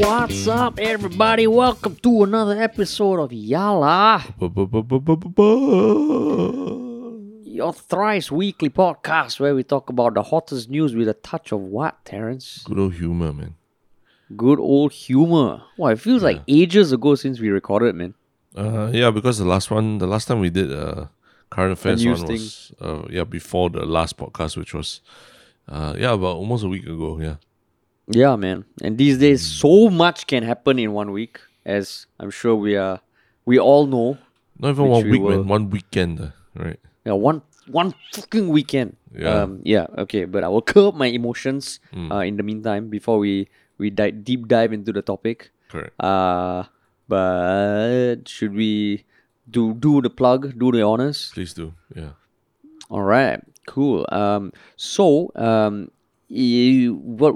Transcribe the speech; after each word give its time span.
What's 0.00 0.48
up, 0.48 0.78
everybody? 0.78 1.46
Welcome 1.46 1.94
to 1.96 2.22
another 2.22 2.58
episode 2.58 3.20
of 3.20 3.32
Yala, 3.32 4.24
your 7.44 7.74
thrice 7.74 8.32
weekly 8.32 8.70
podcast 8.70 9.38
where 9.38 9.54
we 9.54 9.62
talk 9.62 9.90
about 9.90 10.14
the 10.14 10.22
hottest 10.22 10.70
news 10.70 10.94
with 10.94 11.06
a 11.06 11.12
touch 11.12 11.52
of 11.52 11.60
what, 11.60 12.02
Terrence? 12.06 12.62
Good 12.64 12.78
old 12.78 12.94
humor, 12.94 13.30
man. 13.34 13.56
Good 14.34 14.58
old 14.58 14.92
humor. 14.92 15.64
Wow, 15.76 15.88
it 15.88 16.00
feels 16.00 16.22
like 16.22 16.40
ages 16.48 16.92
ago 16.92 17.14
since 17.14 17.38
we 17.38 17.50
recorded, 17.50 17.94
man. 17.94 18.14
Uh, 18.56 18.90
yeah, 18.94 19.10
because 19.10 19.36
the 19.36 19.44
last 19.44 19.70
one, 19.70 19.98
the 19.98 20.06
last 20.06 20.26
time 20.28 20.40
we 20.40 20.48
did 20.48 20.72
uh 20.72 21.08
current 21.50 21.74
affairs 21.74 22.02
news 22.02 22.22
one 22.22 22.32
was 22.32 22.72
uh 22.80 23.02
yeah 23.10 23.24
before 23.24 23.68
the 23.68 23.84
last 23.84 24.16
podcast, 24.16 24.56
which 24.56 24.72
was 24.72 25.02
uh 25.68 25.94
yeah 25.98 26.14
about 26.14 26.36
almost 26.36 26.64
a 26.64 26.68
week 26.68 26.84
ago. 26.84 27.20
Yeah, 27.20 27.36
Yeah, 28.10 28.34
man. 28.36 28.64
And 28.82 28.98
these 28.98 29.18
days, 29.18 29.42
so 29.42 29.88
much 29.88 30.26
can 30.26 30.42
happen 30.42 30.78
in 30.78 30.92
one 30.92 31.12
week, 31.12 31.38
as 31.64 32.06
I'm 32.18 32.30
sure 32.30 32.54
we 32.56 32.76
are, 32.76 33.00
we 33.46 33.58
all 33.58 33.86
know. 33.86 34.18
not 34.58 34.70
even 34.70 34.88
one 34.88 35.04
we 35.04 35.10
week, 35.12 35.22
man. 35.22 35.46
One 35.46 35.70
weekend, 35.70 36.20
uh, 36.20 36.30
right? 36.54 36.78
Yeah, 37.06 37.14
one 37.14 37.42
one 37.70 37.94
fucking 38.12 38.48
weekend. 38.48 38.96
Yeah. 39.14 39.30
Um, 39.46 39.60
yeah. 39.64 39.86
Okay, 39.98 40.24
but 40.26 40.42
I 40.44 40.48
will 40.48 40.62
curb 40.62 40.94
my 40.94 41.06
emotions 41.06 41.78
Mm. 41.94 42.10
uh, 42.12 42.20
in 42.26 42.36
the 42.36 42.42
meantime 42.42 42.88
before 42.90 43.18
we 43.18 43.48
we 43.78 43.90
di- 43.90 44.10
deep 44.10 44.48
dive 44.48 44.72
into 44.74 44.92
the 44.92 45.02
topic. 45.02 45.50
Correct. 45.70 45.94
Uh, 46.02 46.64
but 47.08 48.26
should 48.26 48.54
we 48.54 49.04
do 49.50 49.74
do 49.74 50.00
the 50.02 50.10
plug, 50.10 50.58
do 50.58 50.70
the 50.72 50.82
honors? 50.82 51.30
Please 51.34 51.54
do. 51.54 51.72
Yeah. 51.94 52.18
All 52.90 53.02
right, 53.06 53.38
cool. 53.66 54.04
Um, 54.10 54.52
so 54.76 55.30
um, 55.36 55.90
you, 56.28 56.94
what? 56.94 57.34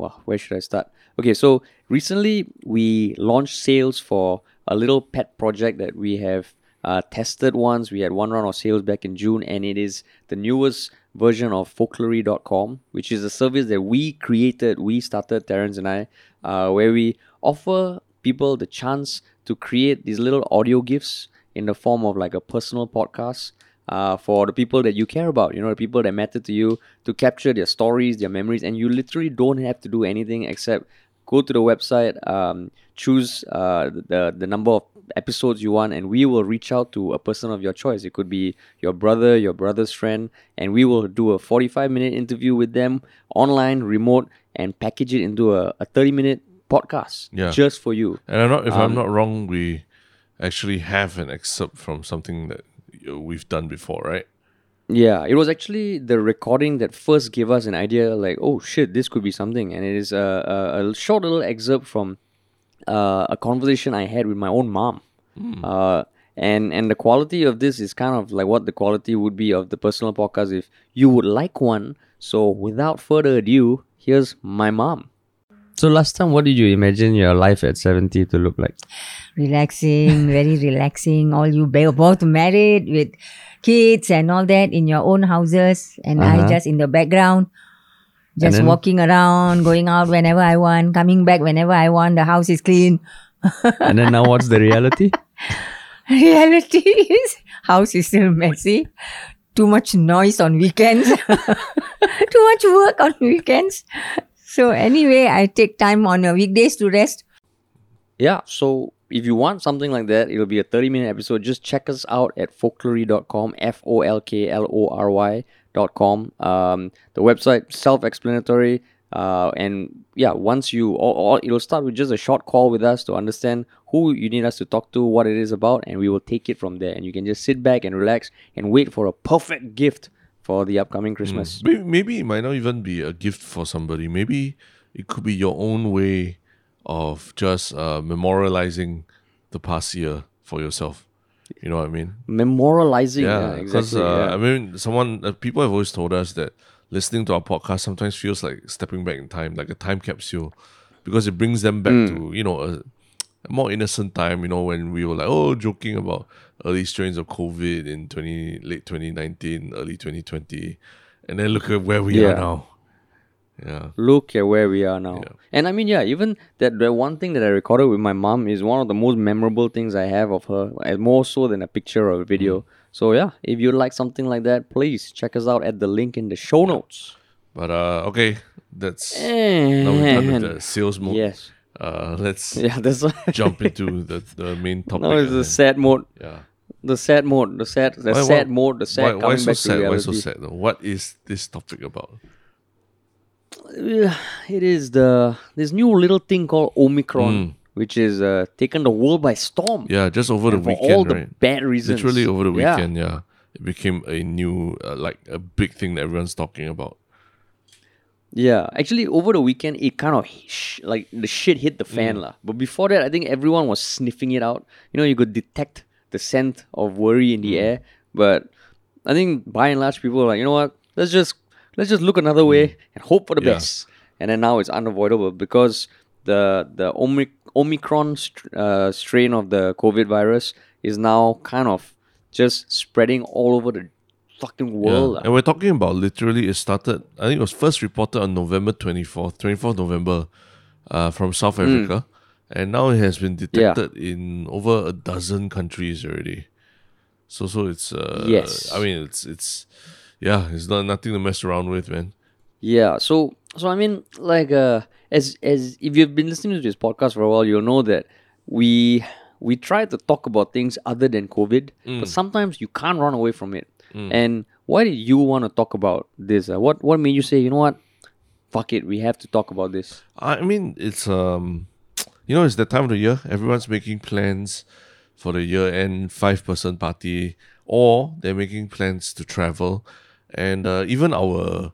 Well, 0.00 0.22
where 0.24 0.38
should 0.38 0.56
I 0.56 0.60
start? 0.60 0.88
Okay, 1.18 1.34
so 1.34 1.62
recently 1.90 2.46
we 2.64 3.14
launched 3.18 3.58
sales 3.58 3.98
for 3.98 4.40
a 4.66 4.74
little 4.74 5.02
pet 5.02 5.36
project 5.36 5.76
that 5.76 5.94
we 5.94 6.16
have 6.16 6.54
uh, 6.82 7.02
tested 7.10 7.54
once. 7.54 7.90
We 7.90 8.00
had 8.00 8.12
one 8.12 8.30
round 8.30 8.48
of 8.48 8.56
sales 8.56 8.80
back 8.80 9.04
in 9.04 9.14
June, 9.14 9.42
and 9.42 9.62
it 9.62 9.76
is 9.76 10.02
the 10.28 10.36
newest 10.36 10.90
version 11.14 11.52
of 11.52 11.74
folklory.com, 11.74 12.80
which 12.92 13.12
is 13.12 13.22
a 13.22 13.28
service 13.28 13.66
that 13.66 13.82
we 13.82 14.14
created, 14.14 14.78
we 14.78 15.02
started, 15.02 15.46
Terrence 15.46 15.76
and 15.76 15.86
I, 15.86 16.08
uh, 16.42 16.70
where 16.70 16.92
we 16.94 17.18
offer 17.42 18.00
people 18.22 18.56
the 18.56 18.66
chance 18.66 19.20
to 19.44 19.54
create 19.54 20.06
these 20.06 20.18
little 20.18 20.48
audio 20.50 20.80
gifts 20.80 21.28
in 21.54 21.66
the 21.66 21.74
form 21.74 22.06
of 22.06 22.16
like 22.16 22.32
a 22.32 22.40
personal 22.40 22.88
podcast 22.88 23.52
uh, 23.90 24.16
for 24.16 24.46
the 24.46 24.52
people 24.60 24.80
that 24.86 24.94
you 24.94 25.04
care 25.04 25.28
about, 25.28 25.54
you 25.54 25.60
know, 25.60 25.68
the 25.74 25.76
people 25.84 26.02
that 26.02 26.12
matter 26.12 26.40
to 26.48 26.52
you, 26.60 26.78
to 27.04 27.12
capture 27.12 27.52
their 27.52 27.66
stories, 27.66 28.16
their 28.22 28.32
memories, 28.38 28.62
and 28.62 28.76
you 28.80 28.88
literally 28.88 29.28
don't 29.42 29.58
have 29.58 29.78
to 29.84 29.88
do 29.96 30.04
anything 30.04 30.44
except 30.44 30.86
go 31.26 31.42
to 31.42 31.52
the 31.52 31.60
website, 31.60 32.14
um, 32.26 32.70
choose 32.94 33.44
uh, 33.52 33.90
the 34.12 34.34
the 34.42 34.46
number 34.46 34.72
of 34.78 34.82
episodes 35.16 35.58
you 35.62 35.72
want, 35.78 35.92
and 35.92 36.08
we 36.08 36.22
will 36.24 36.44
reach 36.54 36.70
out 36.76 36.92
to 36.96 37.12
a 37.18 37.18
person 37.18 37.50
of 37.50 37.60
your 37.66 37.74
choice. 37.74 38.04
It 38.08 38.12
could 38.16 38.30
be 38.30 38.54
your 38.84 38.94
brother, 38.94 39.36
your 39.36 39.52
brother's 39.62 39.92
friend, 39.92 40.30
and 40.58 40.72
we 40.72 40.84
will 40.84 41.06
do 41.08 41.30
a 41.34 41.38
forty 41.38 41.68
five 41.68 41.90
minute 41.90 42.14
interview 42.14 42.54
with 42.54 42.72
them 42.72 43.02
online, 43.34 43.82
remote, 43.82 44.28
and 44.54 44.78
package 44.78 45.12
it 45.14 45.22
into 45.22 45.54
a, 45.54 45.74
a 45.80 45.84
thirty 45.84 46.12
minute 46.12 46.40
podcast 46.70 47.28
Yeah. 47.32 47.50
just 47.50 47.82
for 47.82 47.92
you. 47.92 48.18
And 48.28 48.38
I'm 48.42 48.50
not, 48.50 48.66
if 48.66 48.74
Um, 48.74 48.80
I'm 48.82 48.94
not 48.94 49.08
wrong, 49.10 49.46
we 49.50 49.84
actually 50.38 50.78
have 50.78 51.18
an 51.18 51.28
excerpt 51.30 51.76
from 51.76 52.02
something 52.04 52.48
that 52.48 52.62
we've 53.06 53.48
done 53.48 53.68
before, 53.68 54.02
right? 54.04 54.26
Yeah, 54.88 55.24
it 55.24 55.34
was 55.34 55.48
actually 55.48 55.98
the 55.98 56.20
recording 56.20 56.78
that 56.78 56.94
first 56.94 57.32
gave 57.32 57.50
us 57.50 57.66
an 57.66 57.74
idea 57.74 58.14
like, 58.16 58.38
oh 58.40 58.58
shit, 58.58 58.92
this 58.92 59.08
could 59.08 59.22
be 59.22 59.30
something. 59.30 59.72
And 59.72 59.84
it 59.84 59.94
is 59.94 60.12
a, 60.12 60.18
a, 60.78 60.88
a 60.88 60.94
short 60.94 61.22
little 61.22 61.42
excerpt 61.42 61.86
from 61.86 62.18
uh, 62.88 63.26
a 63.30 63.36
conversation 63.36 63.94
I 63.94 64.06
had 64.06 64.26
with 64.26 64.36
my 64.36 64.48
own 64.48 64.68
mom. 64.68 65.00
Uh, 65.64 66.04
and, 66.36 66.72
and 66.72 66.90
the 66.90 66.94
quality 66.94 67.44
of 67.44 67.60
this 67.60 67.78
is 67.80 67.94
kind 67.94 68.16
of 68.16 68.32
like 68.32 68.46
what 68.46 68.66
the 68.66 68.72
quality 68.72 69.14
would 69.14 69.36
be 69.36 69.52
of 69.52 69.68
the 69.70 69.76
personal 69.76 70.12
podcast 70.12 70.52
if 70.52 70.70
you 70.94 71.08
would 71.08 71.24
like 71.24 71.60
one. 71.60 71.96
So 72.18 72.48
without 72.48 73.00
further 73.00 73.38
ado, 73.38 73.84
here's 73.96 74.34
my 74.42 74.70
mom. 74.70 75.09
So 75.80 75.88
last 75.88 76.14
time, 76.14 76.30
what 76.32 76.44
did 76.44 76.58
you 76.58 76.66
imagine 76.66 77.14
your 77.14 77.32
life 77.32 77.64
at 77.64 77.78
70 77.78 78.26
to 78.26 78.36
look 78.38 78.58
like? 78.58 78.76
relaxing, 79.34 80.26
very 80.26 80.58
relaxing. 80.58 81.32
All 81.32 81.46
you 81.46 81.64
both 81.66 82.22
married 82.22 82.90
with 82.96 83.08
kids 83.62 84.10
and 84.10 84.30
all 84.30 84.44
that 84.44 84.74
in 84.74 84.88
your 84.88 85.00
own 85.00 85.22
houses, 85.22 85.98
and 86.04 86.20
Uh-huh. 86.20 86.44
I 86.44 86.48
just 86.52 86.66
in 86.66 86.76
the 86.76 86.86
background, 86.86 87.46
just 88.38 88.58
then- 88.58 88.66
walking 88.66 89.00
around, 89.00 89.64
going 89.64 89.88
out 89.88 90.08
whenever 90.08 90.40
I 90.40 90.58
want, 90.58 90.92
coming 90.92 91.24
back 91.24 91.40
whenever 91.40 91.72
I 91.72 91.88
want. 91.88 92.16
The 92.16 92.24
house 92.24 92.50
is 92.50 92.60
clean. 92.60 93.00
and 93.80 93.98
then 93.98 94.12
now 94.12 94.24
what's 94.24 94.48
the 94.48 94.60
reality? 94.60 95.10
Reality 96.10 96.84
is 97.20 97.36
house 97.62 97.94
is 97.94 98.08
still 98.08 98.30
messy. 98.32 98.86
Too 99.54 99.66
much 99.66 99.94
noise 99.94 100.40
on 100.40 100.58
weekends. 100.58 101.08
Too 102.34 102.44
much 102.50 102.64
work 102.64 103.00
on 103.00 103.14
weekends. 103.20 103.84
So 104.60 104.72
anyway, 104.72 105.26
I 105.26 105.46
take 105.46 105.78
time 105.78 106.06
on 106.06 106.22
uh, 106.22 106.34
weekdays 106.34 106.76
to 106.76 106.90
rest. 106.90 107.24
Yeah, 108.18 108.42
so 108.44 108.92
if 109.08 109.24
you 109.24 109.34
want 109.34 109.62
something 109.62 109.90
like 109.90 110.06
that, 110.08 110.30
it'll 110.30 110.44
be 110.44 110.58
a 110.58 110.64
30 110.64 110.90
minute 110.90 111.08
episode. 111.08 111.42
Just 111.42 111.62
check 111.64 111.88
us 111.88 112.04
out 112.10 112.34
at 112.36 112.54
folklory.com, 112.54 113.54
F 113.56 113.82
O 113.86 114.02
L 114.02 114.20
K 114.20 114.50
L 114.50 114.66
O 114.70 114.88
R 114.88 115.10
Y.com. 115.10 116.32
Um, 116.40 116.92
the 117.14 117.22
website, 117.22 117.72
self 117.72 118.04
explanatory. 118.04 118.82
Uh, 119.14 119.50
and 119.56 120.04
yeah, 120.14 120.32
once 120.32 120.74
you, 120.74 120.92
all, 120.92 121.40
it'll 121.42 121.58
start 121.58 121.82
with 121.84 121.94
just 121.94 122.12
a 122.12 122.18
short 122.18 122.44
call 122.44 122.68
with 122.68 122.82
us 122.82 123.02
to 123.04 123.14
understand 123.14 123.64
who 123.92 124.12
you 124.12 124.28
need 124.28 124.44
us 124.44 124.58
to 124.58 124.66
talk 124.66 124.92
to, 124.92 125.02
what 125.02 125.26
it 125.26 125.38
is 125.38 125.52
about, 125.52 125.82
and 125.86 125.98
we 125.98 126.10
will 126.10 126.20
take 126.20 126.50
it 126.50 126.58
from 126.58 126.80
there. 126.80 126.92
And 126.92 127.06
you 127.06 127.14
can 127.14 127.24
just 127.24 127.44
sit 127.44 127.62
back 127.62 127.86
and 127.86 127.96
relax 127.96 128.30
and 128.54 128.70
wait 128.70 128.92
for 128.92 129.06
a 129.06 129.12
perfect 129.14 129.74
gift 129.74 130.10
for 130.42 130.64
the 130.64 130.78
upcoming 130.78 131.14
Christmas. 131.14 131.62
Maybe, 131.62 131.82
maybe 131.82 132.18
it 132.20 132.24
might 132.24 132.42
not 132.42 132.54
even 132.54 132.82
be 132.82 133.00
a 133.00 133.12
gift 133.12 133.40
for 133.42 133.66
somebody. 133.66 134.08
Maybe 134.08 134.56
it 134.94 135.06
could 135.06 135.24
be 135.24 135.34
your 135.34 135.54
own 135.58 135.90
way 135.92 136.38
of 136.86 137.32
just 137.36 137.74
uh, 137.74 138.00
memorializing 138.02 139.04
the 139.50 139.60
past 139.60 139.94
year 139.94 140.24
for 140.42 140.60
yourself. 140.60 141.06
You 141.62 141.68
know 141.68 141.76
what 141.76 141.86
I 141.86 141.88
mean? 141.88 142.14
Memorializing. 142.28 143.22
Yeah, 143.22 143.56
Yeah, 143.56 143.62
because 143.62 143.92
exactly. 143.94 144.00
uh, 144.02 144.26
yeah. 144.28 144.34
I 144.34 144.36
mean, 144.36 144.78
someone 144.78 145.24
uh, 145.24 145.32
people 145.32 145.62
have 145.62 145.70
always 145.72 145.92
told 145.92 146.12
us 146.12 146.32
that 146.34 146.52
listening 146.90 147.24
to 147.26 147.34
our 147.34 147.40
podcast 147.42 147.80
sometimes 147.80 148.16
feels 148.16 148.42
like 148.42 148.68
stepping 148.70 149.04
back 149.04 149.16
in 149.18 149.28
time, 149.28 149.54
like 149.54 149.68
a 149.70 149.74
time 149.74 150.00
capsule, 150.00 150.52
because 151.04 151.26
it 151.26 151.36
brings 151.36 151.62
them 151.62 151.82
back 151.82 151.92
Mm. 151.92 152.08
to 152.08 152.36
you 152.36 152.44
know 152.44 152.60
a, 152.60 152.68
a 153.44 153.50
more 153.50 153.70
innocent 153.70 154.14
time. 154.14 154.42
You 154.42 154.48
know 154.48 154.62
when 154.62 154.92
we 154.92 155.04
were 155.04 155.14
like 155.16 155.28
oh 155.28 155.54
joking 155.54 155.96
about 155.96 156.26
early 156.64 156.84
strains 156.84 157.16
of 157.16 157.26
COVID 157.26 157.86
in 157.86 158.08
twenty 158.08 158.58
late 158.60 158.86
twenty 158.86 159.10
nineteen, 159.10 159.72
early 159.74 159.96
twenty 159.96 160.22
twenty, 160.22 160.78
and 161.28 161.38
then 161.38 161.48
look 161.48 161.70
at 161.70 161.82
where 161.82 162.02
we 162.02 162.20
Yeah. 162.20 162.32
are 162.32 162.36
now. 162.36 162.66
Yeah, 163.64 163.88
look 163.96 164.34
at 164.34 164.46
where 164.46 164.70
we 164.70 164.86
are 164.86 164.98
now. 164.98 165.16
Yeah. 165.22 165.32
And 165.52 165.68
I 165.68 165.72
mean, 165.72 165.86
yeah, 165.86 166.02
even 166.02 166.36
that 166.58 166.78
the 166.78 166.92
one 166.94 167.18
thing 167.18 167.34
that 167.34 167.42
I 167.42 167.48
recorded 167.48 167.88
with 167.88 168.00
my 168.00 168.14
mom 168.14 168.48
is 168.48 168.62
one 168.62 168.80
of 168.80 168.88
the 168.88 168.94
most 168.94 169.16
memorable 169.18 169.68
things 169.68 169.94
I 169.94 170.04
have 170.06 170.30
of 170.32 170.44
her, 170.46 170.72
and 170.82 170.98
more 170.98 171.26
so 171.26 171.46
than 171.46 171.60
a 171.60 171.66
picture 171.68 172.08
or 172.10 172.22
a 172.22 172.24
video. 172.24 172.60
Mm. 172.60 172.64
So 172.92 173.12
yeah, 173.12 173.30
if 173.42 173.60
you 173.60 173.70
like 173.72 173.92
something 173.92 174.24
like 174.24 174.44
that, 174.44 174.70
please 174.70 175.12
check 175.12 175.36
us 175.36 175.46
out 175.46 175.62
at 175.62 175.78
the 175.78 175.86
link 175.86 176.16
in 176.16 176.28
the 176.30 176.36
show 176.36 176.64
notes. 176.64 177.16
but 177.54 177.70
uh, 177.70 178.04
okay, 178.08 178.38
that's 178.72 179.20
now 179.20 179.92
we're 179.92 180.14
done 180.14 180.26
with 180.32 180.42
the 180.54 180.60
sales 180.60 180.98
mode. 180.98 181.16
yes, 181.16 181.52
Uh, 181.80 182.16
let's 182.18 182.56
yeah, 182.66 182.78
that's 182.80 183.04
jump 183.32 183.60
into 183.62 184.02
the 184.10 184.18
the 184.36 184.56
main 184.56 184.82
topic. 184.84 185.02
no, 185.02 185.18
it's 185.18 185.32
a 185.32 185.44
sad 185.44 185.76
mode, 185.76 186.04
yeah. 186.20 186.38
The 186.82 186.96
sad 186.96 187.24
mode, 187.24 187.58
the 187.58 187.66
sad, 187.66 187.94
the 187.94 188.12
Why- 188.12 188.22
sad 188.22 188.48
why- 188.48 188.54
mode, 188.54 188.78
the 188.80 188.86
sad 188.86 189.02
why, 189.04 189.10
coming 189.20 189.24
why 189.28 189.36
so 189.36 189.46
back 189.46 189.56
sad? 189.56 189.88
Why 189.88 189.96
so 189.98 190.12
sad? 190.12 190.36
What 190.48 190.84
is 190.84 191.14
this 191.26 191.46
topic 191.48 191.82
about? 191.82 192.10
It 194.48 194.62
is 194.62 194.90
the 194.92 195.36
this 195.56 195.72
new 195.72 195.90
little 195.92 196.18
thing 196.18 196.46
called 196.46 196.72
Omicron, 196.76 197.32
Mm. 197.34 197.54
which 197.74 197.96
is 197.96 198.20
uh, 198.22 198.46
taken 198.56 198.82
the 198.84 198.90
world 198.90 199.22
by 199.22 199.34
storm. 199.34 199.86
Yeah, 199.88 200.08
just 200.10 200.30
over 200.30 200.54
and 200.54 200.64
the 200.64 200.68
weekend, 200.70 200.92
all 200.92 201.04
right? 201.04 201.28
the 201.28 201.34
bad 201.38 201.62
reasons. 201.64 202.02
Literally 202.02 202.26
over 202.26 202.44
the 202.44 202.52
Yeah. 202.58 202.76
weekend, 202.76 202.96
yeah. 202.96 203.20
It 203.54 203.64
became 203.64 204.02
a 204.06 204.22
new, 204.22 204.76
uh, 204.84 204.94
like 204.96 205.18
a 205.28 205.38
big 205.38 205.74
thing 205.74 205.94
that 205.96 206.02
everyone's 206.02 206.34
talking 206.34 206.68
about. 206.68 206.96
Yeah, 208.32 208.68
actually, 208.78 209.08
over 209.08 209.32
the 209.32 209.40
weekend, 209.42 209.76
it 209.82 209.98
kind 209.98 210.14
of 210.14 210.24
sh- 210.46 210.78
like 210.84 211.08
the 211.12 211.26
shit 211.26 211.58
hit 211.58 211.78
the 211.82 211.84
fan, 211.84 212.14
Mm. 212.16 212.20
lah. 212.22 212.32
But 212.46 212.56
before 212.58 212.88
that, 212.94 213.02
I 213.02 213.08
think 213.10 213.26
everyone 213.26 213.66
was 213.66 213.80
sniffing 213.82 214.30
it 214.30 214.42
out. 214.42 214.62
You 214.94 214.98
know, 214.98 215.04
you 215.04 215.16
could 215.18 215.32
detect 215.34 215.82
the 216.10 216.18
scent 216.18 216.64
of 216.74 216.98
worry 216.98 217.32
in 217.34 217.40
the 217.42 217.54
Mm. 217.54 217.60
air. 217.62 217.80
But 218.14 218.48
I 219.06 219.12
think 219.14 219.44
by 219.50 219.68
and 219.68 219.80
large, 219.80 220.00
people 220.02 220.20
are 220.22 220.26
like, 220.26 220.38
you 220.38 220.44
know 220.44 220.52
what? 220.52 220.76
Let's 220.96 221.10
just 221.12 221.34
let's 221.76 221.90
just 221.90 222.02
look 222.02 222.18
another 222.18 222.44
way 222.44 222.76
and 222.94 223.04
hope 223.04 223.26
for 223.28 223.34
the 223.34 223.40
Mm. 223.42 223.46
Yeah. 223.46 223.52
best. 223.54 223.86
And 224.18 224.30
then 224.30 224.40
now 224.40 224.58
it's 224.58 224.68
unavoidable 224.68 225.30
because 225.32 225.88
the 226.24 226.68
the 226.74 226.92
Omic- 226.94 227.38
Omicron 227.56 228.16
st- 228.16 228.54
uh, 228.54 228.92
strain 228.92 229.32
of 229.34 229.50
the 229.50 229.74
COVID 229.74 230.06
virus 230.06 230.52
is 230.82 230.98
now 230.98 231.40
kind 231.42 231.68
of 231.68 231.94
just 232.30 232.70
spreading 232.70 233.22
all 233.22 233.56
over 233.56 233.72
the 233.72 233.88
fucking 234.40 234.72
world. 234.72 235.14
Yeah. 235.16 235.20
And 235.24 235.32
we're 235.32 235.42
talking 235.42 235.70
about 235.70 235.94
literally, 235.96 236.48
it 236.48 236.54
started, 236.54 237.02
I 237.18 237.26
think 237.28 237.38
it 237.38 237.40
was 237.40 237.50
first 237.52 237.82
reported 237.82 238.22
on 238.22 238.34
November 238.34 238.72
24th, 238.72 239.38
24th 239.38 239.76
November. 239.78 240.26
uh, 240.90 241.10
from 241.10 241.32
South 241.32 241.58
Africa, 241.60 242.04
and 242.50 242.72
now 242.72 242.88
it 242.90 242.98
has 242.98 243.18
been 243.18 243.36
detected 243.36 243.96
in 243.96 244.46
over 244.48 244.86
a 244.88 244.92
dozen 244.92 245.48
countries 245.48 246.04
already. 246.04 246.46
So 247.28 247.46
so 247.46 247.66
it's 247.68 247.92
uh, 247.92 248.24
Yes. 248.26 248.72
I 248.72 248.80
mean 248.80 249.04
it's 249.04 249.24
it's 249.24 249.66
yeah, 250.20 250.48
it's 250.50 250.68
not 250.68 250.82
nothing 250.84 251.12
to 251.12 251.18
mess 251.18 251.44
around 251.44 251.70
with, 251.70 251.88
man. 251.88 252.12
Yeah. 252.60 252.98
So 252.98 253.34
so 253.56 253.68
I 253.68 253.74
mean, 253.74 254.04
like 254.18 254.52
uh, 254.52 254.82
as 255.10 255.36
as 255.42 255.76
if 255.80 255.96
you've 255.96 256.14
been 256.14 256.28
listening 256.28 256.56
to 256.56 256.62
this 256.62 256.76
podcast 256.76 257.14
for 257.14 257.22
a 257.22 257.28
while, 257.30 257.44
you'll 257.44 257.62
know 257.62 257.82
that 257.82 258.06
we 258.46 259.04
we 259.40 259.56
try 259.56 259.86
to 259.86 259.96
talk 259.96 260.26
about 260.26 260.52
things 260.52 260.76
other 260.84 261.08
than 261.08 261.26
COVID, 261.28 261.70
but 262.00 262.08
sometimes 262.08 262.60
you 262.60 262.68
can't 262.68 262.98
run 262.98 263.14
away 263.14 263.32
from 263.32 263.54
it. 263.54 263.66
And 264.12 264.44
why 264.66 264.84
did 264.84 264.94
you 264.94 265.18
want 265.18 265.42
to 265.44 265.48
talk 265.48 265.74
about 265.74 266.08
this? 266.18 266.48
Uh, 266.48 266.60
what 266.60 266.82
what 266.84 267.00
made 267.00 267.14
you 267.14 267.22
say, 267.22 267.38
you 267.38 267.50
know 267.50 267.56
what? 267.56 267.76
Fuck 268.50 268.72
it, 268.72 268.84
we 268.86 268.98
have 269.00 269.16
to 269.18 269.26
talk 269.28 269.50
about 269.50 269.72
this. 269.72 270.02
I 270.18 270.42
mean, 270.42 270.74
it's 270.76 271.08
um, 271.08 271.66
you 272.30 272.36
know, 272.36 272.44
it's 272.44 272.54
that 272.54 272.70
time 272.70 272.84
of 272.84 272.90
the 272.90 272.96
year. 272.96 273.18
Everyone's 273.28 273.68
making 273.68 273.98
plans 273.98 274.64
for 275.16 275.32
the 275.32 275.42
year 275.42 275.66
end 275.66 276.12
five 276.12 276.44
person 276.44 276.76
party, 276.76 277.34
or 277.66 278.14
they're 278.20 278.36
making 278.36 278.68
plans 278.68 279.12
to 279.14 279.24
travel, 279.24 279.84
and 280.32 280.64
uh, 280.64 280.84
even 280.86 281.12
our, 281.12 281.72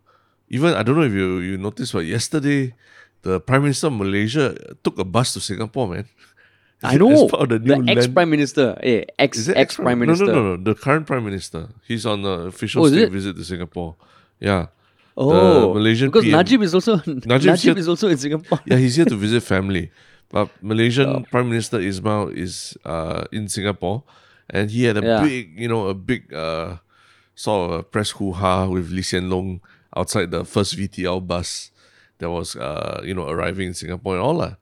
even 0.49 0.73
I 0.73 0.83
don't 0.83 0.97
know 0.97 1.03
if 1.03 1.13
you 1.13 1.41
you 1.41 1.59
noticed, 1.59 1.93
but 1.93 2.07
yesterday, 2.07 2.73
the 3.21 3.39
Prime 3.39 3.65
Minister 3.69 3.89
of 3.89 3.93
Malaysia 4.01 4.57
took 4.83 4.99
a 4.99 5.05
bus 5.05 5.35
to 5.35 5.41
Singapore, 5.41 5.89
man. 5.89 6.09
I 6.83 6.97
know 6.97 7.29
the 7.29 7.59
the 7.61 7.85
ex 7.93 8.07
prime 8.07 8.31
minister, 8.31 8.79
eh, 8.81 9.05
ex, 9.19 9.37
is 9.37 9.49
ex 9.51 9.77
Prime 9.77 9.99
minister. 9.99 10.25
No, 10.25 10.33
no, 10.33 10.43
no, 10.43 10.57
no. 10.57 10.73
The 10.73 10.75
current 10.75 11.07
prime 11.07 11.25
minister. 11.25 11.69
He's 11.85 12.07
on 12.07 12.23
the 12.23 12.49
official 12.49 12.85
Oh, 12.85 12.89
state 12.89 13.11
visit 13.13 13.37
to 13.37 13.45
Singapore. 13.45 13.97
Yeah. 14.41 14.69
Oh, 15.17 15.69
the 15.69 15.75
Malaysian 15.75 16.09
because 16.09 16.25
PM 16.25 16.37
Najib 16.37 16.63
is 16.63 16.73
also 16.75 17.01
Najib, 17.07 17.57
here- 17.57 17.77
is 17.77 17.89
also 17.89 18.09
in 18.09 18.17
Singapore. 18.17 18.61
Yeah, 18.65 18.77
he's 18.81 18.97
here 18.97 19.05
to 19.05 19.17
visit 19.17 19.43
family. 19.43 19.91
But 20.37 20.53
Malaysian 20.61 21.09
Oh. 21.09 21.25
Prime 21.33 21.49
Minister 21.49 21.81
Ismail 21.81 22.29
is 22.29 22.77
uh, 22.85 23.25
in 23.33 23.49
Singapore, 23.49 24.05
and 24.51 24.71
he 24.71 24.85
had 24.85 24.99
a 24.99 25.03
Yeah. 25.03 25.23
big, 25.25 25.59
you 25.59 25.67
know, 25.67 25.89
a 25.89 25.95
big 25.95 26.29
uh, 26.35 26.77
sort 27.35 27.71
of 27.71 27.81
a 27.81 27.83
press 27.83 28.11
hoo 28.11 28.33
ha 28.33 28.67
with 28.69 28.91
Lee 28.91 29.01
Hsien 29.01 29.31
Loong 29.31 29.61
outside 29.97 30.31
the 30.31 30.45
first 30.45 30.77
VTL 30.77 31.27
bus 31.27 31.71
that 32.19 32.29
was, 32.29 32.55
uh, 32.55 33.01
you 33.03 33.15
know, 33.15 33.27
arriving 33.33 33.69
in 33.69 33.75
Singapore 33.75 34.17
and 34.17 34.23
all 34.23 34.37
that. 34.45 34.59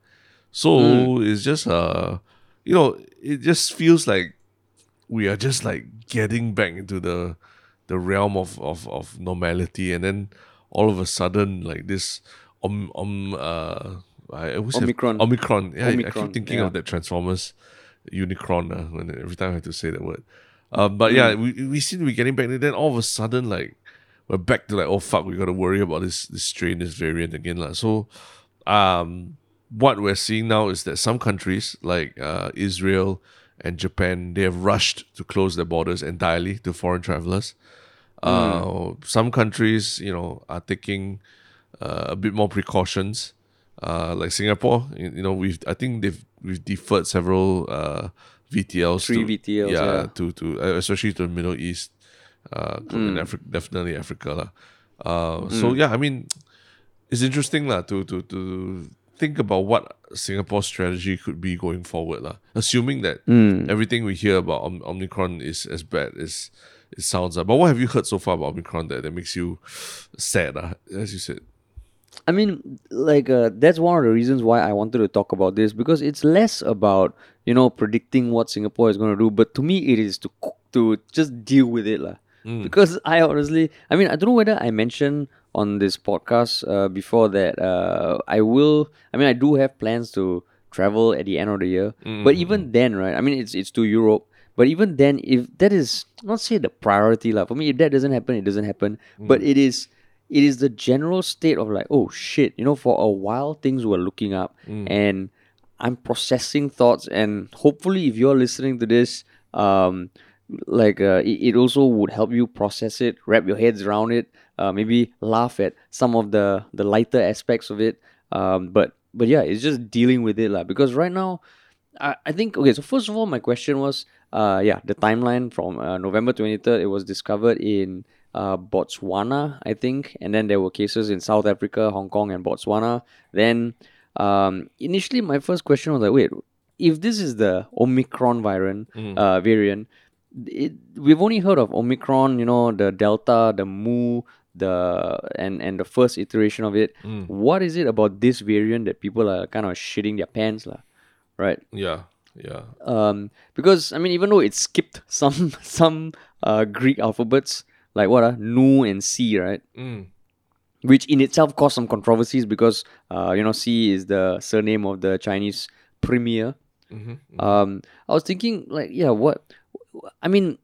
So 0.51 1.19
Hmm. 1.19 1.23
it's 1.27 1.43
just, 1.43 1.67
uh, 1.67 2.19
you 2.63 2.73
know, 2.73 2.95
it 3.21 3.41
just 3.41 3.73
feels 3.73 4.07
like 4.07 4.35
we 5.09 5.27
are 5.27 5.35
just 5.35 5.65
like 5.65 6.07
getting 6.07 6.53
back 6.53 6.71
into 6.71 7.01
the 7.01 7.35
the 7.87 7.99
realm 7.99 8.37
of 8.37 8.57
of, 8.61 8.87
of 8.87 9.19
normality, 9.19 9.91
and 9.91 10.05
then 10.05 10.29
all 10.71 10.89
of 10.89 10.99
a 10.99 11.05
sudden, 11.05 11.67
like 11.67 11.87
this, 11.87 12.21
um, 12.63 12.91
um, 12.95 13.35
uh, 13.37 13.99
I 14.31 14.55
always 14.55 14.75
have- 14.75 14.83
Omicron. 14.83 15.21
Omicron. 15.21 15.73
Yeah, 15.75 15.87
I- 15.87 15.91
I 15.91 16.11
keep 16.11 16.33
thinking 16.33 16.59
yeah. 16.59 16.65
of 16.65 16.73
that 16.73 16.85
Transformers 16.85 17.53
Unicron 18.11 18.71
uh, 18.71 18.83
when 18.95 19.09
every 19.11 19.35
time 19.35 19.51
I 19.51 19.53
have 19.55 19.63
to 19.63 19.73
say 19.73 19.89
that 19.89 20.03
word. 20.03 20.23
Um, 20.71 20.97
but 20.97 21.13
yeah, 21.13 21.35
we 21.35 21.53
we 21.67 21.79
seem 21.79 21.99
to 21.99 22.05
be 22.05 22.13
getting 22.13 22.35
back. 22.35 22.45
And 22.47 22.59
then 22.59 22.73
all 22.73 22.91
of 22.91 22.97
a 22.97 23.03
sudden, 23.03 23.49
like 23.49 23.75
we're 24.27 24.37
back 24.37 24.67
to 24.67 24.75
like, 24.75 24.87
oh 24.87 24.99
fuck, 24.99 25.25
we 25.25 25.35
got 25.37 25.45
to 25.45 25.53
worry 25.53 25.79
about 25.79 26.01
this 26.01 26.25
this 26.27 26.43
strain, 26.43 26.79
this 26.79 26.95
variant 26.95 27.33
again, 27.33 27.57
lah. 27.57 27.73
So, 27.73 28.07
um, 28.65 29.37
what 29.69 29.99
we're 29.99 30.15
seeing 30.15 30.47
now 30.47 30.69
is 30.69 30.83
that 30.83 30.97
some 30.97 31.19
countries 31.19 31.75
like 31.81 32.19
uh, 32.19 32.51
Israel 32.55 33.21
and 33.61 33.77
Japan 33.77 34.33
they 34.33 34.41
have 34.41 34.63
rushed 34.63 35.05
to 35.15 35.23
close 35.23 35.55
their 35.55 35.65
borders 35.65 36.03
entirely 36.03 36.57
to 36.59 36.73
foreign 36.73 37.01
travelers. 37.01 37.55
Uh, 38.23 38.93
some 39.03 39.29
countries, 39.29 39.99
you 39.99 40.11
know, 40.11 40.43
are 40.49 40.61
taking 40.61 41.19
uh, 41.79 42.05
a 42.09 42.15
bit 42.15 42.33
more 42.33 42.49
precautions. 42.49 43.34
Uh, 43.83 44.15
like 44.15 44.31
Singapore, 44.31 44.87
you, 44.95 45.21
know, 45.21 45.33
we've 45.33 45.59
I 45.67 45.73
think 45.73 46.01
they've 46.01 46.23
we've 46.41 46.63
deferred 46.63 47.07
several 47.07 47.67
uh, 47.67 48.07
VTLs, 48.51 49.05
Three 49.05 49.25
to, 49.25 49.37
VTLs, 49.37 49.71
yeah, 49.71 49.85
yeah. 49.85 50.05
to 50.15 50.31
to 50.31 50.45
uh, 50.61 50.77
especially 50.79 51.11
to 51.13 51.27
the 51.27 51.33
Middle 51.33 51.55
East, 51.59 51.91
uh, 52.55 52.79
and 52.95 53.17
Afri- 53.19 53.43
definitely 53.49 53.95
Africa, 53.99 54.29
lah. 54.31 54.49
Uh, 55.03 55.49
So 55.51 55.73
yeah, 55.75 55.91
I 55.91 55.97
mean, 55.99 56.27
it's 57.11 57.21
interesting 57.21 57.67
lah 57.67 57.81
to 57.91 58.07
to 58.07 58.23
to 58.31 58.39
think 59.19 59.39
about 59.39 59.67
what 59.67 59.95
Singapore's 60.15 60.67
strategy 60.67 61.17
could 61.19 61.39
be 61.43 61.55
going 61.59 61.83
forward 61.83 62.23
lah. 62.23 62.39
Assuming 62.55 63.03
that 63.03 63.27
everything 63.67 64.07
we 64.07 64.15
hear 64.15 64.37
about 64.39 64.63
Om- 64.63 64.83
Omicron 64.87 65.43
is 65.43 65.65
as 65.67 65.83
bad 65.83 66.15
as 66.15 66.47
it 66.95 67.03
sounds. 67.03 67.35
lah. 67.35 67.43
But 67.43 67.59
what 67.59 67.67
have 67.75 67.79
you 67.79 67.87
heard 67.91 68.07
so 68.07 68.19
far 68.19 68.35
about 68.39 68.55
Omicron 68.55 68.87
that, 68.87 69.03
that 69.03 69.11
makes 69.11 69.35
you 69.35 69.59
sad? 70.15 70.55
lah, 70.55 70.79
as 70.95 71.11
you 71.11 71.19
said. 71.19 71.43
I 72.27 72.31
mean, 72.31 72.79
like 72.89 73.29
uh, 73.29 73.49
that's 73.53 73.79
one 73.79 73.97
of 73.97 74.03
the 74.03 74.09
reasons 74.11 74.41
why 74.43 74.61
I 74.61 74.73
wanted 74.73 74.99
to 74.99 75.07
talk 75.07 75.31
about 75.31 75.55
this 75.55 75.73
because 75.73 76.01
it's 76.01 76.23
less 76.23 76.61
about 76.61 77.15
you 77.45 77.53
know 77.53 77.69
predicting 77.69 78.31
what 78.31 78.49
Singapore 78.49 78.89
is 78.89 78.97
going 78.97 79.11
to 79.11 79.17
do, 79.17 79.29
but 79.31 79.53
to 79.55 79.61
me 79.63 79.93
it 79.93 79.99
is 79.99 80.17
to 80.19 80.29
to 80.73 80.97
just 81.11 81.43
deal 81.45 81.67
with 81.67 81.87
it, 81.87 81.99
lah. 81.99 82.15
Because 82.61 82.99
I 83.05 83.21
honestly, 83.21 83.71
I 83.89 83.95
mean, 83.95 84.07
I 84.07 84.15
don't 84.15 84.29
know 84.29 84.37
whether 84.37 84.57
I 84.61 84.69
mentioned 84.69 85.27
on 85.55 85.79
this 85.79 85.97
podcast 85.97 86.61
uh, 86.67 86.87
before 86.89 87.29
that 87.29 87.57
uh, 87.57 88.19
I 88.27 88.41
will. 88.41 88.91
I 89.13 89.17
mean, 89.17 89.25
I 89.27 89.33
do 89.33 89.55
have 89.55 89.79
plans 89.79 90.11
to 90.13 90.43
travel 90.69 91.13
at 91.13 91.25
the 91.25 91.39
end 91.39 91.49
of 91.49 91.59
the 91.61 91.67
year, 91.67 91.93
but 92.23 92.35
even 92.35 92.71
then, 92.71 92.93
right? 92.95 93.15
I 93.15 93.21
mean, 93.21 93.39
it's 93.39 93.55
it's 93.55 93.71
to 93.79 93.83
Europe. 93.83 94.29
But 94.55 94.67
even 94.71 94.95
then, 94.95 95.19
if 95.23 95.47
that 95.57 95.73
is 95.73 96.05
not 96.23 96.39
say 96.39 96.57
the 96.57 96.69
priority, 96.69 97.33
lah. 97.35 97.43
For 97.43 97.55
me, 97.55 97.67
if 97.73 97.77
that 97.83 97.91
doesn't 97.91 98.13
happen, 98.13 98.35
it 98.39 98.45
doesn't 98.47 98.63
happen. 98.63 98.99
But 99.19 99.43
it 99.43 99.57
is 99.59 99.87
it 100.29 100.43
is 100.43 100.57
the 100.57 100.69
general 100.69 101.21
state 101.21 101.57
of 101.57 101.69
like, 101.69 101.87
oh 101.89 102.09
shit, 102.09 102.53
you 102.57 102.65
know, 102.65 102.75
for 102.75 102.99
a 102.99 103.07
while 103.09 103.53
things 103.53 103.85
were 103.85 103.97
looking 103.97 104.33
up 104.33 104.55
and 104.87 105.29
I'm 105.79 105.97
processing 105.97 106.69
thoughts 106.69 107.07
and 107.07 107.49
hopefully 107.53 108.07
if 108.07 108.15
you're 108.17 108.35
listening 108.35 108.79
to 108.79 108.85
this, 108.85 109.23
um, 109.53 110.09
like 110.67 111.01
uh, 111.01 111.21
it, 111.25 111.53
it 111.53 111.55
also 111.55 111.85
would 111.85 112.11
help 112.11 112.31
you 112.31 112.47
process 112.47 113.01
it, 113.01 113.17
wrap 113.25 113.47
your 113.47 113.57
heads 113.57 113.83
around 113.83 114.11
it, 114.11 114.29
uh, 114.57 114.71
maybe 114.71 115.13
laugh 115.21 115.59
at 115.59 115.73
some 115.89 116.15
of 116.15 116.31
the 116.31 116.65
the 116.73 116.83
lighter 116.83 117.21
aspects 117.21 117.69
of 117.69 117.81
it. 117.81 117.99
Um, 118.31 118.69
but 118.69 118.95
but 119.13 119.27
yeah, 119.27 119.41
it's 119.41 119.61
just 119.61 119.89
dealing 119.89 120.23
with 120.23 120.39
it 120.39 120.49
lah. 120.49 120.63
Because 120.63 120.93
right 120.93 121.11
now, 121.11 121.41
I, 121.99 122.15
I 122.25 122.31
think 122.31 122.57
okay. 122.57 122.73
So 122.73 122.81
first 122.81 123.09
of 123.09 123.15
all, 123.15 123.25
my 123.25 123.39
question 123.39 123.79
was, 123.79 124.05
uh, 124.33 124.61
yeah, 124.63 124.79
the 124.83 124.95
timeline 124.95 125.51
from 125.51 125.79
uh, 125.79 125.97
November 125.97 126.33
twenty 126.33 126.57
third. 126.57 126.81
It 126.81 126.87
was 126.87 127.03
discovered 127.03 127.57
in 127.59 128.05
uh, 128.35 128.57
Botswana, 128.57 129.59
I 129.65 129.73
think, 129.73 130.17
and 130.19 130.33
then 130.35 130.47
there 130.47 130.59
were 130.59 130.69
cases 130.69 131.09
in 131.09 131.21
South 131.21 131.45
Africa, 131.47 131.89
Hong 131.89 132.09
Kong, 132.09 132.31
and 132.31 132.43
Botswana. 132.43 133.01
Then 133.31 133.73
um, 134.17 134.69
initially, 134.77 135.21
my 135.21 135.39
first 135.39 135.63
question 135.63 135.93
was 135.93 136.01
like, 136.01 136.11
wait, 136.11 136.31
if 136.77 136.99
this 136.99 137.19
is 137.19 137.37
the 137.37 137.65
Omicron 137.79 138.43
variant, 138.43 138.89
uh, 139.17 139.39
variant, 139.39 139.87
it, 140.47 140.73
we've 140.97 141.21
only 141.21 141.39
heard 141.39 141.57
of 141.57 141.73
Omicron, 141.73 142.37
you 142.37 142.45
know, 142.45 142.71
the 142.73 142.91
Delta, 142.91 143.53
the 143.55 143.65
Mu, 143.65 144.21
the 144.53 145.19
and 145.35 145.61
and 145.61 145.79
the 145.79 145.85
first 145.85 146.17
iteration 146.17 146.65
of 146.65 146.75
it. 146.75 146.93
What 147.27 147.63
is 147.63 147.77
it 147.77 147.87
about 147.87 148.19
this 148.19 148.41
variant 148.41 148.85
that 148.85 148.99
people 148.99 149.29
are 149.29 149.47
kind 149.47 149.65
of 149.65 149.73
shitting 149.73 150.17
their 150.17 150.27
pants, 150.27 150.65
lah? 150.65 150.83
Right? 151.37 151.59
Yeah, 151.71 152.03
yeah. 152.35 152.63
um, 152.83 153.31
because 153.53 153.93
I 153.93 153.97
mean, 153.97 154.11
even 154.11 154.29
though 154.29 154.39
it 154.39 154.53
skipped 154.53 155.01
some 155.07 155.51
some 155.61 156.11
uh, 156.43 156.65
Greek 156.65 156.99
alphabets 156.99 157.63
like 157.95 158.09
what 158.09 158.23
uh, 158.23 158.35
Nu 158.37 158.83
and 158.83 159.03
Xi, 159.03 159.39
right? 159.39 159.61
Mm. 159.77 160.07
Which 160.83 161.05
in 161.05 161.21
itself 161.21 161.55
caused 161.55 161.75
some 161.75 161.87
controversies 161.87 162.45
because 162.45 162.83
uh, 163.09 163.31
you 163.31 163.43
know 163.43 163.53
Xi 163.53 163.93
is 163.93 164.05
the 164.05 164.39
surname 164.39 164.85
of 164.85 165.01
the 165.01 165.17
Chinese 165.17 165.67
premier. 166.01 166.53
Um, 167.39 167.81
I 168.07 168.13
was 168.13 168.23
thinking 168.23 168.65
like, 168.67 168.89
yeah, 168.91 169.09
what? 169.09 169.43
I 170.21 170.27
mean, 170.27 170.59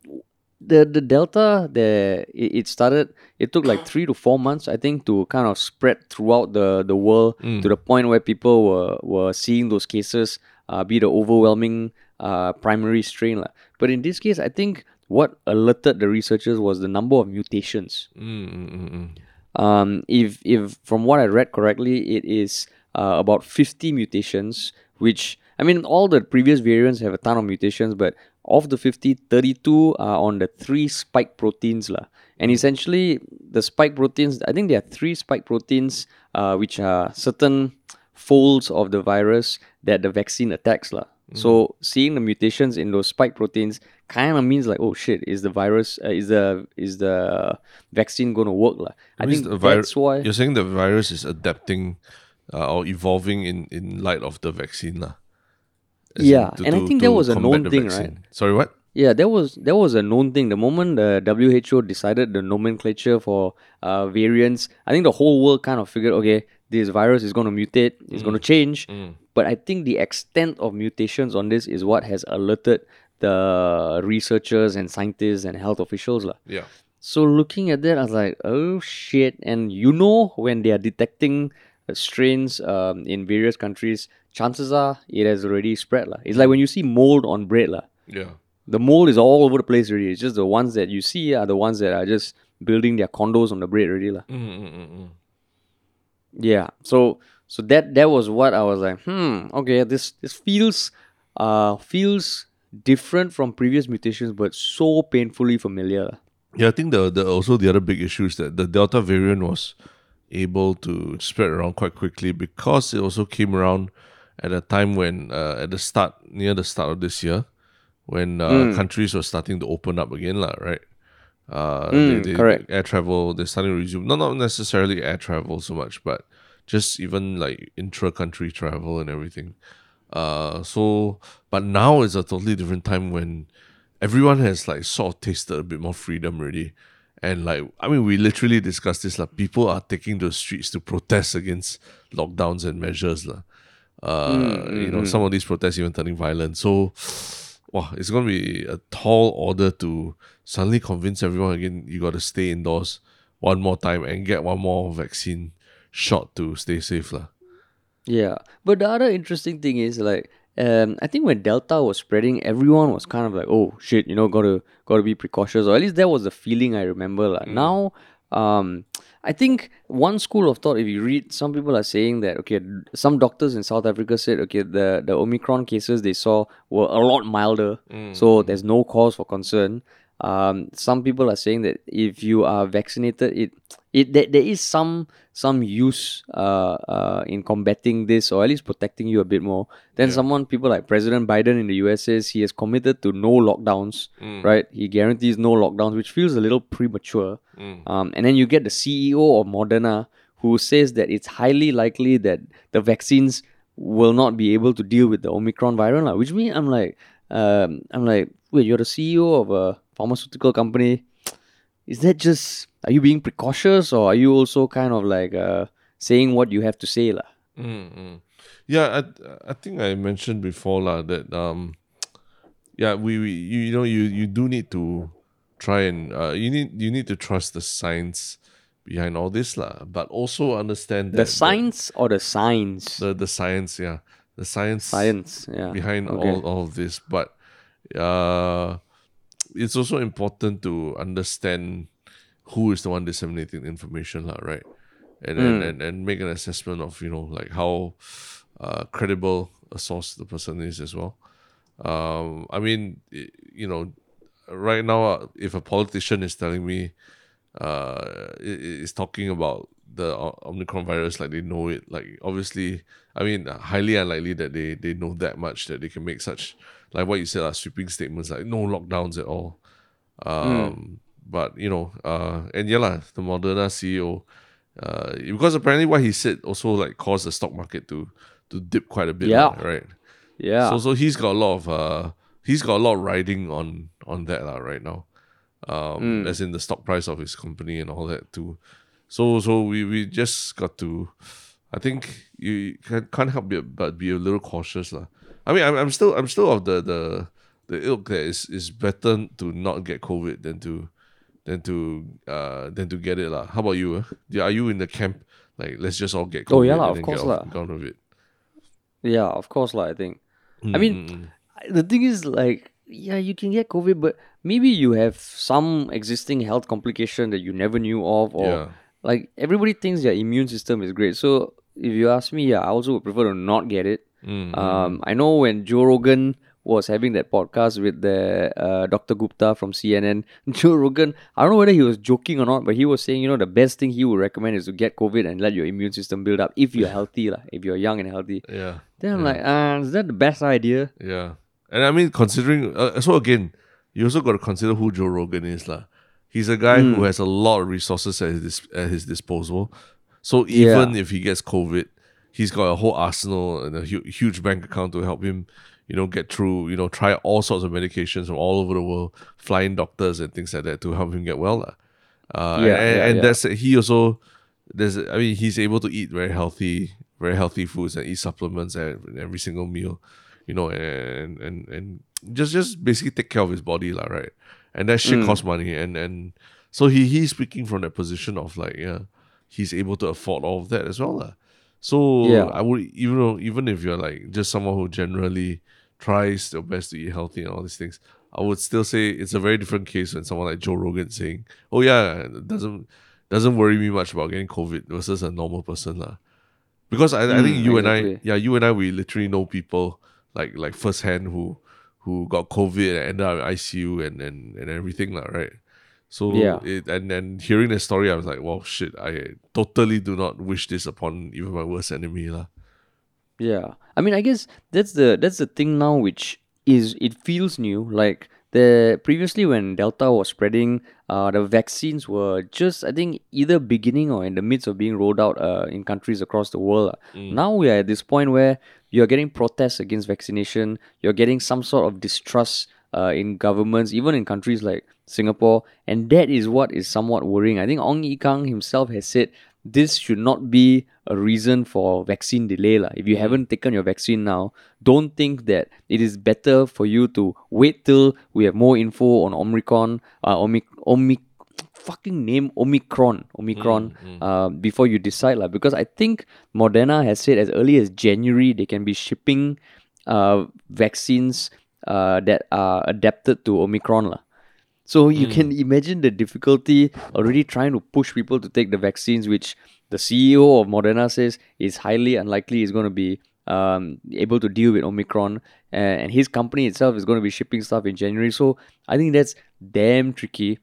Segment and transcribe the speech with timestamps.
[0.60, 3.14] the the Delta, the it, started.
[3.40, 6.84] It took like three to four months, I think, to kind of spread throughout the
[6.86, 10.38] the world to the point where people were were seeing those cases
[10.70, 13.44] uh, be the overwhelming uh, primary strain.
[13.80, 18.08] But in this case, I think what alerted the researchers was the number of mutations.
[18.18, 19.62] Mm, mm, mm, mm.
[19.62, 25.38] Um, if if from what I read correctly, it is uh, about 50 mutations, which
[25.60, 28.16] I mean, all the previous variants have a ton of mutations, but
[28.46, 31.90] of the 50, 32 are on the three spike proteins.
[31.90, 32.06] lah.
[32.40, 37.14] And essentially, the spike proteins, I think there are three spike proteins, uh, which are
[37.14, 37.74] certain
[38.16, 40.92] folds of the virus that the vaccine attacks.
[40.92, 41.06] lah.
[41.34, 43.80] So seeing the mutations in those spike proteins
[44.12, 47.16] kind of means like, oh shit, is the virus, uh, is the is the
[47.96, 48.78] vaccine going to work?
[48.86, 48.94] lah?
[49.20, 50.20] I think the vir- that's why.
[50.26, 51.96] you're saying the virus is adapting
[52.54, 55.00] uh, or evolving in, in light of the vaccine.
[56.20, 58.28] As in Yeah, to- and I think to that was a known thing, vaccine.
[58.36, 58.76] Sorry, what?
[58.94, 60.50] Yeah, that was that was a known thing.
[60.52, 65.64] The moment the WHO decided the nomenclature for uh, variants, I think the whole world
[65.64, 68.88] kind of figured, okay, this virus is going to mutate, it's going to change.
[69.34, 72.82] But I think the extent of mutations on this is what has alerted
[73.22, 76.26] the researchers and scientists and health officials.
[76.26, 76.36] lah.
[76.46, 76.66] Yeah.
[77.00, 79.40] So looking at that, I was like, oh shit!
[79.42, 81.52] And you know when they are detecting
[81.90, 86.08] uh, strains um, in various countries, chances are it has already spread.
[86.10, 86.20] lah.
[86.26, 87.70] It's like when you see mold on bread.
[87.70, 88.38] lah Yeah.
[88.68, 90.12] the mold is all over the place already.
[90.14, 93.10] It's just the ones that you see are the ones that are just building their
[93.10, 94.12] condos on the bread already.
[94.14, 94.22] lah.
[94.30, 95.10] Mm, mm, mm, mm.
[96.38, 96.70] Yeah.
[96.84, 100.92] So so that that was what I was like, hmm, okay, this this feels
[101.36, 102.46] uh feels
[102.84, 106.18] different from previous mutations, but so painfully familiar.
[106.56, 109.44] Yeah, I think the, the also the other big issue is that the Delta variant
[109.44, 109.76] was
[110.32, 113.92] able to spread around quite quickly because it also came around
[114.40, 117.46] at a time when uh, at the start near the start of this year
[118.06, 120.82] when uh, countries were starting to open up again, lah, right?
[121.50, 122.66] Uh, Mm, they, they, correct.
[122.70, 124.06] Air travel, they're starting to resume.
[124.06, 126.26] Not not necessarily air travel so much, but
[126.66, 129.56] just even like intra-country travel and everything.
[130.12, 133.48] Uh, so but now is a totally different time when
[134.02, 136.74] everyone has like sort of tasted a bit more freedom already.
[137.24, 140.70] And like I mean we literally discussed this like people are taking to the streets
[140.72, 141.80] to protest against
[142.14, 143.26] lockdowns and measures.
[143.26, 143.44] lah.
[144.02, 146.58] Uh you know, some of these protests even turning violent.
[146.58, 146.94] So
[147.72, 152.52] wow, it's gonna be a tall order to suddenly convince everyone again you gotta stay
[152.52, 153.00] indoors
[153.40, 155.52] one more time and get one more vaccine
[155.92, 157.14] shot to stay safe.
[157.14, 157.28] lah.
[158.06, 158.36] Yeah.
[158.66, 162.92] But the other interesting thing is like um, I think when Delta was spreading, everyone
[162.92, 165.96] was kind of like, "Oh shit, you know, gotta gotta be precautious." Or at least
[165.96, 167.30] that was the feeling I remember.
[167.30, 167.94] Like now,
[168.32, 168.84] um,
[169.24, 172.60] I think one school of thought, if you read, some people are saying that okay,
[172.94, 177.00] some doctors in South Africa said okay, the the Omicron cases they saw were a
[177.00, 177.80] lot milder,
[178.14, 179.84] so there's no cause for concern.
[180.22, 183.52] Um, some people are saying that if you are vaccinated, it
[183.94, 188.64] it there, there is some some use uh, uh, in combating this or at least
[188.66, 189.68] protecting you a bit more.
[189.96, 193.32] Then someone people like President Biden in the US says he has committed to no
[193.32, 194.10] lockdowns,
[194.44, 194.66] right?
[194.72, 197.40] He guarantees no lockdowns, which feels a little premature.
[197.88, 202.18] Um, and then you get the CEO of Moderna who says that it's highly likely
[202.18, 202.40] that
[202.72, 203.44] the vaccines
[203.78, 206.98] will not be able to deal with the Omicron variant, which means I'm like,
[207.32, 211.04] um, I'm like, wait, you're the CEO of a pharmaceutical company.
[211.88, 215.66] Is that just are you being precautious or are you also kind of like uh,
[215.98, 217.26] saying what you have to say, lah?
[217.58, 218.22] Mm-mm.
[218.68, 221.74] Yeah, I I think I mentioned before lah that um,
[222.78, 225.10] yeah, we, we you, you know you you do need to
[225.60, 228.38] try and uh, you need you need to trust the science
[228.84, 232.98] behind all this lah, but also understand that The science or the signs?
[232.98, 234.00] the the science, yeah,
[234.42, 235.70] the science Science, yeah.
[235.70, 236.18] behind Okay.
[236.18, 236.98] all, all of this.
[236.98, 237.38] But
[237.94, 238.82] uh,
[239.54, 241.88] it's also important to understand
[242.58, 244.66] who is the one disseminating information, lah, right?
[245.22, 245.46] And, Hmm.
[245.46, 247.94] and, and and make an assessment of you know like how
[248.58, 251.14] uh, credible a source the person is as well.
[251.78, 253.02] Um, I mean,
[253.54, 253.94] you know,
[254.50, 256.98] right now, uh, if a politician is telling me,
[257.62, 262.84] uh, is talking about the O- Omicron virus like they know it, like obviously,
[263.16, 266.56] I mean, highly unlikely that they they know that much that they can make such
[266.94, 269.60] like what you said, uh, sweeping statements like no lockdowns at all.
[270.26, 274.24] Um, but you know, uh, and yeah, the Moderna CEO,
[274.82, 278.10] uh, because apparently what he said also like caused the stock market to
[278.50, 279.56] to dip quite a bit, Yeah.
[279.62, 279.86] right?
[280.38, 280.70] Yeah.
[280.70, 282.12] So so he's got a lot of uh
[282.46, 285.06] he's got a lot riding on on that lah right now.
[285.68, 288.58] Um as in the stock price of his company and all that too.
[289.12, 291.12] So so we we just got to
[291.76, 295.12] I think you can, can't help but, be a little cautious lah.
[295.44, 297.02] I mean I'm, I'm still I'm still of the the
[297.68, 300.88] the ilk that is is better to not get COVID than to
[301.44, 303.52] than to uh than to get it lah.
[303.52, 304.00] How about you?
[304.00, 304.08] Uh?
[304.32, 305.28] Yeah, Are you in the camp
[305.60, 307.28] like let's just all get COVID Oh, yeah lah, and of then get course off,
[307.28, 307.44] lah.
[307.52, 307.98] get on it?
[309.04, 310.24] Yeah, of course, like I think.
[310.62, 311.32] I mean,
[311.70, 316.42] the thing is, like, yeah, you can get COVID, but maybe you have some existing
[316.42, 318.68] health complication that you never knew of, or Yeah.
[319.04, 321.16] Like everybody thinks their immune system is great.
[321.18, 324.06] So if you ask me, yeah, I also would prefer to not get it.
[324.26, 329.16] Mm, Um, I know when Joe Rogan was having that podcast with the uh, Dr.
[329.16, 332.76] Gupta from CNN, Joe Rogan, I don't know whether he was joking or not, but
[332.76, 335.26] he was saying, you know, the best thing he would recommend is to get COVID
[335.26, 338.08] and let your immune system build up if you're healthy, lah, if you're young and
[338.08, 338.44] healthy.
[338.48, 338.86] Yeah.
[339.00, 340.92] Then I'm like, uh, is that the best idea?
[341.02, 341.42] Yeah,
[341.72, 343.56] and I mean, considering uh, so again,
[343.98, 345.86] you also got to consider who Joe Rogan is, lah.
[346.32, 346.94] He's a guy Hmm.
[346.96, 349.72] who has a lot of resources at his at his disposal.
[350.22, 351.86] So even if he gets COVID,
[352.32, 355.46] he's got a whole arsenal and a hu- huge bank account to help him,
[355.88, 358.82] you know, get through, you know, try all sorts of medications from all over the
[358.82, 361.64] world, flying doctors and things like that to help him get well.
[362.34, 363.22] Uh, Yeah, and, yeah, and yeah.
[363.24, 364.20] that's he also
[364.74, 368.76] there's I mean he's able to eat very healthy, very healthy foods and eat supplements
[368.78, 370.00] at every single meal,
[370.48, 374.32] you know, and and and just just basically take care of his body, lah, right?
[374.74, 375.22] And that Mm.
[375.22, 376.34] shit costs money, and and
[376.72, 379.00] so he he's speaking from that position of like yeah,
[379.48, 381.34] he's able to afford all of that as well, lah.
[381.80, 382.46] So Yeah.
[382.54, 385.62] I would even though even if you're like just someone who generally
[386.00, 388.00] tries their best to eat healthy and all these things,
[388.34, 391.46] I would still say it's a very different case when someone like Joe Rogan saying,
[391.72, 392.88] "Oh yeah, it doesn't
[393.30, 396.18] doesn't worry me much about getting COVID versus a normal person lah."
[396.90, 399.46] Because I, I think Mm, you and I, yeah, you and I, we literally know
[399.46, 400.00] people
[400.34, 401.58] like like firsthand who
[402.00, 405.54] who got COVID and ended up in ICU and and, and everything lah, right?
[406.10, 406.60] So Yeah.
[406.64, 408.92] it, and then hearing the story, I was like, "Wow, shit!
[409.00, 412.48] I totally do not wish this upon even my worst enemy lah."
[413.40, 417.58] Yeah, I mean, I guess that's the that's the thing now, which is it feels
[417.58, 417.82] new.
[417.88, 423.60] Like the previously when Delta was spreading, uh, the vaccines were just I think either
[423.60, 426.96] beginning or in the midst of being rolled out uh, in countries across the world.
[427.14, 427.20] uh.
[427.34, 430.80] Now we are at this point where you're getting protests against vaccination.
[431.02, 436.10] You're getting some sort of distrust uh, in governments, even in countries like Singapore, and
[436.10, 437.58] that is what is somewhat worrying.
[437.60, 439.32] I think Ong Ye Kung himself has said
[439.64, 442.80] this should not be a reason for vaccine delay.
[442.80, 442.90] lah.
[442.98, 447.08] If you haven't taken your vaccine now, don't think that it is better for you
[447.14, 451.22] to wait till we have more info on Omicron, uh, Omic, Omic,
[451.74, 455.38] fucking name Omicron, Omicron, Uh, before you decide.
[455.38, 455.48] lah.
[455.50, 459.58] Because I think Moderna has said as early as January they can be shipping
[460.10, 461.50] uh, vaccines
[461.88, 464.10] uh, that are adapted to Omicron.
[464.10, 464.22] lah.
[464.86, 469.28] So you can imagine the difficulty already trying to push people to take the vaccines,
[469.28, 469.56] which
[469.90, 474.50] the CEO of Moderna says is highly unlikely is going to be um, able to
[474.50, 475.42] deal with Omicron,
[475.72, 478.32] and, and his company itself is going to be shipping stuff in January.
[478.32, 479.36] So I think that's
[479.72, 480.60] damn tricky.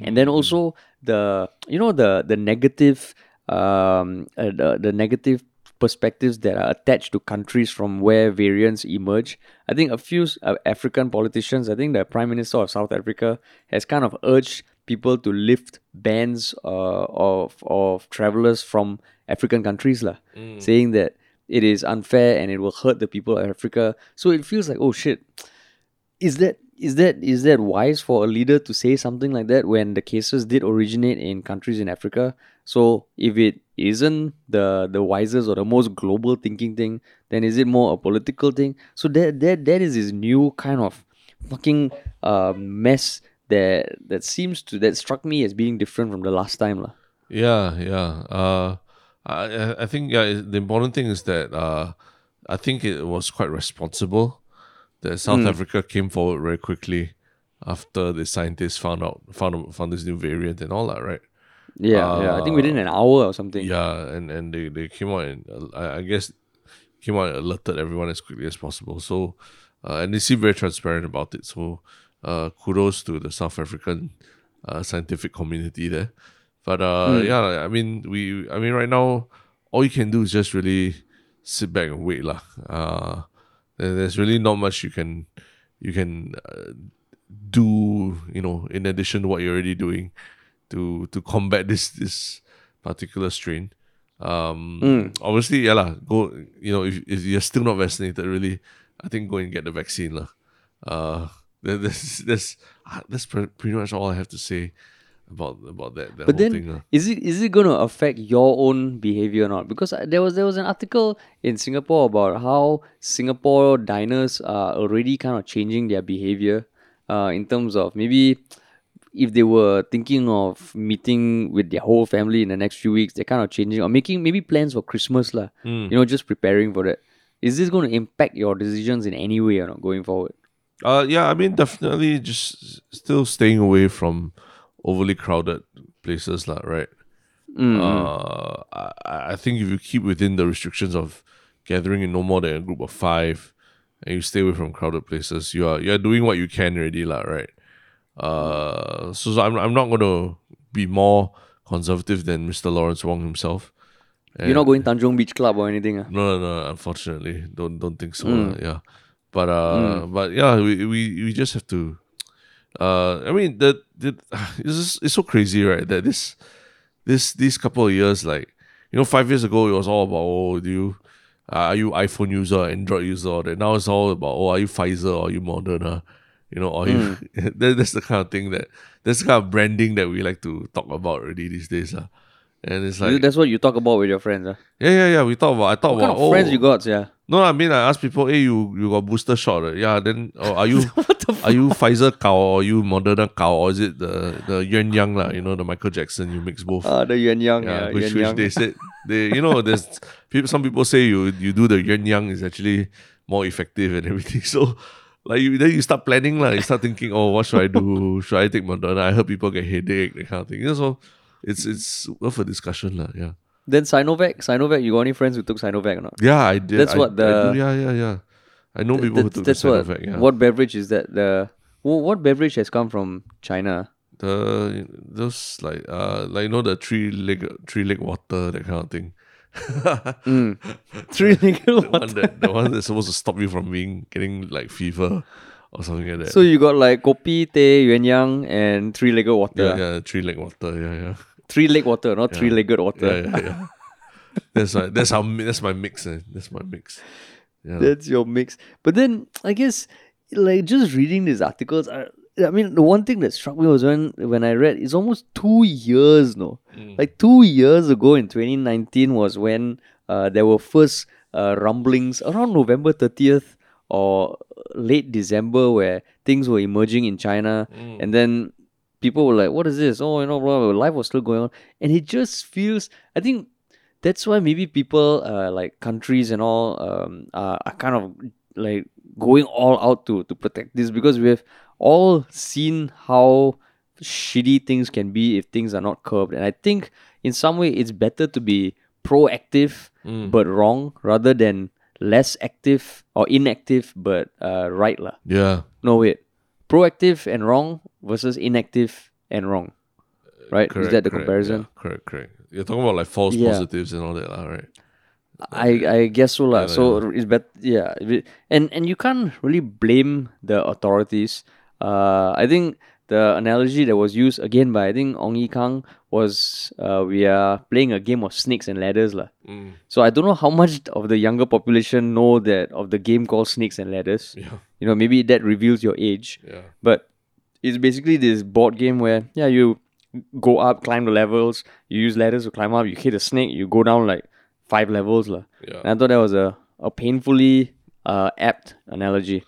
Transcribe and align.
And 0.00 0.16
then 0.16 0.28
also 0.28 0.74
the 1.02 1.48
you 1.66 1.78
know 1.78 1.92
the 1.92 2.24
the 2.26 2.36
negative 2.36 3.14
um 3.48 4.26
uh, 4.36 4.50
the, 4.54 4.78
the 4.80 4.92
negative 4.92 5.42
perspectives 5.78 6.40
that 6.40 6.56
are 6.56 6.70
attached 6.70 7.12
to 7.12 7.20
countries 7.20 7.70
from 7.70 8.00
where 8.00 8.30
variants 8.30 8.84
emerge. 8.84 9.38
I 9.68 9.74
think 9.74 9.90
a 9.90 9.98
few 9.98 10.26
uh, 10.42 10.56
African 10.66 11.10
politicians, 11.10 11.68
I 11.68 11.74
think 11.74 11.94
the 11.94 12.04
Prime 12.04 12.28
Minister 12.30 12.58
of 12.58 12.70
South 12.70 12.92
Africa 12.92 13.38
has 13.68 13.84
kind 13.84 14.04
of 14.04 14.16
urged 14.22 14.64
people 14.86 15.18
to 15.18 15.32
lift 15.32 15.78
bans 15.94 16.54
uh, 16.64 17.04
of 17.10 17.56
of 17.62 18.08
travelers 18.10 18.62
from 18.62 18.98
African 19.28 19.62
countries, 19.62 20.02
lah, 20.02 20.16
saying 20.58 20.92
that 20.92 21.16
it 21.48 21.64
is 21.64 21.84
unfair 21.84 22.38
and 22.38 22.50
it 22.50 22.58
will 22.58 22.72
hurt 22.72 22.98
the 22.98 23.08
people 23.08 23.38
of 23.38 23.48
Africa. 23.48 23.94
So 24.16 24.30
it 24.30 24.44
feels 24.44 24.68
like, 24.68 24.78
oh 24.80 24.92
shit, 24.92 25.24
is 26.20 26.36
that 26.38 26.58
is 26.78 26.94
that 26.96 27.22
is 27.22 27.42
that 27.42 27.60
wise 27.60 28.00
for 28.00 28.24
a 28.24 28.26
leader 28.26 28.58
to 28.58 28.72
say 28.72 28.96
something 28.96 29.32
like 29.32 29.48
that 29.48 29.66
when 29.66 29.94
the 29.94 30.02
cases 30.02 30.46
did 30.46 30.62
originate 30.62 31.18
in 31.18 31.42
countries 31.42 31.80
in 31.80 31.88
Africa? 31.88 32.34
So 32.64 33.06
if 33.16 33.36
it 33.36 33.60
isn't 33.78 34.34
the 34.48 34.88
the 34.90 35.02
wisest 35.02 35.48
or 35.48 35.54
the 35.54 35.64
most 35.64 35.94
global 35.94 36.34
thinking 36.36 36.74
thing, 36.76 37.00
then 37.30 37.44
is 37.44 37.56
it 37.58 37.66
more 37.66 37.92
a 37.92 37.96
political 37.96 38.50
thing? 38.50 38.74
So 38.94 39.08
that 39.08 39.40
that 39.40 39.64
that 39.64 39.80
is 39.82 39.94
this 39.94 40.12
new 40.12 40.50
kind 40.56 40.80
of 40.80 41.04
fucking 41.48 41.90
uh, 42.22 42.52
mess 42.56 43.20
that 43.48 43.96
that 44.08 44.24
seems 44.24 44.62
to 44.62 44.78
that 44.80 44.96
struck 44.96 45.24
me 45.24 45.44
as 45.44 45.54
being 45.54 45.78
different 45.78 46.10
from 46.12 46.22
the 46.22 46.30
last 46.30 46.56
time 46.58 46.82
lah. 46.82 46.92
Yeah, 47.28 47.76
yeah. 47.78 48.10
Uh, 48.28 48.76
I 49.26 49.44
I- 49.44 49.76
I 49.82 49.86
think 49.86 50.12
yeah. 50.12 50.40
The 50.42 50.58
important 50.58 50.94
thing 50.94 51.06
is 51.06 51.22
that 51.24 51.52
uh, 51.52 51.92
I 52.48 52.56
think 52.56 52.84
it 52.84 53.04
was 53.04 53.30
quite 53.30 53.50
responsible 53.50 54.40
that 55.02 55.18
South 55.20 55.40
Africa 55.46 55.82
came 55.82 56.08
forward 56.08 56.40
very 56.42 56.58
quickly 56.58 57.12
after 57.66 58.12
the 58.12 58.24
scientists 58.24 58.78
found 58.78 59.02
out 59.02 59.20
found 59.32 59.74
found 59.74 59.92
this 59.92 60.04
new 60.04 60.16
variant 60.16 60.60
and 60.60 60.72
all 60.72 60.86
that, 60.88 61.02
right? 61.04 61.20
Yeah, 61.78 62.22
yeah. 62.22 62.34
I 62.36 62.42
think 62.44 62.56
within 62.56 62.76
an 62.78 62.88
hour 62.88 63.24
or 63.26 63.32
something. 63.34 63.64
Yeah, 63.64 64.06
and 64.14 64.30
and 64.30 64.52
they, 64.52 64.68
they 64.68 64.88
came 64.88 65.08
out 65.10 65.24
and 65.30 65.46
uh, 65.48 65.68
I, 65.76 65.96
I 65.98 66.02
guess 66.02 66.32
came 67.00 67.16
out 67.16 67.28
and 67.30 67.36
alerted 67.38 67.78
everyone 67.78 68.08
as 68.10 68.20
quickly 68.20 68.46
as 68.46 68.56
possible. 68.56 68.98
So, 69.00 69.34
uh, 69.86 70.02
and 70.02 70.12
they 70.12 70.18
seem 70.18 70.40
very 70.40 70.54
transparent 70.54 71.06
about 71.06 71.34
it. 71.34 71.46
So, 71.46 71.80
uh, 72.24 72.50
kudos 72.50 73.02
to 73.04 73.20
the 73.20 73.30
South 73.30 73.58
African 73.58 74.10
uh, 74.66 74.82
scientific 74.82 75.32
community 75.32 75.86
there. 75.88 76.10
But 76.66 76.82
uh, 76.82 77.22
yeah, 77.24 77.62
I 77.64 77.68
mean, 77.68 78.02
we, 78.10 78.50
I 78.50 78.58
mean, 78.58 78.72
right 78.74 78.88
now, 78.90 79.28
all 79.70 79.84
you 79.84 79.90
can 79.90 80.10
do 80.10 80.22
is 80.22 80.32
just 80.32 80.52
really 80.54 80.96
sit 81.46 81.72
back 81.72 81.88
and 81.88 82.02
wait, 82.04 82.24
lah. 82.24 82.40
Uh, 82.68 83.22
there- 83.78 83.94
there's 83.94 84.18
really 84.18 84.38
not 84.42 84.56
much 84.58 84.82
you 84.82 84.90
can, 84.90 85.26
you 85.78 85.92
can 85.94 86.34
uh, 86.44 86.74
do, 87.50 88.18
you 88.34 88.42
know, 88.42 88.66
in 88.70 88.84
addition 88.86 89.22
to 89.22 89.28
what 89.28 89.40
you're 89.40 89.54
already 89.54 89.74
doing, 89.74 90.10
to 90.70 91.06
to 91.12 91.22
combat 91.22 91.68
this 91.68 91.90
this 91.90 92.40
particular 92.82 93.30
strain. 93.30 93.72
Um, 94.20 95.12
obviously, 95.22 95.60
yeah, 95.62 95.74
lah. 95.74 95.94
Go, 95.94 96.34
you 96.60 96.72
know, 96.72 96.82
if, 96.82 97.02
if 97.06 97.22
you're 97.22 97.40
still 97.40 97.62
not 97.62 97.78
vaccinated, 97.78 98.26
really, 98.26 98.58
I 99.00 99.08
think 99.08 99.30
go 99.30 99.38
and 99.38 99.52
get 99.52 99.64
the 99.64 99.70
vaccine, 99.70 100.14
lah. 100.14 100.28
Uh, 100.82 101.28
that's 101.62 102.18
that's 102.26 102.56
ah, 102.86 103.02
that's 103.08 103.26
pretty 103.26 103.78
much 103.78 103.92
all 103.92 104.10
I 104.10 104.14
have 104.14 104.28
to 104.34 104.38
say 104.38 104.72
about 105.30 105.58
about 105.68 105.94
that. 105.94 106.16
that 106.16 106.26
But 106.26 106.34
whole 106.34 106.50
then, 106.50 106.52
thing, 106.52 106.82
is 106.90 107.06
it 107.06 107.18
is 107.18 107.42
it 107.42 107.50
going 107.50 107.66
to 107.66 107.78
affect 107.78 108.18
your 108.18 108.58
own 108.58 108.98
behavior 108.98 109.46
or 109.46 109.48
not? 109.48 109.68
Because 109.68 109.94
there 110.06 110.22
was 110.22 110.34
there 110.34 110.46
was 110.46 110.56
an 110.56 110.66
article 110.66 111.18
in 111.42 111.56
Singapore 111.56 112.06
about 112.06 112.42
how 112.42 112.82
Singapore 112.98 113.78
diners 113.78 114.40
are 114.40 114.74
already 114.74 115.16
kind 115.16 115.38
of 115.38 115.46
changing 115.46 115.88
their 115.88 116.02
behavior, 116.02 116.66
uh, 117.10 117.30
in 117.34 117.46
terms 117.46 117.76
of 117.76 117.94
maybe 117.94 118.38
if 119.14 119.32
they 119.32 119.42
were 119.42 119.82
thinking 119.90 120.28
of 120.28 120.74
meeting 120.74 121.52
with 121.52 121.70
their 121.70 121.80
whole 121.80 122.06
family 122.06 122.42
in 122.42 122.48
the 122.48 122.56
next 122.56 122.76
few 122.76 122.92
weeks, 122.92 123.14
they're 123.14 123.24
kind 123.24 123.42
of 123.42 123.50
changing 123.50 123.80
or 123.80 123.88
making 123.88 124.22
maybe 124.22 124.40
plans 124.40 124.74
for 124.74 124.82
Christmas 124.82 125.34
lah. 125.34 125.48
You 125.64 125.88
know, 125.90 126.04
just 126.04 126.26
preparing 126.26 126.72
for 126.72 126.84
that. 126.84 127.00
Is 127.40 127.56
this 127.56 127.70
going 127.70 127.88
to 127.88 127.94
impact 127.94 128.34
your 128.34 128.54
decisions 128.54 129.06
in 129.06 129.14
any 129.14 129.40
way 129.40 129.58
or 129.60 129.68
not 129.68 129.80
going 129.80 130.02
forward? 130.02 130.34
Uh, 130.84 131.06
yeah, 131.08 131.28
I 131.28 131.34
mean, 131.34 131.54
definitely 131.54 132.18
just 132.20 132.82
still 132.94 133.24
staying 133.24 133.58
away 133.58 133.88
from 133.88 134.32
overly 134.84 135.14
crowded 135.14 135.62
places, 136.02 136.46
lah. 136.46 136.60
Right. 136.64 136.88
Uh, 137.58 138.62
I, 138.72 138.92
I 139.32 139.36
think 139.36 139.60
if 139.60 139.68
you 139.68 139.78
keep 139.78 140.02
within 140.04 140.36
the 140.36 140.46
restrictions 140.46 140.94
of 140.94 141.24
gathering 141.64 142.02
in 142.02 142.12
no 142.12 142.22
more 142.22 142.40
than 142.40 142.54
a 142.54 142.60
group 142.60 142.80
of 142.80 142.90
five, 142.90 143.54
and 144.06 144.14
you 144.14 144.22
stay 144.22 144.40
away 144.40 144.54
from 144.54 144.72
crowded 144.72 145.06
places, 145.06 145.54
you 145.54 145.66
are 145.66 145.80
you 145.80 145.92
are 145.92 145.98
doing 145.98 146.22
what 146.22 146.38
you 146.38 146.46
can 146.46 146.76
already, 146.78 147.04
lah. 147.04 147.22
Right. 147.22 147.50
Uh, 148.18 149.12
so, 149.12 149.40
I'm 149.40 149.56
I'm 149.56 149.74
not 149.74 149.88
gonna 149.90 150.34
be 150.72 150.86
more 150.86 151.32
conservative 151.66 152.24
than 152.24 152.48
Mr. 152.48 152.72
Lawrence 152.72 153.04
Wong 153.04 153.20
himself. 153.20 153.72
You're 154.38 154.54
not 154.54 154.64
going 154.64 154.82
Tanjong 154.82 155.16
Beach 155.16 155.34
Club 155.34 155.56
or 155.56 155.68
anything. 155.68 155.98
ah? 155.98 156.06
No, 156.10 156.38
no, 156.38 156.62
no. 156.62 156.70
Unfortunately, 156.70 157.44
don't 157.52 157.78
don't 157.78 157.98
think 157.98 158.14
so. 158.14 158.28
uh, 158.28 158.56
yeah, 158.60 158.78
but 159.32 159.48
uh, 159.48 160.06
but 160.06 160.32
yeah, 160.32 160.56
we, 160.56 160.86
we 160.86 161.24
we 161.24 161.32
just 161.32 161.54
have 161.54 161.66
to. 161.68 161.98
Uh, 162.78 163.22
I 163.24 163.32
mean, 163.32 163.58
the 163.58 163.82
the 163.96 164.14
it's 164.58 164.76
just, 164.76 165.02
it's 165.02 165.14
so 165.14 165.22
crazy, 165.22 165.64
right? 165.64 165.86
That 165.86 166.04
this 166.04 166.36
this 167.04 167.32
these 167.32 167.58
couple 167.58 167.86
of 167.86 167.92
years, 167.92 168.24
like 168.24 168.54
you 168.92 168.98
know, 168.98 169.04
five 169.04 169.28
years 169.28 169.42
ago 169.42 169.68
it 169.68 169.72
was 169.72 169.88
all 169.88 170.04
about 170.04 170.22
oh, 170.22 170.60
do 170.60 170.70
you 170.70 170.96
uh, 171.52 171.72
are 171.72 171.76
you 171.76 171.90
iPhone 171.92 172.30
user, 172.30 172.68
Android 172.68 173.06
user, 173.06 173.42
that 173.42 173.58
now 173.58 173.74
it's 173.74 173.88
all 173.88 174.10
about 174.10 174.34
oh, 174.36 174.48
are 174.48 174.58
you 174.58 174.66
Pfizer 174.68 175.16
or 175.16 175.28
are 175.28 175.30
you 175.30 175.40
Moderna? 175.40 176.02
You 176.50 176.60
know, 176.60 176.68
or 176.68 176.88
you 176.88 177.16
that, 177.34 177.76
that's 177.76 177.92
the 177.92 178.00
kind 178.00 178.20
of 178.20 178.30
thing 178.30 178.50
that 178.50 178.68
that's 179.04 179.20
the 179.20 179.26
kind 179.26 179.44
of 179.44 179.50
branding 179.50 179.94
that 179.96 180.08
we 180.08 180.22
like 180.22 180.40
to 180.42 180.68
talk 180.72 180.90
about 180.90 181.20
already 181.20 181.48
these 181.48 181.68
days. 181.68 181.94
Uh. 181.94 182.06
And 182.64 182.84
it's 182.84 183.00
like 183.00 183.22
That's 183.22 183.36
what 183.36 183.48
you 183.48 183.58
talk 183.58 183.76
about 183.76 183.98
with 183.98 184.08
your 184.08 184.18
friends. 184.18 184.46
Huh? 184.48 184.54
yeah, 184.80 184.90
yeah, 184.90 185.08
yeah. 185.08 185.22
We 185.22 185.36
talk 185.36 185.54
about 185.54 185.66
I 185.66 185.74
talk 185.76 185.92
What 185.92 186.00
kind 186.00 186.12
of 186.12 186.18
oh 186.18 186.30
friends 186.30 186.50
you 186.50 186.58
got, 186.58 186.84
yeah? 186.86 187.06
no, 187.28 187.42
I 187.42 187.52
mean 187.52 187.70
I 187.70 187.88
ask 187.88 188.00
people, 188.00 188.26
hey, 188.26 188.38
you 188.38 188.74
you 188.76 188.90
got 188.90 189.06
booster 189.06 189.36
shot? 189.36 189.62
uh? 189.62 189.72
Yeah, 189.72 190.00
then 190.00 190.32
oh, 190.36 190.54
are 190.54 190.66
you 190.66 190.82
what 190.94 191.18
the, 191.20 191.38
are 191.44 191.52
you 191.52 191.68
Pfizer 191.68 192.18
cow 192.18 192.34
or 192.34 192.60
are 192.60 192.62
you 192.64 192.82
Moderna 192.82 193.32
cow 193.32 193.54
or 193.54 193.70
is 193.70 193.78
it 193.78 193.98
the 193.98 194.42
the 194.48 194.64
Yuan 194.64 194.92
Yang 194.92 195.14
lah? 195.14 195.30
You 195.30 195.40
know 195.40 195.54
the 195.54 195.64
Michael 195.64 195.90
Jackson. 195.90 196.32
You 196.32 196.40
mix 196.40 196.64
both. 196.64 196.84
Uh, 196.84 197.04
the 197.04 197.16
Yuan 197.16 197.40
Yang, 197.40 197.62
yeah, 197.62 197.70
yeah, 197.70 197.92
which, 197.92 198.12
which 198.12 198.34
they 198.34 198.50
said 198.50 198.74
they 199.08 199.30
you 199.30 199.40
know 199.40 199.62
there's 199.62 199.86
people 200.28 200.48
some 200.48 200.62
people 200.62 200.84
say 200.84 201.06
you 201.06 201.30
you 201.38 201.52
do 201.52 201.68
the 201.68 201.80
Yuan 201.80 202.04
Yang 202.06 202.30
is 202.30 202.42
actually 202.42 202.88
more 203.28 203.46
effective 203.46 203.94
and 203.94 204.06
everything. 204.06 204.42
So 204.42 204.76
like 205.28 205.40
you 205.40 205.58
then 205.58 205.70
you 205.70 205.82
start 205.82 206.04
planning 206.04 206.40
lah. 206.40 206.50
You 206.56 206.62
start 206.62 206.80
thinking, 206.82 207.12
oh, 207.12 207.28
what 207.36 207.46
should 207.46 207.60
I 207.60 207.68
do? 207.68 208.20
should 208.24 208.38
I 208.40 208.48
take 208.48 208.64
Moderna? 208.64 209.02
I 209.08 209.12
heard 209.12 209.28
people 209.28 209.50
get 209.50 209.64
headache, 209.64 210.14
that 210.16 210.28
kind 210.28 210.42
of 210.42 210.48
thing. 210.48 210.60
You 210.60 210.72
know, 210.72 210.74
so 210.74 210.98
it's 211.44 211.66
it's 211.66 212.08
worth 212.18 212.38
a 212.38 212.44
discussion 212.44 212.96
lah. 212.96 213.12
Yeah. 213.14 213.32
Then 213.68 213.84
Sinovac, 213.84 214.40
Sinovac, 214.40 214.82
you 214.82 214.92
got 214.92 215.04
any 215.04 215.12
friends 215.12 215.36
who 215.36 215.42
took 215.44 215.58
Sinovac 215.60 215.98
or 215.98 216.00
not? 216.08 216.14
Yeah, 216.20 216.40
I 216.40 216.58
did. 216.58 216.80
That's 216.80 216.94
I- 216.94 216.98
what 216.98 217.16
the- 217.16 217.52
do, 217.52 217.58
yeah, 217.58 217.72
yeah, 217.76 217.92
yeah. 217.92 218.16
I 218.74 218.82
know 218.82 218.96
people 218.96 219.22
who 219.22 219.30
took 219.30 219.44
that's 219.44 219.62
the 219.62 219.84
what. 219.84 220.00
Yeah. 220.00 220.16
What 220.16 220.38
beverage 220.38 220.74
is 220.74 220.88
that? 220.88 221.12
The 221.12 221.50
what 221.82 222.22
beverage 222.22 222.54
has 222.56 222.70
come 222.70 222.88
from 222.88 223.24
China? 223.42 223.90
the 224.18 224.86
those 224.90 225.58
like 225.62 225.84
uh 225.88 226.26
like 226.28 226.42
you 226.44 226.48
know 226.48 226.62
the 226.62 226.76
three 226.76 227.10
leg 227.10 227.46
three 227.66 227.84
leg 227.84 227.98
water 227.98 228.50
that 228.50 228.64
kind 228.64 228.84
of 228.84 228.90
thing. 228.90 229.12
Three 231.12 231.34
liquid 231.34 231.66
the 231.66 231.74
water. 231.76 231.90
one 231.90 232.14
that 232.14 232.40
the 232.40 232.52
one 232.52 232.72
that's 232.72 232.86
supposed 232.86 233.08
to 233.08 233.14
stop 233.14 233.38
you 233.40 233.48
from 233.48 233.70
being 233.70 234.06
getting 234.10 234.48
like 234.48 234.70
fever 234.70 235.22
or 235.72 235.84
something 235.84 236.08
like 236.08 236.18
that. 236.26 236.32
So 236.32 236.40
you 236.40 236.58
got 236.58 236.76
like 236.76 237.02
kopi, 237.02 237.50
teh, 237.52 237.82
yuan 237.82 238.04
yang, 238.04 238.46
and 238.46 238.94
three-legged 238.94 239.32
water. 239.34 239.64
yeah, 239.64 239.76
yeah, 239.76 240.00
three 240.00 240.22
leg 240.22 240.38
water. 240.38 240.72
Yeah, 240.80 240.94
yeah, 240.94 241.14
Three-leg 241.48 241.84
water, 241.84 242.14
not 242.16 242.34
three-legged 242.34 242.80
water. 242.80 243.22
yeah, 243.22 243.30
yeah. 243.30 243.40
yeah. 243.40 243.66
that's 244.54 244.74
my 244.74 244.86
that's 244.86 245.10
how 245.10 245.22
that's 245.22 245.62
my 245.62 245.72
mix. 245.72 246.06
Eh. 246.06 246.20
That's 246.32 246.50
my 246.52 246.62
mix. 246.62 247.00
Yeah. 247.64 247.78
That's 247.78 248.06
your 248.08 248.24
mix. 248.24 248.56
But 248.82 248.94
then 248.94 249.26
I 249.44 249.52
guess 249.52 249.88
like 250.32 250.64
just 250.64 250.94
reading 250.94 251.24
these 251.24 251.40
articles, 251.42 251.88
I, 251.88 252.06
I 252.46 252.50
mean 252.50 252.74
the 252.74 252.82
one 252.82 253.04
thing 253.04 253.20
that 253.20 253.32
struck 253.32 253.56
me 253.56 253.66
was 253.66 253.84
when 253.84 254.12
when 254.16 254.44
I 254.44 254.52
read 254.52 254.78
it's 254.78 254.94
almost 254.94 255.24
two 255.34 255.64
years 255.64 256.36
no. 256.36 256.58
Like 256.98 257.18
two 257.18 257.42
years 257.42 257.90
ago 257.90 258.14
in 258.14 258.28
2019 258.28 259.14
was 259.14 259.36
when 259.38 259.80
uh, 260.08 260.28
there 260.28 260.46
were 260.46 260.58
first 260.58 261.06
uh, 261.34 261.56
rumblings 261.58 262.22
around 262.22 262.52
November 262.52 262.92
30th 262.92 263.56
or 263.88 264.36
late 264.74 265.10
December 265.12 265.70
where 265.70 266.02
things 266.24 266.48
were 266.48 266.60
emerging 266.60 267.04
in 267.04 267.16
China 267.18 267.66
and 268.00 268.14
then 268.14 268.52
people 269.00 269.26
were 269.26 269.34
like, 269.34 269.50
What 269.50 269.66
is 269.66 269.76
this? 269.78 270.00
Oh, 270.00 270.20
you 270.20 270.26
know, 270.26 270.38
blah, 270.40 270.58
blah, 270.58 270.72
blah. 270.72 270.78
life 270.80 270.94
was 270.94 271.06
still 271.08 271.20
going 271.20 271.40
on. 271.42 271.50
And 271.80 271.90
it 271.92 272.04
just 272.04 272.46
feels 272.46 272.88
I 273.16 273.20
think 273.20 273.48
that's 274.02 274.26
why 274.26 274.38
maybe 274.40 274.66
people 274.66 275.22
uh, 275.24 275.50
like 275.50 275.80
countries 275.80 276.30
and 276.30 276.40
all 276.40 276.80
um, 276.80 277.26
are, 277.34 277.58
are 277.66 277.74
kind 277.74 277.94
of 277.96 278.14
like 278.54 278.86
going 279.18 279.44
all 279.44 279.78
out 279.80 280.06
to 280.06 280.22
to 280.24 280.34
protect 280.34 280.74
this 280.76 280.90
because 280.90 281.18
we 281.18 281.28
have 281.28 281.42
all 281.78 282.26
seen 282.30 282.90
how 283.06 283.54
shitty 284.02 284.64
things 284.66 284.90
can 284.90 285.10
be 285.10 285.38
if 285.38 285.46
things 285.46 285.74
are 285.74 285.80
not 285.80 286.02
curbed 286.02 286.32
and 286.34 286.44
i 286.44 286.50
think 286.50 286.90
in 287.22 287.32
some 287.32 287.58
way 287.58 287.68
it's 287.70 287.90
better 287.92 288.26
to 288.26 288.40
be 288.40 288.74
proactive 289.04 289.90
but 290.30 290.46
wrong 290.46 290.92
rather 291.02 291.34
than 291.34 291.68
less 292.00 292.36
active 292.40 293.04
or 293.14 293.28
inactive 293.28 293.92
but 293.96 294.30
uh, 294.40 294.70
right 294.70 294.98
lah. 295.00 295.12
yeah. 295.26 295.62
no 295.82 295.96
wait 295.96 296.20
proactive 296.68 297.26
and 297.26 297.44
wrong 297.46 297.80
versus 298.02 298.36
inactive 298.36 299.10
and 299.30 299.50
wrong 299.50 299.72
right 300.50 300.70
Correct, 300.70 300.86
is 300.86 300.92
that 300.92 301.04
the 301.04 301.10
correct, 301.10 301.26
comparison 301.26 301.60
Yeah, 301.60 301.82
correct, 301.82 302.04
correct. 302.06 302.32
You're 302.50 302.64
talking 302.64 302.82
about 302.82 302.94
like 302.96 303.06
false 303.08 303.34
Yeah. 303.34 303.52
positives 303.52 303.92
and 303.92 304.00
all 304.02 304.14
that, 304.14 304.30
lah, 304.30 304.46
right? 304.48 304.68
I 305.52 305.68
I 305.84 305.98
guess 306.08 306.32
so 306.40 306.48
lah. 306.48 306.64
Yeah, 306.64 306.72
So 306.72 307.12
it's 307.12 307.28
better, 307.28 307.44
yeah. 307.60 307.92
And 308.48 308.72
and 308.72 308.88
you 308.88 308.96
can't 308.96 309.30
really 309.44 309.60
blame 309.60 310.32
the 310.42 310.64
authorities. 310.64 311.44
Uh, 311.80 312.32
I 312.36 312.46
think 312.46 312.76
the 313.08 313.36
analogy 313.36 313.84
that 313.86 313.96
was 313.96 314.14
used 314.14 314.38
again 314.38 314.72
by 314.72 314.88
I 314.88 314.92
think 314.92 315.16
Ong 315.16 315.34
Ye 315.36 315.48
Kung 315.48 315.84
was 316.10 316.72
uh, 316.78 317.04
we 317.06 317.24
are 317.26 317.58
playing 317.70 317.92
a 317.92 318.00
game 318.00 318.22
of 318.24 318.32
snakes 318.34 318.68
and 318.68 318.78
ladders 318.80 319.14
lah. 319.14 319.28
Mm. 319.48 319.72
So 319.88 320.02
I 320.02 320.10
don't 320.10 320.24
know 320.24 320.34
how 320.34 320.50
much 320.50 320.80
of 320.92 321.08
the 321.08 321.16
younger 321.16 321.46
population 321.46 322.12
know 322.14 322.38
that 322.40 322.72
of 322.72 322.90
the 322.90 322.98
game 322.98 323.26
called 323.26 323.48
Snakes 323.48 323.78
and 323.78 323.90
Ladders. 323.90 324.34
Yeah, 324.38 324.58
You 324.80 324.86
know, 324.88 324.94
maybe 324.94 325.22
that 325.22 325.42
reveals 325.42 325.82
your 325.82 325.94
age. 325.98 326.40
yeah. 326.46 326.62
But 326.82 327.08
it's 327.62 327.78
basically 327.78 328.16
this 328.16 328.42
board 328.42 328.76
game 328.76 328.98
where 328.98 329.24
yeah, 329.34 329.46
you 329.46 329.80
go 330.40 330.58
up, 330.58 330.84
climb 330.84 331.04
the 331.04 331.10
levels, 331.10 331.64
you 331.88 332.00
use 332.00 332.16
ladders 332.16 332.44
to 332.44 332.50
climb 332.50 332.72
up, 332.74 332.86
you 332.86 332.96
hit 332.96 333.14
a 333.14 333.20
snake, 333.20 333.50
you 333.50 333.66
go 333.68 333.82
down 333.82 334.06
like 334.06 334.24
five 334.68 334.88
levels. 334.90 335.28
lah. 335.28 335.44
Yeah. 335.66 335.80
And 335.84 335.90
I 335.90 335.94
thought 335.96 336.08
that 336.08 336.16
was 336.16 336.32
a, 336.34 336.56
a 336.78 336.90
painfully 336.90 337.72
uh, 338.06 338.30
apt 338.38 338.74
analogy. 338.86 339.44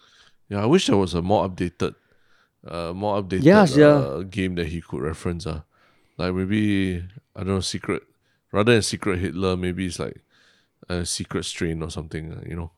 Yeah, 0.48 0.62
I 0.62 0.66
wish 0.66 0.86
there 0.88 0.96
was 0.96 1.14
a 1.14 1.22
more 1.22 1.48
updated, 1.48 1.94
uh, 2.66 2.92
more 2.94 3.22
updated 3.22 3.44
Yes, 3.44 3.76
yeah. 3.76 3.86
uh, 3.86 4.22
game 4.22 4.54
that 4.56 4.68
he 4.68 4.80
could 4.80 5.00
reference. 5.02 5.46
Uh. 5.46 5.62
Like 6.18 6.34
maybe 6.34 7.02
I 7.34 7.40
don't 7.40 7.48
know, 7.54 7.60
secret 7.60 8.02
rather 8.52 8.72
than 8.72 8.82
secret 8.82 9.18
Hitler, 9.20 9.56
maybe 9.56 9.86
it's 9.86 9.98
like 9.98 10.20
a 10.88 11.04
secret 11.06 11.44
strain 11.44 11.82
or 11.82 11.90
something. 11.90 12.32
Uh, 12.32 12.42
you 12.46 12.56
know, 12.56 12.70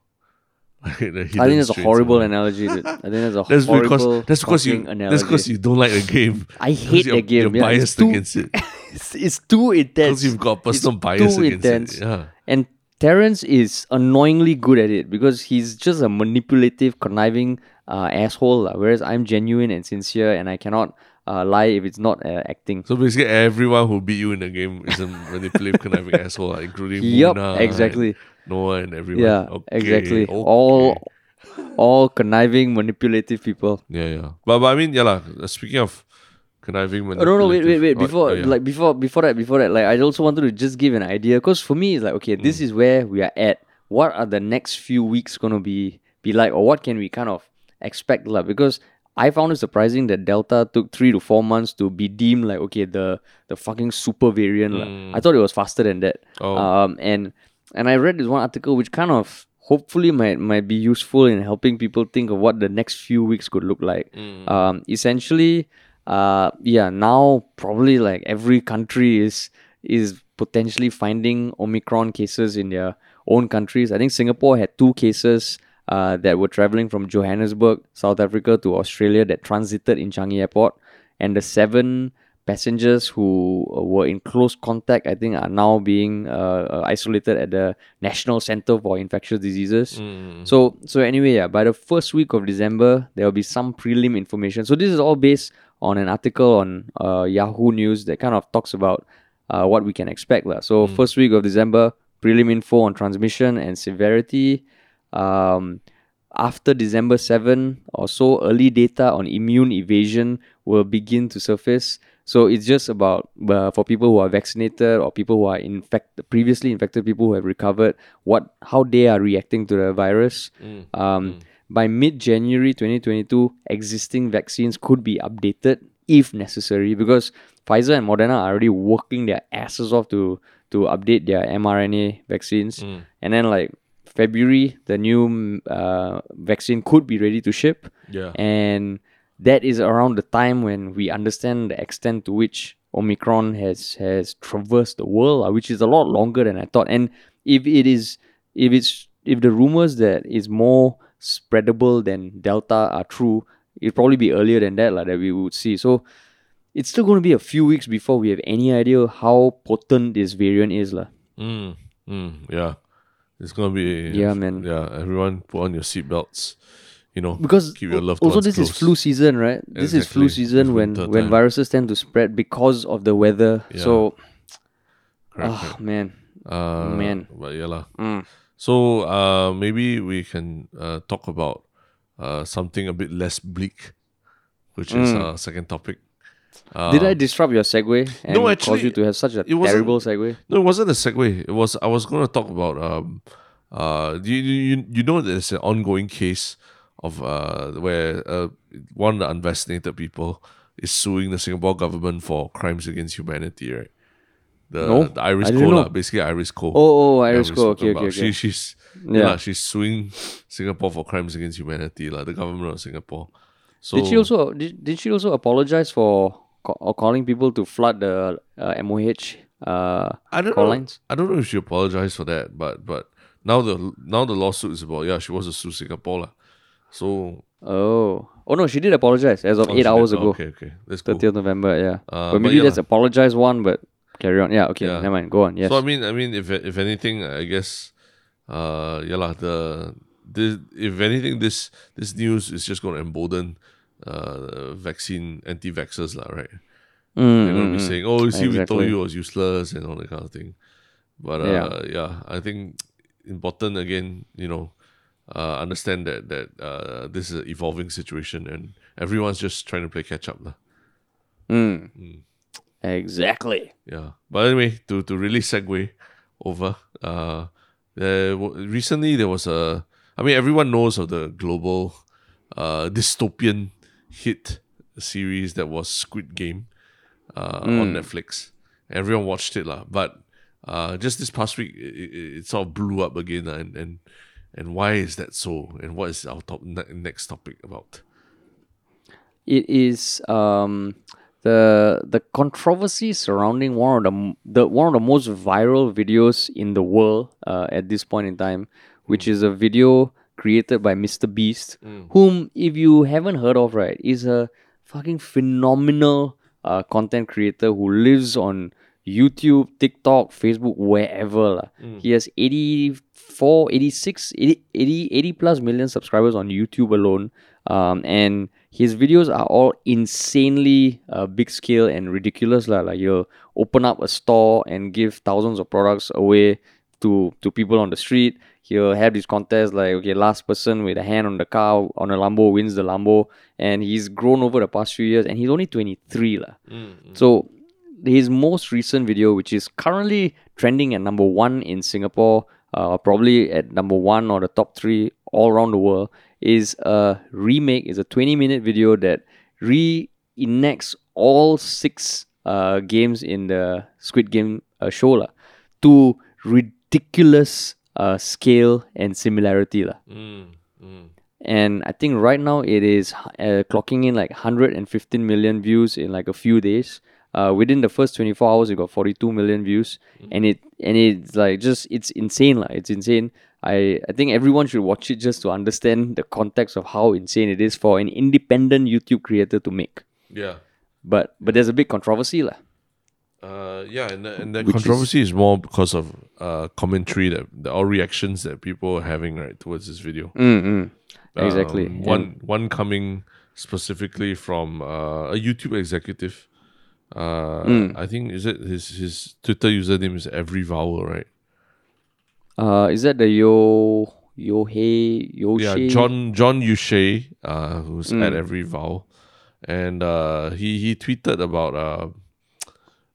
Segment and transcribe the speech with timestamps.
[0.84, 2.68] I think that's a horrible or- analogy.
[2.68, 2.86] dude.
[2.86, 5.78] I think that's a That's horrible because that's because you fucking that's because you don't
[5.78, 6.46] like the game.
[6.60, 7.42] I hate the game.
[7.42, 8.50] You're yeah, biased too, against it
[8.92, 9.94] It's, it's too intense.
[10.20, 11.94] because you've got personal It's bias against intense.
[11.98, 12.00] it.
[12.02, 12.66] Yeah, And
[13.00, 18.64] Terrence is annoyingly good at it because he's just a manipulative, conniving uh, asshole.
[18.64, 20.94] lah, Whereas I'm genuine and sincere, and I cannot
[21.26, 22.84] uh, lie if it's not uh, acting.
[22.84, 26.64] So basically, everyone who beat you in the game is a manipulative, conniving asshole, like,
[26.64, 28.08] including Yup, Muna, exactly.
[28.08, 28.16] and
[28.46, 29.24] Noah, and everyone.
[29.24, 30.22] Yeah, Okay, exactly.
[30.24, 30.32] okay.
[30.34, 30.98] All,
[31.76, 33.82] all conniving, manipulative people.
[33.88, 34.28] Yeah, yeah.
[34.44, 35.20] But, but I mean, yeah, lah.
[35.46, 36.04] Speaking of
[36.60, 37.98] conniving, Oh, no, no, wait, wait, wait.
[37.98, 38.46] Before, oh, yeah.
[38.46, 41.36] like, before, before that, before that, like, I also wanted to just give an idea
[41.38, 42.62] because for me, it's like, okay, this Mm.
[42.62, 43.58] is where we are at.
[43.88, 47.28] What are the next few weeks gonna be be like, or what can we kind
[47.28, 47.42] of
[47.82, 48.46] expect, like?
[48.46, 48.80] Because
[49.16, 52.58] I found it surprising that Delta took three to four months to be deemed like,
[52.58, 54.74] okay, the the fucking super variant.
[54.74, 55.16] lah.
[55.16, 56.24] I thought it was faster than that.
[56.40, 56.46] Mm.
[56.46, 56.56] Oh.
[56.56, 57.32] Um, and
[57.74, 61.42] and I read this one article which kind of hopefully might might be useful in
[61.42, 64.10] helping people think of what the next few weeks could look like.
[64.12, 64.50] Mm.
[64.50, 65.68] Um, essentially,
[66.06, 69.50] uh, yeah, now probably like every country is
[69.82, 72.96] is potentially finding Omicron cases in their
[73.28, 73.92] own countries.
[73.92, 75.58] I think Singapore had two cases
[75.92, 80.72] uh, that were traveling from Johannesburg, South Africa, to Australia that transited in Changi Airport,
[81.20, 82.12] and the seven
[82.46, 87.36] passengers who uh, were in close contact, I think, are now being uh, uh, isolated
[87.36, 90.00] at the National Center for Infectious Diseases.
[90.00, 90.48] Mm.
[90.48, 94.16] So, so anyway, yeah, by the first week of December, there will be some prelim
[94.16, 94.64] information.
[94.64, 95.52] So this is all based
[95.82, 99.06] on an article on uh, Yahoo News that kind of talks about
[99.50, 100.46] uh, what we can expect.
[100.46, 100.60] lah.
[100.60, 104.64] So first week of December, prelim info on transmission and severity.
[105.12, 105.80] Um,
[106.34, 111.98] after December 7 or so, early data on immune evasion will begin to surface.
[112.24, 116.24] So it's just about uh, for people who are vaccinated or people who are infected,
[116.30, 120.50] previously infected, people who have recovered, what how they are reacting to the virus.
[120.94, 121.40] Um,
[121.72, 127.32] By mid January 2022, existing vaccines could be updated if necessary because
[127.66, 130.38] Pfizer and Moderna are already working their asses off to
[130.70, 132.80] to update their mRNA vaccines,
[133.20, 133.72] and then like
[134.14, 138.32] February, the new mm, uh, vaccine could be ready to ship Yeah.
[138.36, 139.00] and
[139.40, 144.34] that is around the time when we understand the extent to which Omicron has has
[144.38, 146.86] traversed the world, uh, which is a lot longer than I thought.
[146.92, 147.08] And
[147.44, 148.18] if it is,
[148.54, 153.46] if it's, if the rumors that it's more spreadable than Delta are true,
[153.80, 155.76] it'll probably be earlier than that, like, that we would see.
[155.76, 156.04] So
[156.74, 160.14] it's still going to be a few weeks before we have any idea how potent
[160.14, 161.08] this variant is, lah.
[161.38, 162.74] Mm, mm, yeah.
[163.42, 164.62] It's gonna be Yeah, man.
[164.62, 166.54] Yeah, everyone put on your seatbelts.
[167.12, 170.30] You know, because keep your loved also this is flu season right this is flu
[170.32, 171.30] season It's when when time.
[171.30, 173.84] viruses tend to spread because of the weather Yeah.
[173.84, 173.92] so
[175.28, 177.28] Correct, oh man Uh, man.
[177.30, 177.84] But yeah, lah.
[178.00, 178.26] Mm.
[178.58, 181.62] So uh, maybe we can uh, talk about
[182.18, 183.92] uh, something a bit less bleak,
[184.74, 185.20] which is Mm.
[185.22, 186.02] our second topic.
[186.74, 189.44] Uh, did i disrupt your segue and no, cause actually, you to have such a
[189.44, 191.40] terrible segue No, it wasn't a segue.
[191.48, 193.22] It was I was going to talk about um
[193.70, 196.56] uh you you you know there's an ongoing case
[197.02, 198.48] of uh where uh
[198.94, 200.42] one of the unvaccinated people
[200.78, 203.90] is suing the Singapore government for crimes against humanity, right?
[204.70, 205.88] The No, the Iris I Koh, know.
[205.88, 206.72] basically Iris Koh.
[206.74, 207.70] oh oh Yeah, iris Koh.
[207.70, 209.36] okay okay okay She, she's Yeah.
[209.36, 210.10] she's suing
[210.48, 213.28] Singapore for crimes against humanity, like the government of Singapore.
[213.80, 218.00] So did she also did, did she also apologize for or calling people to flood
[218.00, 220.70] the uh, MOH uh I don't call know.
[220.70, 220.98] lines?
[221.10, 223.10] I don't know if she apologized for that, but but
[223.44, 226.32] now the now the lawsuit is about yeah she wants to sue Singapore lah.
[226.90, 230.48] So oh oh no she did apologize as of oh, eight hours did- ago Okay,
[230.50, 231.14] okay, that's cool.
[231.14, 233.78] 30th November yeah Uh, but but maybe yeah that's apologize one but
[234.18, 234.98] carry on yeah okay Yeah.
[235.00, 237.92] never mind go on yes So I mean, I mean, if if anything, I guess,
[238.50, 239.32] uh, yeah lah.
[239.38, 239.94] The
[240.26, 243.58] this, if anything, this this news is just going to embolden
[244.06, 246.50] uh vaccine anti-vaxxers lah, right?
[247.16, 247.88] Mm, They're going mm, to be mm.
[247.88, 250.32] saying, "Oh, you see, we told you it was useless and all that kind of
[250.32, 250.54] thing."
[251.20, 251.68] But uh, Yeah.
[251.86, 252.12] yeah.
[252.26, 252.80] I think
[253.28, 254.72] important again, you know,
[255.28, 259.92] uh, understand that that uh, this is an evolving situation and everyone's just trying to
[259.92, 260.56] play catch up lah.
[261.52, 262.24] Mm.
[262.82, 263.72] Exactly.
[263.86, 264.18] Yeah.
[264.30, 265.90] But anyway, to to really segue
[266.42, 267.46] over, uh,
[267.94, 269.84] there w- recently there was a.
[270.16, 271.94] I mean, everyone knows of the global,
[272.56, 273.70] uh, dystopian
[274.12, 274.60] hit
[274.98, 276.66] series that was Squid Game,
[277.36, 278.50] uh, on Netflix.
[278.90, 279.84] Everyone watched it lah.
[279.88, 280.20] But
[280.66, 283.76] uh, just this past week, it, it, it sort of blew up again, lah, and
[283.76, 283.98] and
[284.54, 285.78] and why is that so?
[285.82, 288.02] And what is our top ne- next topic about?
[289.46, 290.94] It is um
[291.42, 296.74] the the controversy surrounding one of the the one of the most viral videos in
[296.74, 298.68] the world uh, at this point in time,
[299.06, 301.32] which is a video created by Mr.
[301.32, 301.78] Beast,
[302.10, 304.48] whom if you haven't heard of, right, is a
[304.84, 308.72] fucking phenomenal uh, content creator who lives on
[309.06, 311.58] YouTube, TikTok, Facebook, wherever.
[311.58, 311.68] lah.
[311.98, 317.30] He has 84, 86, 80, 80, 80 plus million subscribers on YouTube alone.
[317.66, 322.68] Um, and his videos are all insanely uh, big scale and ridiculous.
[322.68, 322.80] lah.
[322.80, 326.58] Like you'll open up a store and give thousands of products away
[327.00, 328.38] to, to people on the street.
[328.62, 332.10] He'll have this contest like, okay, last person with a hand on the car on
[332.10, 333.26] a Lambo wins the Lambo.
[333.58, 336.38] And he's grown over the past few years and he's only 23.
[336.38, 336.54] lah.
[337.14, 337.50] So
[338.04, 343.50] his most recent video, which is currently trending at number one in Singapore, uh, probably
[343.52, 346.08] at number one or the top three all around the world,
[346.40, 347.86] is a remake.
[347.86, 349.22] Is a 20 minute video that
[349.60, 355.28] reenacts all six uh, games in the Squid Game uh, show lah,
[355.82, 359.98] to ridiculous uh, scale and similarity lah.
[361.44, 366.12] And I think right now it is uh, clocking in like 115 million views in
[366.12, 367.00] like a few days.
[367.34, 369.98] Uh, within the first 24 hours, it got 42 million views,
[370.30, 373.32] and it and it's like just it's insane, like it's insane.
[373.64, 377.48] I I think everyone should watch it just to understand the context of how insane
[377.48, 380.02] it is for an independent YouTube creator to make.
[380.28, 380.56] Yeah.
[381.04, 382.60] But but there's a big controversy, lah.
[383.42, 387.72] Uh, yeah, and, the- and Which controversy is, more because of uh, commentary that, that
[387.72, 390.30] or reactions that people are having right towards this video.
[390.36, 390.88] Mm-hmm.
[391.36, 391.86] Exactly.
[391.86, 393.24] Um, And- one one coming
[393.54, 396.46] specifically from uh, a YouTube executive.
[397.14, 397.96] Uh, Mm.
[397.96, 401.26] I think is it his his Twitter username is every vowel right?
[402.56, 408.22] Uh, is that the Yo Yo Hey Yo Yeah, John John Youshaei, uh, who's Mm.
[408.26, 409.06] at every vowel,
[409.64, 412.08] and uh, he he tweeted about uh,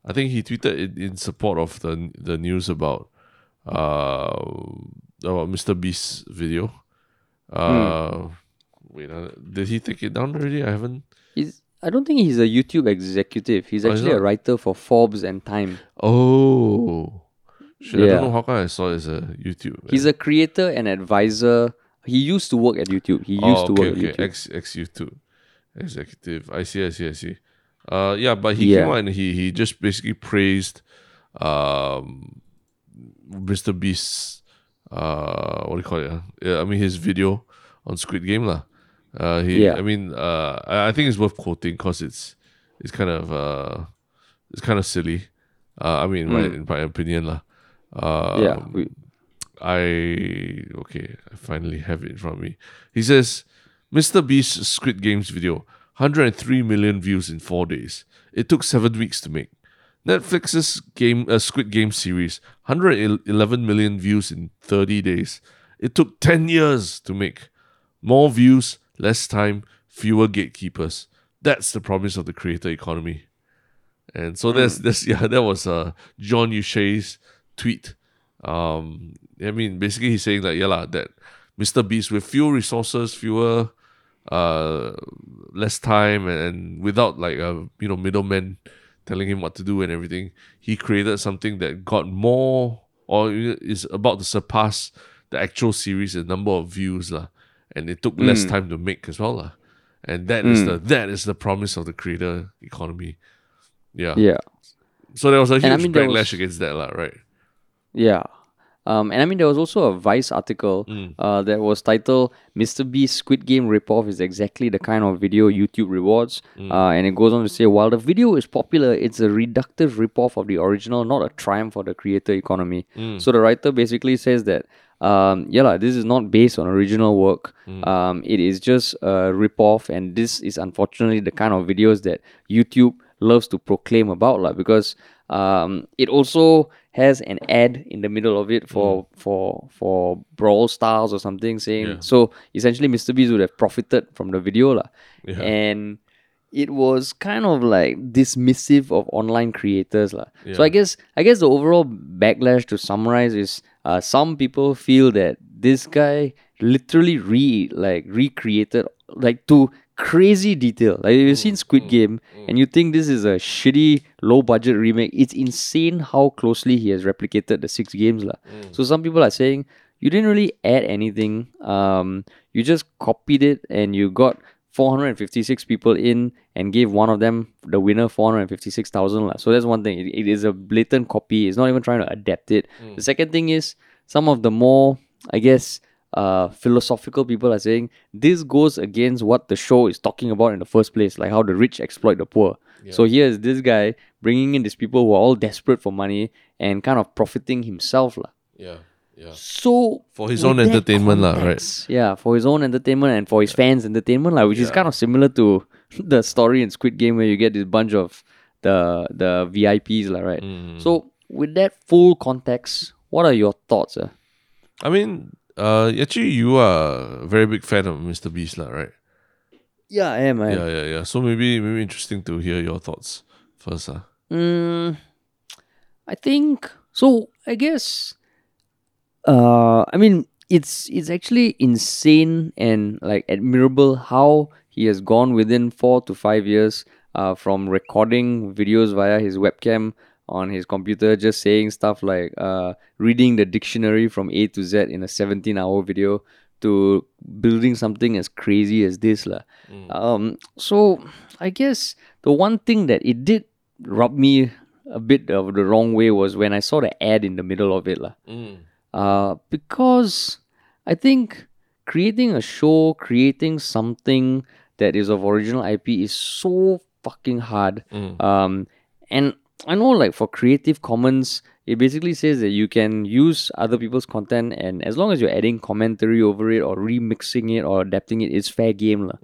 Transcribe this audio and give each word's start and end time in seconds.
I 0.07 0.13
think 0.13 0.31
he 0.31 0.41
tweeted 0.41 0.77
in, 0.77 1.01
in 1.01 1.17
support 1.17 1.59
of 1.59 1.79
the 1.81 2.09
the 2.17 2.37
news 2.37 2.69
about 2.69 3.09
uh 3.67 4.31
about 5.23 5.49
Mr. 5.49 5.79
Beast's 5.79 6.23
video. 6.27 6.71
Uh, 7.51 8.29
wait, 8.89 9.11
uh, 9.11 9.29
did 9.53 9.67
he 9.67 9.79
take 9.79 10.01
it 10.03 10.13
down 10.13 10.35
already? 10.35 10.63
I 10.63 10.71
haven't. 10.71 11.03
He's, 11.35 11.61
I 11.81 11.89
don't 11.89 12.05
think 12.05 12.19
he's 12.21 12.39
a 12.39 12.47
YouTube 12.47 12.87
executive. 12.87 13.67
He's 13.67 13.85
Oh, 13.85 13.91
actually 13.91 14.11
a 14.11 14.19
writer 14.19 14.57
for 14.57 14.73
Forbes 14.75 15.23
and 15.23 15.45
Time. 15.45 15.79
Oh, 16.01 17.21
shit! 17.81 18.01
I 18.01 18.05
don't 18.07 18.23
know 18.23 18.31
how 18.31 18.41
come 18.41 18.55
I 18.55 18.67
saw 18.67 18.91
it 18.91 18.95
as 18.95 19.07
a 19.07 19.21
YouTube. 19.21 19.89
He's 19.89 20.05
a 20.05 20.13
creator 20.13 20.69
and 20.69 20.87
advisor. 20.87 21.73
He 22.05 22.17
used 22.17 22.49
to 22.51 22.57
work 22.57 22.77
at 22.77 22.87
YouTube. 22.87 23.25
He 23.25 23.33
used 23.33 23.63
oh, 23.63 23.67
to 23.67 23.73
work 23.73 23.97
okay. 23.97 24.09
at 24.09 24.17
YouTube. 24.17 24.23
Ex 24.23 24.49
ex 24.51 24.75
YouTube 24.75 25.15
executive. 25.75 26.49
I 26.51 26.63
see, 26.63 26.85
I 26.85 26.89
see, 26.89 27.07
I 27.07 27.11
see. 27.13 27.37
Uh, 27.87 28.15
yeah, 28.19 28.35
but 28.35 28.55
he 28.57 28.65
Yeah. 28.73 28.81
came 28.83 28.89
out 28.91 28.97
and 28.99 29.09
he 29.09 29.33
he 29.33 29.51
just 29.51 29.79
basically 29.81 30.13
praised, 30.13 30.81
um, 31.39 32.41
Mr. 33.31 33.77
Beast's 33.77 34.41
uh, 34.91 35.63
what 35.67 35.75
do 35.75 35.77
you 35.77 35.83
call 35.83 35.99
it? 35.99 36.11
ah? 36.11 36.23
Yeah, 36.41 36.61
I 36.61 36.63
mean 36.63 36.79
his 36.79 36.95
video 36.95 37.43
on 37.85 37.97
Squid 37.97 38.25
Game 38.25 38.45
lah. 38.45 38.63
Uh, 39.17 39.41
he, 39.43 39.63
Yeah. 39.65 39.75
I 39.75 39.81
mean, 39.81 40.13
uh, 40.13 40.59
I, 40.67 40.87
I 40.87 40.91
think 40.91 41.09
it's 41.09 41.17
worth 41.17 41.35
quoting 41.35 41.73
because 41.73 42.01
it's 42.01 42.35
it's 42.79 42.91
kind 42.91 43.09
of 43.09 43.31
uh, 43.31 43.85
it's 44.51 44.61
kind 44.61 44.79
of 44.79 44.85
silly. 44.85 45.27
Uh, 45.79 46.03
I 46.03 46.07
mean, 46.07 46.27
in 46.27 46.33
my, 46.33 46.43
in 46.45 46.65
my 46.67 46.79
opinion 46.79 47.25
lah. 47.25 47.41
Uh, 47.93 48.39
yeah. 48.41 48.57
we- 48.73 48.91
I 49.59 49.81
okay, 50.85 51.17
I 51.31 51.35
finally 51.35 51.79
have 51.79 52.03
it 52.05 52.11
in 52.11 52.17
front 52.17 52.37
of 52.37 52.43
me. 52.43 52.57
He 52.93 53.01
says, 53.01 53.43
Mr. 53.91 54.21
Beast's 54.21 54.67
Squid 54.69 55.01
Games 55.01 55.31
video, 55.33 55.65
103 55.97 56.61
million 56.61 57.01
views 57.01 57.29
in 57.29 57.39
four 57.39 57.65
days. 57.65 58.05
It 58.31 58.47
took 58.47 58.63
seven 58.63 58.97
weeks 58.99 59.19
to 59.21 59.29
make. 59.29 59.49
Netflix's 60.07 60.79
game 60.95 61.25
uh, 61.27 61.39
Squid 61.39 61.71
Game 61.71 61.91
series, 61.91 62.39
111 62.65 63.65
million 63.65 63.99
views 63.99 64.31
in 64.31 64.51
30 64.61 65.01
days. 65.01 65.41
It 65.79 65.95
took 65.95 66.19
10 66.19 66.47
years 66.47 66.99
to 67.01 67.13
make. 67.13 67.49
More 68.01 68.29
views, 68.29 68.77
less 68.99 69.27
time, 69.27 69.63
fewer 69.87 70.27
gatekeepers. 70.27 71.07
That's 71.41 71.71
the 71.71 71.81
promise 71.81 72.15
of 72.15 72.25
the 72.25 72.33
creator 72.33 72.69
economy. 72.69 73.23
And 74.13 74.37
so 74.37 74.51
that's 74.51 74.77
that's 74.77 75.05
yeah, 75.07 75.27
that 75.27 75.43
was 75.43 75.67
uh 75.67 75.91
Jon 76.19 76.51
Youshaei's 76.51 77.17
tweet. 77.57 77.95
Um 78.43 79.15
I 79.43 79.51
mean 79.51 79.79
basically 79.79 80.11
he's 80.11 80.23
saying 80.23 80.41
that 80.43 80.55
yeah 80.55 80.67
lah, 80.67 80.85
that 80.85 81.09
Mr. 81.59 81.85
Beast 81.85 82.11
with 82.11 82.23
fewer 82.23 82.53
resources, 82.53 83.13
fewer 83.13 83.71
uh 84.31 84.91
less 85.53 85.79
time 85.79 86.27
and, 86.27 86.39
and 86.39 86.83
without 86.83 87.17
like 87.19 87.37
a 87.37 87.67
you 87.79 87.87
know 87.87 87.95
middleman 87.97 88.57
telling 89.05 89.27
him 89.29 89.39
what 89.39 89.55
to 89.55 89.63
do 89.63 89.81
and 89.81 89.91
everything, 89.91 90.31
he 90.59 90.75
created 90.75 91.17
something 91.17 91.59
that 91.59 91.85
got 91.85 92.05
more 92.07 92.81
or 93.07 93.31
is 93.31 93.87
about 93.91 94.19
to 94.19 94.25
surpass 94.25 94.91
the 95.29 95.39
actual 95.39 95.71
series 95.71 96.15
in 96.15 96.27
number 96.27 96.51
of 96.51 96.67
views 96.67 97.09
lah. 97.11 97.27
And 97.75 97.89
it 97.89 98.01
took 98.01 98.19
less 98.19 98.43
time 98.43 98.69
to 98.69 98.77
make 98.77 99.07
as 99.07 99.19
well 99.19 99.35
lah. 99.35 99.51
And 100.03 100.27
that 100.27 100.45
is 100.45 100.65
the 100.65 100.77
that 100.77 101.09
is 101.09 101.23
the 101.23 101.35
promise 101.35 101.77
of 101.77 101.85
the 101.85 101.93
creator 101.93 102.51
economy. 102.61 103.17
Yeah. 103.93 104.15
yeah. 104.17 104.37
So 105.15 105.31
there 105.31 105.39
was 105.39 105.51
a 105.51 105.59
huge 105.59 105.71
I 105.71 105.77
mean, 105.77 105.93
backlash 105.93 106.31
was- 106.31 106.33
against 106.33 106.59
that, 106.59 106.75
lah, 106.75 106.91
right? 106.93 107.15
Yeah. 107.93 108.23
Um, 108.87 109.11
and 109.11 109.21
I 109.21 109.25
mean, 109.25 109.37
there 109.37 109.47
was 109.51 109.57
also 109.57 109.79
a 109.91 109.93
Vice 109.99 110.31
article 110.31 110.85
Mm. 110.87 111.13
uh, 111.19 111.41
that 111.43 111.59
was 111.59 111.81
titled 111.81 112.31
Mr. 112.55 112.89
Beast 112.89 113.15
Squid 113.15 113.45
Game 113.45 113.67
Ripoff 113.67 114.07
is 114.07 114.19
exactly 114.21 114.69
the 114.69 114.79
kind 114.79 115.03
of 115.03 115.19
video 115.19 115.49
YouTube 115.49 115.89
rewards. 115.89 116.41
Mm. 116.57 116.71
Uh, 116.71 116.89
and 116.95 117.05
it 117.05 117.13
goes 117.13 117.33
on 117.33 117.43
to 117.43 117.49
say, 117.49 117.65
while 117.65 117.89
the 117.89 117.97
video 117.97 118.35
is 118.35 118.47
popular, 118.47 118.93
it's 118.93 119.19
a 119.19 119.27
reductive 119.27 119.91
ripoff 120.01 120.37
of 120.37 120.47
the 120.47 120.57
original, 120.57 121.03
not 121.03 121.21
a 121.21 121.29
triumph 121.35 121.73
for 121.73 121.83
the 121.83 121.93
creator 121.93 122.33
economy. 122.33 122.87
Mm. 122.95 123.21
So 123.21 123.31
the 123.31 123.39
writer 123.39 123.71
basically 123.71 124.15
says 124.15 124.45
that, 124.45 124.65
um, 125.01 125.45
yeah, 125.49 125.63
lah, 125.63 125.77
this 125.77 125.95
is 125.95 126.05
not 126.05 126.31
based 126.31 126.57
on 126.57 126.65
original 126.67 127.19
work. 127.19 127.53
Mm. 127.67 127.85
Um, 127.85 128.23
it 128.25 128.39
is 128.39 128.59
just 128.59 128.95
a 129.01 129.35
ripoff. 129.35 129.89
And 129.89 130.15
this 130.15 130.39
is 130.39 130.57
unfortunately 130.57 131.19
the 131.19 131.31
kind 131.31 131.53
of 131.53 131.67
videos 131.67 132.03
that 132.03 132.21
YouTube 132.49 132.95
loves 133.19 133.47
to 133.49 133.59
proclaim 133.59 134.09
about, 134.09 134.39
lah, 134.39 134.53
because 134.53 134.95
um, 135.29 135.87
it 135.97 136.07
also 136.09 136.69
has 136.97 137.21
an 137.31 137.37
ad 137.61 137.73
in 137.93 138.01
the 138.01 138.09
middle 138.09 138.35
of 138.41 138.49
it 138.57 138.63
for 138.73 139.05
for 139.23 139.67
for 139.79 140.17
Brawl 140.35 140.67
Stars 140.67 141.13
or 141.13 141.19
something 141.27 141.59
saying 141.67 141.87
Yeah. 141.87 141.99
so 142.01 142.31
essentially 142.57 142.89
Mr. 142.89 143.13
Beast 143.13 143.31
would 143.31 143.41
have 143.45 143.55
profited 143.57 144.03
from 144.17 144.31
the 144.33 144.39
video. 144.41 144.67
Yeah. 145.27 145.41
and 145.45 145.99
it 146.63 146.69
was 146.71 147.13
kind 147.13 147.45
of 147.45 147.61
like 147.61 147.93
dismissive 148.15 148.89
of 148.97 149.03
online 149.19 149.51
creators 149.51 150.13
lah. 150.15 150.27
So 150.55 150.63
I 150.63 150.69
guess 150.69 150.95
I 151.19 151.23
guess 151.27 151.39
the 151.43 151.49
overall 151.55 151.83
backlash 152.23 152.65
to 152.71 152.77
summarize 152.77 153.35
is 153.35 153.61
uh, 153.85 153.99
some 154.01 154.37
people 154.39 154.73
feel 154.73 155.11
that 155.19 155.37
this 155.67 155.85
guy 155.87 156.33
literally 156.61 157.17
re 157.19 157.69
like 157.85 158.05
recreated 158.07 158.87
like 159.25 159.45
to 159.51 159.69
crazy 159.97 160.55
detail. 160.55 160.99
Like 161.03 161.15
you've 161.15 161.37
seen 161.37 161.55
mm, 161.55 161.57
Squid 161.57 161.83
mm, 161.83 161.89
Game 161.89 162.21
mm. 162.37 162.45
and 162.47 162.57
you 162.57 162.65
think 162.65 162.93
this 162.93 163.09
is 163.09 163.25
a 163.25 163.35
shitty 163.35 164.03
low 164.21 164.41
budget 164.41 164.77
remake. 164.77 165.11
It's 165.13 165.33
insane 165.33 165.99
how 165.99 166.29
closely 166.29 166.77
he 166.77 166.89
has 166.91 167.03
replicated 167.03 167.61
the 167.61 167.67
six 167.67 167.93
games 167.93 168.23
lah. 168.23 168.35
So 168.71 168.83
some 168.83 169.03
people 169.03 169.23
are 169.23 169.31
saying 169.31 169.65
you 169.99 170.09
didn't 170.09 170.29
really 170.29 170.53
add 170.63 170.83
anything. 170.83 171.47
Um, 171.61 172.23
you 172.53 172.63
just 172.63 172.85
copied 172.99 173.43
it 173.43 173.65
and 173.69 173.95
you 173.95 174.11
got 174.11 174.37
456 174.71 175.65
people 175.65 175.97
in 175.97 176.31
and 176.55 176.71
gave 176.71 176.91
one 176.91 177.09
of 177.09 177.19
them 177.19 177.51
the 177.63 177.79
winner 177.79 178.07
456,000 178.07 179.25
lah. 179.25 179.33
So 179.37 179.51
that's 179.51 179.65
one 179.65 179.83
thing. 179.83 179.97
It, 179.99 180.13
it 180.13 180.27
is 180.27 180.43
a 180.43 180.53
blatant 180.53 181.09
copy. 181.09 181.47
It's 181.47 181.57
not 181.57 181.67
even 181.67 181.81
trying 181.81 182.01
to 182.01 182.11
adapt 182.11 182.51
it. 182.51 182.67
The 182.95 183.01
second 183.01 183.31
thing 183.31 183.49
is 183.49 183.73
some 184.05 184.29
of 184.29 184.43
the 184.43 184.51
more, 184.51 184.99
I 185.33 185.39
guess, 185.39 185.81
uh, 186.13 186.49
philosophical 186.49 187.25
people 187.25 187.53
are 187.53 187.59
saying 187.59 187.89
this 188.13 188.43
goes 188.43 188.77
against 188.77 189.23
what 189.23 189.47
the 189.49 189.55
show 189.55 189.87
is 189.87 189.99
talking 189.99 190.31
about 190.31 190.53
in 190.53 190.59
the 190.59 190.65
first 190.65 190.93
place, 190.93 191.17
like 191.17 191.29
how 191.29 191.43
the 191.43 191.55
rich 191.55 191.79
exploit 191.79 192.17
the 192.17 192.25
poor. 192.25 192.57
So 192.89 193.03
here's 193.03 193.39
this 193.39 193.59
guy 193.59 193.95
bringing 194.21 194.55
in 194.55 194.63
these 194.63 194.75
people 194.75 195.03
who 195.03 195.11
are 195.13 195.19
all 195.19 195.35
desperate 195.35 195.81
for 195.81 195.91
money 195.91 196.31
and 196.59 196.81
kind 196.81 196.97
of 196.97 197.13
profiting 197.15 197.63
himself. 197.63 198.15
lah. 198.17 198.31
Yeah. 198.55 198.77
Yeah. 199.17 199.31
So 199.33 200.05
For 200.13 200.29
his 200.29 200.45
own 200.45 200.59
entertainment 200.59 201.21
lah, 201.21 201.33
right? 201.43 201.85
Yeah, 201.89 202.15
for 202.15 202.35
his 202.35 202.45
own 202.45 202.61
entertainment 202.63 203.17
and 203.17 203.27
for 203.27 203.41
his 203.41 203.51
fans' 203.51 203.83
entertainment, 203.83 204.35
like, 204.35 204.47
which 204.47 204.59
is 204.59 204.69
kind 204.69 204.87
of 204.87 204.93
similar 204.93 205.27
to 205.29 205.65
the 205.99 206.21
story 206.21 206.61
in 206.61 206.69
Squid 206.69 206.97
Game 206.97 207.17
where 207.17 207.25
you 207.25 207.35
get 207.35 207.53
this 207.53 207.65
bunch 207.65 207.93
of 207.93 208.23
the 208.61 209.07
the 209.09 209.49
VIPs, 209.51 210.09
lah, 210.09 210.21
right? 210.21 210.41
Mm. 210.41 210.79
So 210.79 211.11
with 211.29 211.55
that 211.55 211.73
full 211.87 212.15
context, 212.15 212.93
what 213.09 213.25
are 213.25 213.33
your 213.33 213.53
thoughts? 213.67 213.97
Uh? 213.97 214.09
I 214.83 214.89
mean, 214.89 215.35
uh, 215.57 215.91
actually, 215.99 216.29
you 216.29 216.55
are 216.57 217.23
a 217.23 217.27
very 217.27 217.45
big 217.45 217.63
fan 217.63 217.87
of 217.87 217.99
Mr. 217.99 218.31
Beast, 218.31 218.57
lah, 218.57 218.69
right? 218.69 218.91
Yeah, 219.89 220.11
I 220.11 220.19
am. 220.19 220.41
I 220.41 220.51
am. 220.51 220.57
Yeah, 220.57 220.67
yeah, 220.67 220.83
yeah. 220.83 221.03
So 221.03 221.21
maybe, 221.21 221.59
maybe 221.59 221.81
interesting 221.81 222.21
to 222.23 222.39
hear 222.39 222.59
your 222.59 222.79
thoughts 222.79 223.23
first, 223.57 223.89
ah. 223.89 224.05
Mm, 224.31 224.97
I 226.07 226.15
think 226.15 226.69
so. 226.91 227.29
I 227.45 227.55
guess. 227.55 228.13
Uh, 229.25 229.85
I 229.91 229.97
mean, 229.97 230.25
it's 230.49 230.89
it's 230.89 231.09
actually 231.09 231.55
insane 231.59 232.51
and 232.57 232.99
like 233.01 233.25
admirable 233.29 233.95
how 233.95 234.49
he 234.69 234.85
has 234.85 235.01
gone 235.01 235.33
within 235.33 235.71
four 235.71 236.01
to 236.03 236.13
five 236.13 236.45
years. 236.45 236.85
Uh, 237.15 237.33
from 237.33 237.67
recording 237.67 238.53
videos 238.53 238.93
via 238.93 239.19
his 239.19 239.39
webcam 239.39 239.93
on 240.29 240.49
his 240.49 240.65
computer, 240.65 241.15
just 241.15 241.41
saying 241.41 241.71
stuff 241.71 242.03
like 242.03 242.33
uh, 242.37 242.73
reading 242.97 243.35
the 243.37 243.45
dictionary 243.45 244.07
from 244.07 244.29
A 244.31 244.47
to 244.47 244.63
Z 244.63 244.87
in 244.91 245.03
a 245.03 245.07
17 245.07 245.57
hour 245.57 245.81
video 245.83 246.23
to 246.61 247.05
building 247.39 247.75
something 247.75 248.17
as 248.17 248.27
crazy 248.27 248.83
as 248.83 248.99
this. 248.99 249.25
lah. 249.25 249.41
Um, 249.89 250.37
so 250.57 250.99
I 251.39 251.49
guess 251.49 251.95
the 252.23 252.31
one 252.31 252.59
thing 252.59 252.87
that 252.87 253.05
it 253.05 253.23
did 253.23 253.45
rub 253.85 254.17
me 254.17 254.51
a 254.89 254.99
bit 254.99 255.29
of 255.29 255.53
the 255.53 255.63
wrong 255.63 255.93
way 255.93 256.09
was 256.11 256.35
when 256.35 256.51
I 256.53 256.59
saw 256.59 256.81
the 256.81 256.91
ad 257.03 257.23
in 257.23 257.35
the 257.35 257.43
middle 257.43 257.75
of 257.77 257.87
it. 257.87 257.99
lah. 258.01 258.15
Uh, 258.93 259.35
because 259.51 260.39
I 260.87 260.95
think 260.95 261.45
creating 261.85 262.31
a 262.35 262.41
show, 262.41 262.95
creating 262.95 263.59
something 263.59 264.43
that 264.77 264.95
is 264.95 265.09
of 265.09 265.23
original 265.23 265.63
IP 265.63 265.89
is 266.03 266.11
so 266.11 266.81
fucking 267.03 267.39
hard. 267.39 267.83
Um, 268.19 268.67
and 269.11 269.33
I 269.65 269.75
know, 269.75 269.89
like 269.89 270.13
for 270.13 270.27
Creative 270.27 270.81
Commons, 270.81 271.41
it 271.65 271.77
basically 271.77 272.13
says 272.13 272.39
that 272.41 272.49
you 272.49 272.67
can 272.67 273.05
use 273.05 273.51
other 273.57 273.77
people's 273.77 274.05
content, 274.05 274.53
and 274.53 274.83
as 274.85 274.97
long 274.97 275.11
as 275.11 275.19
you're 275.19 275.33
adding 275.33 275.59
commentary 275.59 276.21
over 276.21 276.51
it 276.51 276.61
or 276.61 276.75
remixing 276.77 277.57
it 277.57 277.63
or 277.63 277.81
adapting 277.81 278.21
it, 278.21 278.31
it's 278.31 278.47
fair 278.49 278.71
game. 278.71 279.07
lah. 279.09 279.17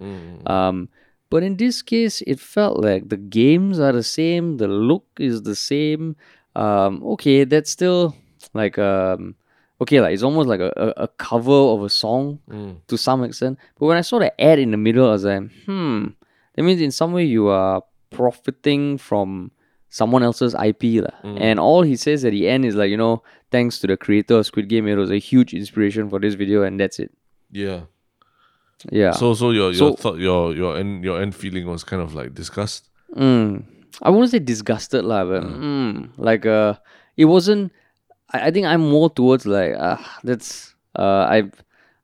Um, 0.50 0.90
but 1.30 1.44
in 1.44 1.58
this 1.58 1.82
case, 1.82 2.22
it 2.26 2.40
felt 2.40 2.80
like 2.82 3.10
the 3.10 3.18
games 3.18 3.80
are 3.80 3.92
the 3.92 4.04
same, 4.04 4.58
the 4.58 4.68
look 4.68 5.06
is 5.20 5.44
the 5.44 5.56
same. 5.56 6.16
Um, 6.56 7.02
okay, 7.18 7.44
that's 7.46 7.70
still 7.72 8.16
like 8.54 8.78
um, 8.78 9.36
okay, 9.82 10.02
like 10.02 10.14
it's 10.14 10.22
almost 10.24 10.48
like 10.50 10.60
a, 10.62 10.74
a, 10.78 11.04
a 11.04 11.08
cover 11.18 11.52
of 11.74 11.82
a 11.84 11.90
song 11.90 12.40
to 12.88 12.98
some 12.98 13.24
extent. 13.24 13.58
But 13.80 13.86
when 13.86 13.98
I 13.98 14.02
saw 14.02 14.20
the 14.20 14.30
ad 14.42 14.60
in 14.60 14.72
the 14.72 14.78
middle, 14.78 15.08
I 15.10 15.12
was 15.14 15.26
like, 15.26 15.50
hmm, 15.66 16.08
that 16.56 16.64
means 16.64 16.82
in 16.82 16.92
some 16.92 17.14
way 17.14 17.24
you 17.26 17.48
are 17.48 17.82
profiting 18.12 18.98
from 19.00 19.50
someone 19.94 20.24
else's 20.26 20.58
IP. 20.58 20.98
lah. 21.06 21.14
And 21.38 21.62
all 21.62 21.86
he 21.86 21.94
says 21.96 22.26
at 22.26 22.34
the 22.34 22.50
end 22.50 22.66
is 22.66 22.74
like, 22.74 22.90
you 22.90 22.98
know, 22.98 23.22
thanks 23.54 23.78
to 23.82 23.88
the 23.88 23.94
creator 23.96 24.42
of 24.42 24.46
Squid 24.50 24.66
Game, 24.68 24.90
it 24.90 24.98
was 24.98 25.12
a 25.14 25.22
huge 25.22 25.54
inspiration 25.54 26.10
for 26.10 26.18
this 26.18 26.34
video, 26.34 26.66
and 26.66 26.82
that's 26.82 26.98
it. 26.98 27.14
Yeah. 27.54 27.86
Yeah. 28.92 29.12
So 29.14 29.34
so 29.38 29.52
your 29.54 29.70
your 29.72 29.94
So- 29.94 29.96
thought 29.96 30.18
your 30.18 30.54
your 30.58 30.76
end 30.82 31.06
your 31.06 31.22
end 31.22 31.36
feeling 31.38 31.70
was 31.70 31.84
kind 31.86 32.02
of 32.02 32.14
like 32.18 32.34
disgust. 32.34 32.90
Mm. 33.16 33.64
I 34.02 34.10
wouldn't 34.10 34.32
say 34.34 34.40
disgusted 34.42 35.06
lah, 35.06 35.24
but 35.30 35.44
mm, 35.46 36.10
like 36.18 36.46
uh, 36.50 36.76
it 37.16 37.26
wasn't. 37.30 37.72
I, 38.34 38.48
I 38.48 38.52
think 38.52 38.66
I'm 38.66 38.82
more 38.82 39.10
towards 39.14 39.46
like 39.46 39.78
uh, 39.78 40.02
that's 40.26 40.74
uh, 40.98 41.30
I, 41.30 41.38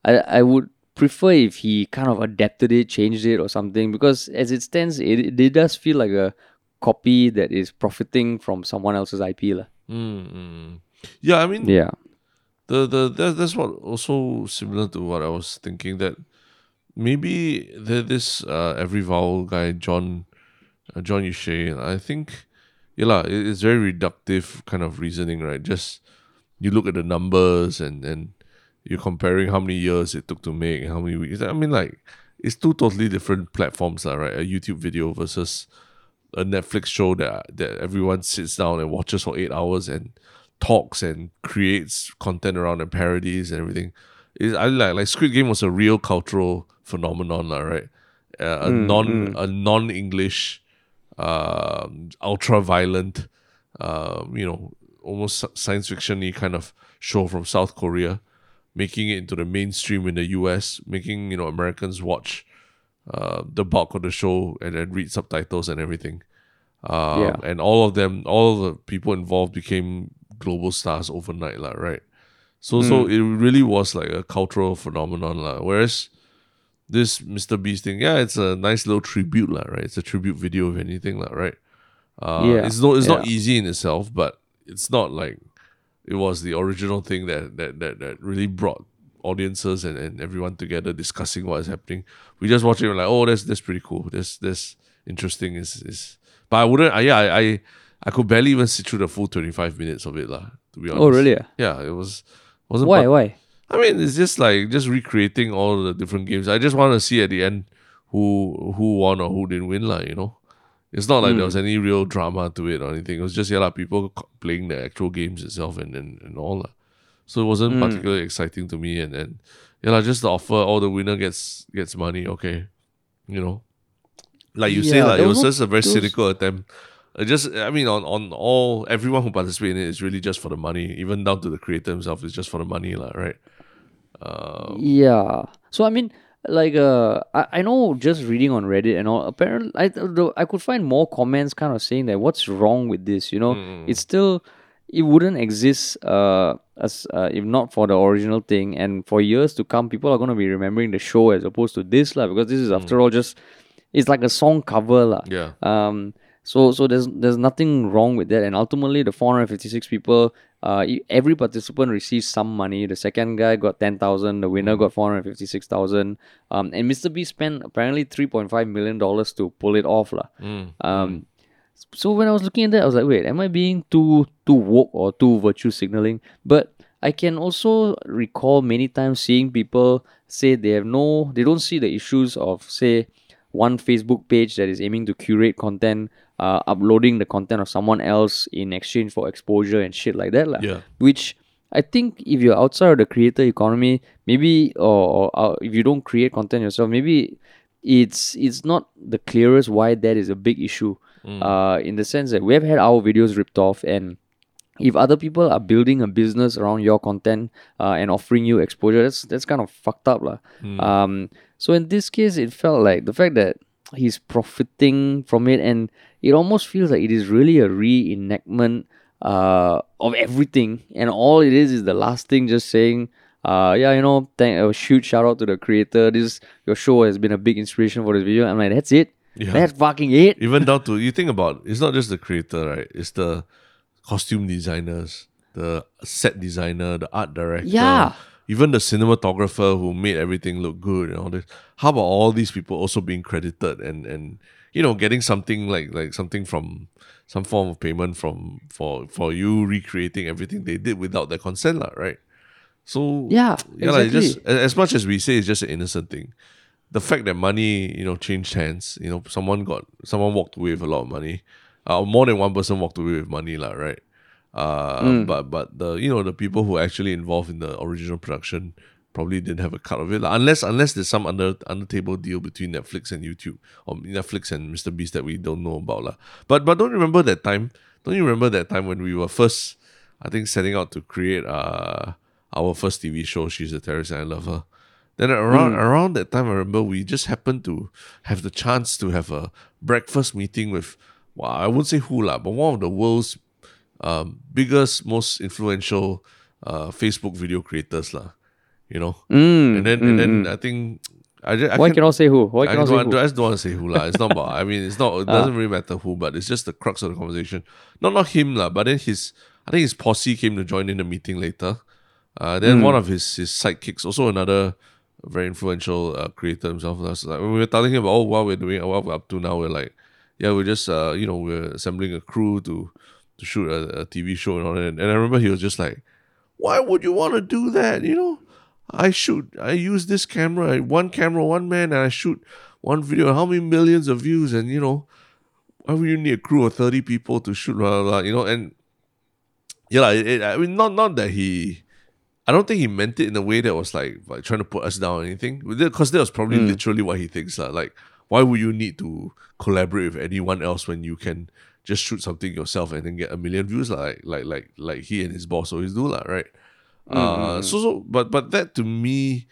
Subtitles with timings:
[0.06, 3.92] I I would prefer if he kind of adapted it, changed it, or something.
[3.92, 6.32] Because as it stands, it it does feel like a
[6.82, 9.68] copy that is profiting from someone else's IP lah.
[9.90, 10.70] Mm, mm.
[11.22, 11.92] Yeah, I mean Yeah.
[12.68, 16.16] the the that, that's what also similar to what I was thinking that
[16.96, 20.26] maybe the, this uh, every vowel guy John
[20.96, 22.46] uh, Jon Youshaei I think
[22.96, 26.02] yeah it- it's very reductive kind of reasoning right just
[26.60, 28.34] you look at the numbers and and
[28.84, 31.72] you're comparing how many years it took to make and how many weeks I mean
[31.72, 32.00] like
[32.40, 35.68] it's two totally different platforms lah, right a YouTube video versus
[36.36, 40.12] a Netflix show that that everyone sits down and watches for eight hours and
[40.60, 43.94] talks and creates content around and parodies and everything.
[44.40, 47.90] Is I like like Squid Game was a real cultural phenomenon, lah, right?
[48.40, 50.64] Uh, a non a non English,
[51.18, 53.28] um, ultra violent,
[53.80, 54.72] um, you know,
[55.02, 58.22] almost science fiction kind of show from South Korea,
[58.76, 62.46] making it into the mainstream in the U.S., making you know Americans watch
[63.14, 66.22] uh, the bulk of the show and then read subtitles and everything.
[66.84, 67.36] Um, Yeah.
[67.44, 72.02] And all of them, all of the people involved became global stars overnight, lah, right?
[72.62, 75.60] So, so it really was like a cultural phenomenon, lah.
[75.64, 76.10] Whereas
[76.90, 77.62] this Mr.
[77.62, 79.84] Beast thing, yeah, it's a nice little tribute, lah, right?
[79.84, 81.56] It's a tribute video, if anything, lah, right?
[82.22, 85.40] Uh, Yeah, It's not, it's not easy in itself, but it's not like
[86.06, 88.86] it was the original thing that that that, that really brought
[89.24, 92.04] audiences and, and everyone together discussing what is happening.
[92.40, 94.10] We just watch it and we're like, oh, that's that's pretty cool.
[94.12, 94.76] That's that's
[95.08, 95.56] interesting.
[95.56, 96.18] Is is
[96.50, 96.94] but I wouldn't.
[96.94, 97.60] I, yeah, I, I
[98.04, 100.52] I could barely even sit through the full twenty five minutes of it, lah.
[100.74, 101.02] To be honest.
[101.02, 101.38] Oh really?
[101.38, 101.46] ah?
[101.58, 102.24] Yeah, it was
[102.70, 102.90] wasn't.
[102.90, 103.00] Why?
[103.00, 103.36] part- Why?
[103.72, 106.48] I mean, it's just like just recreating all the different games.
[106.48, 107.66] I just want to see at the end
[108.10, 110.02] who who won or who didn't win, lah.
[110.02, 110.36] You know.
[110.92, 113.20] It's not like there was any real drama to it or anything.
[113.20, 114.10] It was just yeah, like people
[114.40, 116.72] playing the actual games itself and and, and all that.
[117.30, 118.98] So it wasn't particularly exciting to me.
[119.00, 119.30] And then
[119.86, 122.26] yeah, like just the offer, oh, the winner gets gets money.
[122.26, 122.66] Okay,
[123.30, 123.62] you know,
[124.58, 126.66] like you say, like it was was just a very there was- cynical attempt.
[127.26, 130.50] Just I mean, on on all everyone who participated in it is really just for
[130.50, 130.86] the money.
[130.98, 133.12] Even down to the creator himself is just for the money, lah.
[133.14, 133.38] Right?
[134.22, 135.44] Uh, Yeah.
[135.70, 136.12] So I mean,
[136.48, 139.24] like, uh, I, I know just reading on Reddit and all.
[139.28, 139.92] Apparently, I
[140.38, 143.32] I could find more comments kind of saying that what's wrong with this.
[143.34, 143.54] You know,
[143.88, 144.42] it's still
[144.92, 148.78] it wouldn't exist uh as uh, if not for the original thing.
[148.78, 151.84] And for years to come, people are gonna be remembering the show as opposed to
[151.84, 152.28] this lah.
[152.28, 153.38] Because this is after all just
[153.94, 155.22] it's like a song cover lah.
[155.28, 155.52] yeah.
[155.62, 156.14] Um,
[156.44, 160.34] so so there's there's nothing wrong with that, and ultimately the 456 people,
[160.64, 162.88] uh, every participant receives some money.
[162.88, 166.18] The second guy got 10,000, the winner got 456,000.
[166.50, 167.12] Um, and Mr.
[167.12, 170.28] B spent apparently 3.5 million dollars to pull it off, lah.
[170.42, 170.74] Mm.
[170.82, 171.26] Um,
[171.94, 174.26] so when I was looking at that, I was like, wait, am I being too
[174.46, 176.22] too woke or too virtue signaling?
[176.46, 181.60] But I can also recall many times seeing people say they have no, they don't
[181.60, 183.08] see the issues of say
[183.52, 188.02] one Facebook page that is aiming to curate content, uh, uploading the content of someone
[188.02, 190.62] else in exchange for exposure and shit like that.
[190.62, 190.82] Yeah.
[191.00, 191.38] Which
[191.72, 195.84] I think if you're outside of the creator economy, maybe or, or uh, if you
[195.84, 197.38] don't create content yourself, maybe
[197.82, 200.96] it's it's not the clearest why that is a big issue.
[201.26, 204.18] Uh, in the sense that we have had our videos ripped off, and
[204.80, 209.04] if other people are building a business around your content uh, and offering you exposure,
[209.04, 210.40] that's that's kind of fucked up, lah.
[210.80, 213.58] Um, so in this case, it felt like the fact that
[213.96, 215.92] he's profiting from it, and
[216.22, 218.86] it almost feels like it is really a reenactment
[219.22, 223.10] uh, of everything, and all it is is the last thing just saying.
[223.44, 226.12] Uh, yeah, you know, thank a huge shout out to the creator.
[226.12, 228.46] This your show has been a big inspiration for this video.
[228.46, 229.16] I'm like, that's it.
[229.40, 229.54] Yeah.
[229.54, 230.38] That's fucking it.
[230.44, 232.88] Even down to you think about it's not just the creator, right?
[232.94, 233.46] It's the
[234.04, 238.14] costume designers, the set designer, the art director, Yeah.
[238.48, 241.46] even the cinematographer who made everything look good and all this.
[241.78, 244.40] How about all these people also being credited and and
[244.74, 246.88] you know getting something like like something from
[247.26, 251.80] some form of payment from for for you recreating everything they did without their consent,
[251.80, 252.20] lah, right?
[252.86, 254.66] So Yeah, yeah, like just exactly.
[254.68, 256.34] as much as we say it's just an innocent thing,
[256.92, 260.72] the fact that money, you know, changed hands, you know, someone got someone walked away
[260.72, 261.44] with a lot of money,
[261.88, 264.00] uh, more than one person walked away with money, lah, right?
[264.54, 265.28] Uh, Mm.
[265.28, 268.74] but but the you know the people who actually involved in the original production
[269.14, 270.22] probably didn't have a cut of it.
[270.22, 270.34] lah.
[270.34, 274.74] unless unless there's some under under table deal between Netflix and YouTube or Netflix and
[274.74, 274.90] Mr.
[274.96, 276.04] Beast that we don't know about.
[276.04, 276.16] lah.
[276.50, 277.70] But but don't you remember that time?
[278.04, 279.78] Don't you remember that time when we were first
[280.22, 282.14] I think setting out to create uh
[282.52, 284.64] our first TV show, She's a Terrorist and I Love Her.
[285.20, 287.92] Then around around that time I remember we just happened to
[288.32, 289.52] have the chance to have a
[289.84, 290.96] breakfast meeting with
[291.36, 293.38] well, I won't say who lah, but one of the world's
[294.02, 296.24] um, biggest, most influential
[296.64, 298.32] uh, Facebook video creators lah.
[298.88, 301.02] You know, Mm, and then and then I think
[301.44, 302.48] I, ju- I Why can- cannot say who?
[302.48, 303.18] Why I, cannot don't, say who?
[303.20, 304.04] I just don't want to say who lah.
[304.08, 304.50] It's not about.
[304.56, 305.20] I mean, it's not.
[305.20, 307.64] It doesn't really matter who, but it's just the crux of the conversation.
[308.02, 309.32] Not not him lah, but then his.
[309.68, 311.78] I think his posse came to join in the meeting later.
[312.40, 314.76] Uh, then one of his his sidekicks, also another
[315.26, 316.98] very influential uh, creator himself.
[317.00, 319.40] Was like we were telling him about oh what we're doing, what we're up to
[319.40, 319.94] now, we're like,
[320.38, 322.92] yeah, we're just uh you know we're assembling a crew to
[323.38, 324.84] to shoot a, a TV show and all that.
[324.84, 326.02] And I remember he was just like,
[326.58, 328.04] why would you want to do that?
[328.04, 328.40] You know,
[328.92, 332.44] I shoot, I use this camera, I- one camera, one man, and I shoot
[332.82, 333.34] one video.
[333.34, 334.54] How many millions of views?
[334.54, 335.08] And you know,
[335.80, 337.78] why would you need a crew of thirty people to shoot?
[337.78, 338.74] Blah, blah, blah, you know, and
[339.90, 341.84] yeah, like, it, I mean, not not that he.
[342.50, 344.66] I don't think he meant it in a way that was like, like trying to
[344.66, 345.62] put us down or anything.
[345.78, 347.60] Because that was probably literally what he thinks.
[347.60, 347.70] lah.
[347.70, 347.94] Like,
[348.28, 351.52] why would you need to collaborate with anyone else when you can
[351.84, 353.92] just shoot something yourself and then get a million views?
[353.92, 356.50] Like like like like he and his boss always do, lah, right?
[357.06, 359.46] Uh, so so but but that to me,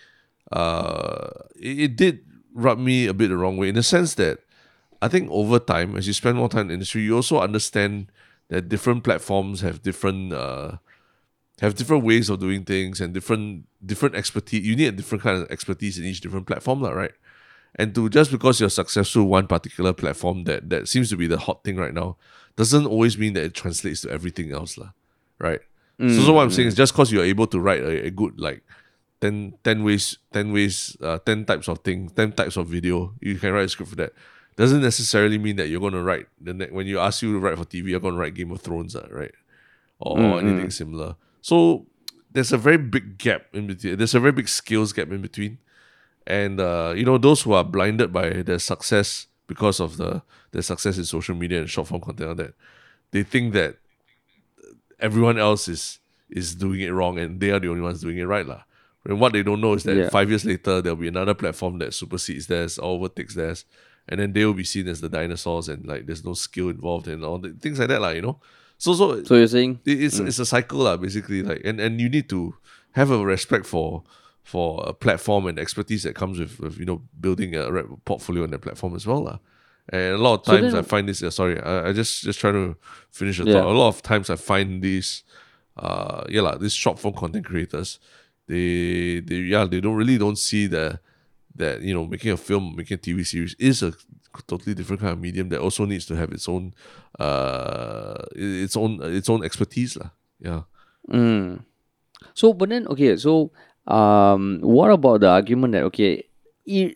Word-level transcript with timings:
uh, 0.52 1.30
it, 1.54 1.80
it 1.80 1.96
did 2.02 2.26
rub 2.58 2.82
me 2.82 3.06
a 3.06 3.14
bit 3.14 3.30
the 3.30 3.38
wrong 3.38 3.58
way 3.62 3.70
in 3.70 3.76
the 3.78 3.86
sense 3.86 4.16
that 4.18 4.42
I 5.04 5.08
think 5.08 5.30
over 5.30 5.60
time, 5.62 5.94
as 5.96 6.08
you 6.08 6.14
spend 6.14 6.38
more 6.38 6.50
time 6.50 6.62
in 6.62 6.68
the 6.74 6.74
industry, 6.82 7.04
you 7.06 7.14
also 7.14 7.38
understand 7.38 8.10
that 8.50 8.70
different 8.70 9.04
platforms 9.04 9.62
have 9.62 9.86
different 9.86 10.34
uh, 10.34 10.82
have 11.60 11.76
different 11.76 12.04
ways 12.04 12.30
of 12.30 12.40
doing 12.40 12.64
things 12.64 13.02
and 13.02 13.14
different 13.14 13.66
different 13.86 14.16
expertise. 14.16 14.66
You 14.66 14.76
need 14.76 14.88
a 14.88 14.92
different 14.92 15.24
kind 15.24 15.42
of 15.42 15.50
expertise 15.52 15.98
in 15.98 16.06
each 16.06 16.22
different 16.22 16.48
platform, 16.48 16.82
lah, 16.82 16.92
right? 16.92 17.14
And 17.76 17.94
to 17.96 18.10
just 18.10 18.32
because 18.32 18.60
you're 18.60 18.70
successful 18.70 19.24
one 19.26 19.48
particular 19.48 19.94
platform 19.94 20.44
that 20.46 20.70
that 20.70 20.88
seems 20.88 21.10
to 21.10 21.18
be 21.18 21.28
the 21.28 21.38
hot 21.38 21.64
thing 21.64 21.78
right 21.78 21.94
now, 21.94 22.18
doesn't 22.56 22.86
always 22.86 23.18
mean 23.18 23.34
that 23.34 23.44
it 23.44 23.54
translates 23.54 24.02
to 24.02 24.10
everything 24.10 24.52
else, 24.52 24.78
lah, 24.78 24.92
right? 25.40 25.62
So, 26.00 26.26
so 26.26 26.34
what 26.34 26.44
I'm 26.44 26.52
saying 26.52 26.68
is 26.68 26.76
just 26.76 26.94
because 26.94 27.12
you're 27.12 27.24
able 27.26 27.48
to 27.48 27.60
write 27.60 27.82
a, 27.82 28.06
a 28.06 28.10
good 28.12 28.40
like 28.40 28.62
10, 29.22 29.56
10 29.64 29.84
ways, 29.84 30.20
10 30.32 30.54
ways, 30.54 30.96
uh, 31.02 31.18
10 31.20 31.46
types 31.46 31.68
of 31.68 31.80
things, 31.80 32.12
10 32.14 32.34
types 32.34 32.56
of 32.56 32.68
video, 32.68 33.14
you 33.20 33.36
can 33.40 33.52
write 33.52 33.66
a 33.66 33.70
script 33.70 33.90
for 33.90 33.96
that. 33.96 34.14
Doesn't 34.56 34.82
necessarily 34.82 35.40
mean 35.40 35.56
that 35.56 35.70
you're 35.70 35.80
going 35.80 35.94
to 35.94 36.04
write, 36.04 36.28
the 36.40 36.54
ne- 36.54 36.70
when 36.70 36.86
you 36.86 37.00
ask 37.00 37.24
you 37.24 37.34
to 37.34 37.40
write 37.40 37.58
for 37.58 37.66
TV, 37.66 37.90
you're 37.90 38.00
going 38.00 38.14
to 38.14 38.20
write 38.20 38.36
Game 38.36 38.52
of 38.52 38.62
Thrones, 38.62 38.96
uh, 38.96 39.08
right? 39.10 39.34
Or, 40.00 40.20
or 40.20 40.40
anything 40.40 40.70
similar. 40.70 41.16
So 41.42 41.86
there's 42.32 42.52
a 42.52 42.58
very 42.58 42.78
big 42.78 43.18
gap 43.18 43.44
in 43.54 43.68
between. 43.68 43.98
There's 43.98 44.16
a 44.16 44.20
very 44.20 44.32
big 44.34 44.48
skills 44.50 44.94
gap 44.94 45.10
in 45.12 45.22
between. 45.22 45.58
And, 46.26 46.60
uh, 46.60 46.94
you 46.96 47.06
know, 47.06 47.18
those 47.18 47.42
who 47.42 47.54
are 47.54 47.64
blinded 47.64 48.12
by 48.12 48.30
their 48.44 48.60
success 48.60 49.28
because 49.48 49.80
of 49.80 49.98
the 49.98 50.22
their 50.52 50.62
success 50.62 50.98
in 50.98 51.06
social 51.06 51.36
media 51.36 51.60
and 51.60 51.70
short 51.70 51.88
form 51.88 52.02
content, 52.02 52.30
all 52.30 52.36
that, 52.36 52.54
they 53.12 53.24
think 53.24 53.54
that 53.54 53.78
everyone 55.00 55.38
else 55.38 55.68
is 55.68 56.00
is 56.30 56.56
doing 56.56 56.82
it 56.82 56.90
wrong 56.90 57.18
and 57.18 57.40
they 57.40 57.52
are 57.52 57.60
the 57.60 57.70
only 57.70 57.82
ones 57.82 58.02
doing 58.02 58.18
it 58.18 58.26
right 58.26 58.46
lah. 58.46 58.64
And 59.06 59.22
what 59.22 59.32
they 59.32 59.42
don't 59.44 59.62
know 59.62 59.74
is 59.74 59.84
that 59.84 59.96
Yeah. 59.96 60.10
five 60.10 60.28
years 60.30 60.44
later 60.44 60.82
there'll 60.82 60.98
be 61.00 61.08
another 61.08 61.34
platform 61.34 61.80
that 61.80 61.94
supersedes 61.94 62.48
theirs 62.48 62.78
or 62.78 62.90
overtakes 62.92 63.36
theirs, 63.36 63.64
and 64.10 64.20
then 64.20 64.34
they 64.34 64.44
will 64.44 64.54
be 64.54 64.66
seen 64.66 64.88
as 64.90 65.00
the 65.00 65.08
dinosaurs 65.08 65.70
and 65.70 65.88
like 65.88 66.06
there's 66.08 66.26
no 66.26 66.34
skill 66.34 66.68
involved 66.68 67.08
and 67.08 67.24
all 67.24 67.38
the 67.40 67.54
things 67.54 67.80
like 67.80 67.88
that 67.88 68.02
lah. 68.02 68.10
You 68.10 68.22
know, 68.22 68.40
so 68.78 68.94
so, 68.94 69.24
So 69.24 69.36
you're 69.36 69.48
saying 69.48 69.80
it- 69.86 70.02
it's 70.04 70.20
it's 70.20 70.40
a 70.40 70.46
cycle 70.46 70.80
lah 70.80 70.98
basically 70.98 71.42
like 71.44 71.62
and 71.66 71.80
and 71.80 72.00
you 72.02 72.10
need 72.10 72.30
to 72.30 72.56
have 72.94 73.12
a 73.12 73.24
respect 73.26 73.66
for 73.66 74.04
for 74.44 74.84
a 74.88 74.94
platform 74.94 75.46
and 75.48 75.60
expertise 75.60 76.04
that 76.04 76.16
comes 76.16 76.40
with, 76.40 76.60
with 76.60 76.78
you 76.80 76.86
know 76.86 77.02
building 77.20 77.56
a 77.56 77.72
rep 77.72 77.86
portfolio 78.06 78.44
on 78.44 78.50
that 78.52 78.62
platform 78.62 78.96
as 78.96 79.06
well 79.06 79.24
lah. 79.24 79.40
And 79.90 80.16
a 80.16 80.18
lot 80.18 80.40
of 80.40 80.46
So 80.46 80.52
times 80.52 80.74
then- 80.74 80.80
I 80.80 80.84
find 80.84 81.08
this. 81.08 81.24
Uh, 81.24 81.30
sorry, 81.32 81.60
I, 81.62 81.90
I 81.90 81.94
just 81.94 82.24
just 82.24 82.40
trying 82.40 82.54
to 82.56 82.76
finish 83.12 83.38
the 83.40 83.46
Yeah. 83.46 83.54
thought. 83.62 83.72
A 83.72 83.78
lot 83.78 83.88
of 83.90 84.02
times 84.02 84.30
I 84.30 84.36
find 84.36 84.82
these, 84.82 85.24
uh, 85.78 86.24
yeah, 86.30 86.42
like 86.42 86.60
these 86.60 86.74
short 86.74 87.00
form 87.00 87.14
content 87.16 87.46
creators, 87.46 88.00
they 88.48 89.20
they 89.22 89.36
yeah 89.54 89.66
they 89.66 89.80
don't 89.82 89.96
really 89.96 90.18
don't 90.18 90.38
see 90.38 90.68
the 90.68 91.00
that 91.58 91.82
you 91.82 91.94
know 91.94 92.06
making 92.06 92.32
a 92.32 92.38
film, 92.38 92.76
making 92.76 92.96
a 92.96 93.00
TV 93.00 93.26
series 93.26 93.56
is 93.60 93.84
a 93.84 93.94
totally 94.48 94.76
different 94.76 95.02
kind 95.02 95.14
of 95.14 95.20
medium 95.20 95.50
that 95.50 95.60
also 95.60 95.86
needs 95.86 96.06
to 96.06 96.16
have 96.16 96.32
its 96.32 96.48
own 96.48 96.74
uh 97.20 98.16
its 98.36 98.78
own 98.78 99.00
its 99.02 99.30
own 99.30 99.44
expertise 99.44 99.98
lah. 99.98 100.10
Yeah. 100.40 100.62
Mm. 101.10 101.66
So, 102.34 102.54
but 102.54 102.70
then 102.70 102.88
okay. 102.88 103.18
So, 103.18 103.52
um, 103.88 104.60
what 104.62 104.92
about 104.92 105.22
the 105.22 105.30
argument 105.30 105.74
that 105.74 105.84
okay, 105.94 106.26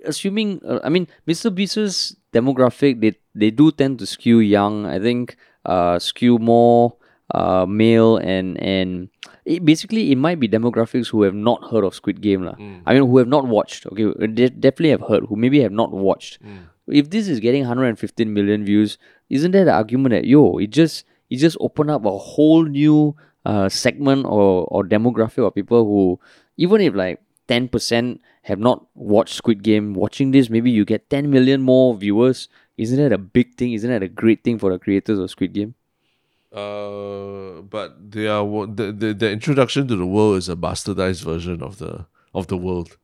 assuming 0.05 0.61
uh, 0.65 0.79
I 0.83 0.89
mean, 0.89 1.07
Mr. 1.27 1.53
Beast's 1.53 2.15
demographic 2.33 3.01
they 3.01 3.17
they 3.33 3.51
do 3.51 3.71
tend 3.71 3.99
to 3.99 4.05
skew 4.05 4.39
young. 4.39 4.85
I 4.85 4.99
think 4.99 5.37
uh 5.65 5.99
skew 5.99 6.37
more 6.39 6.97
uh 7.33 7.65
male 7.65 8.17
and 8.17 8.59
and 8.61 9.09
it, 9.45 9.63
basically 9.65 10.11
it 10.11 10.17
might 10.17 10.39
be 10.39 10.47
demographics 10.47 11.07
who 11.07 11.23
have 11.23 11.33
not 11.33 11.63
heard 11.71 11.83
of 11.83 11.95
Squid 11.95 12.21
Game 12.21 12.43
lah. 12.43 12.55
I 12.85 12.93
mean, 12.93 13.07
who 13.09 13.17
have 13.17 13.27
not 13.27 13.47
watched. 13.47 13.85
Okay, 13.87 14.05
they 14.19 14.49
definitely 14.49 14.89
have 14.89 15.01
heard. 15.01 15.25
Who 15.29 15.35
maybe 15.35 15.61
have 15.61 15.71
not 15.71 15.91
watched. 15.91 16.39
If 16.87 17.09
this 17.09 17.27
is 17.27 17.39
getting 17.39 17.61
115 17.61 18.33
million 18.33 18.65
views, 18.65 18.97
isn't 19.29 19.51
that 19.51 19.65
the 19.65 19.73
argument 19.73 20.11
that 20.13 20.25
yo, 20.25 20.57
it 20.57 20.71
just 20.71 21.05
it 21.29 21.37
just 21.37 21.57
open 21.59 21.89
up 21.89 22.05
a 22.05 22.17
whole 22.17 22.63
new 22.65 23.15
uh, 23.45 23.69
segment 23.69 24.25
or, 24.25 24.65
or 24.69 24.83
demographic 24.83 25.45
of 25.45 25.55
people 25.55 25.85
who 25.85 26.19
even 26.57 26.81
if 26.81 26.93
like 26.93 27.19
10% 27.47 28.19
have 28.43 28.59
not 28.59 28.85
watched 28.95 29.35
Squid 29.35 29.63
Game, 29.63 29.93
watching 29.93 30.31
this, 30.31 30.49
maybe 30.49 30.71
you 30.71 30.85
get 30.85 31.09
10 31.09 31.29
million 31.29 31.61
more 31.61 31.95
viewers. 31.95 32.47
Isn't 32.77 32.97
that 32.97 33.11
a 33.11 33.17
big 33.17 33.55
thing? 33.55 33.73
Isn't 33.73 33.89
that 33.89 34.03
a 34.03 34.07
great 34.07 34.43
thing 34.43 34.57
for 34.57 34.71
the 34.71 34.79
creators 34.79 35.19
of 35.19 35.29
Squid 35.29 35.53
Game? 35.53 35.75
Uh, 36.51 37.61
but 37.61 38.11
they 38.11 38.27
are 38.27 38.43
the, 38.67 38.91
the 38.91 39.13
the 39.13 39.31
introduction 39.31 39.87
to 39.87 39.95
the 39.95 40.05
world 40.05 40.37
is 40.37 40.49
a 40.49 40.55
bastardized 40.55 41.23
version 41.23 41.63
of 41.63 41.77
the 41.77 42.05
of 42.33 42.47
the 42.47 42.57
world. 42.57 42.97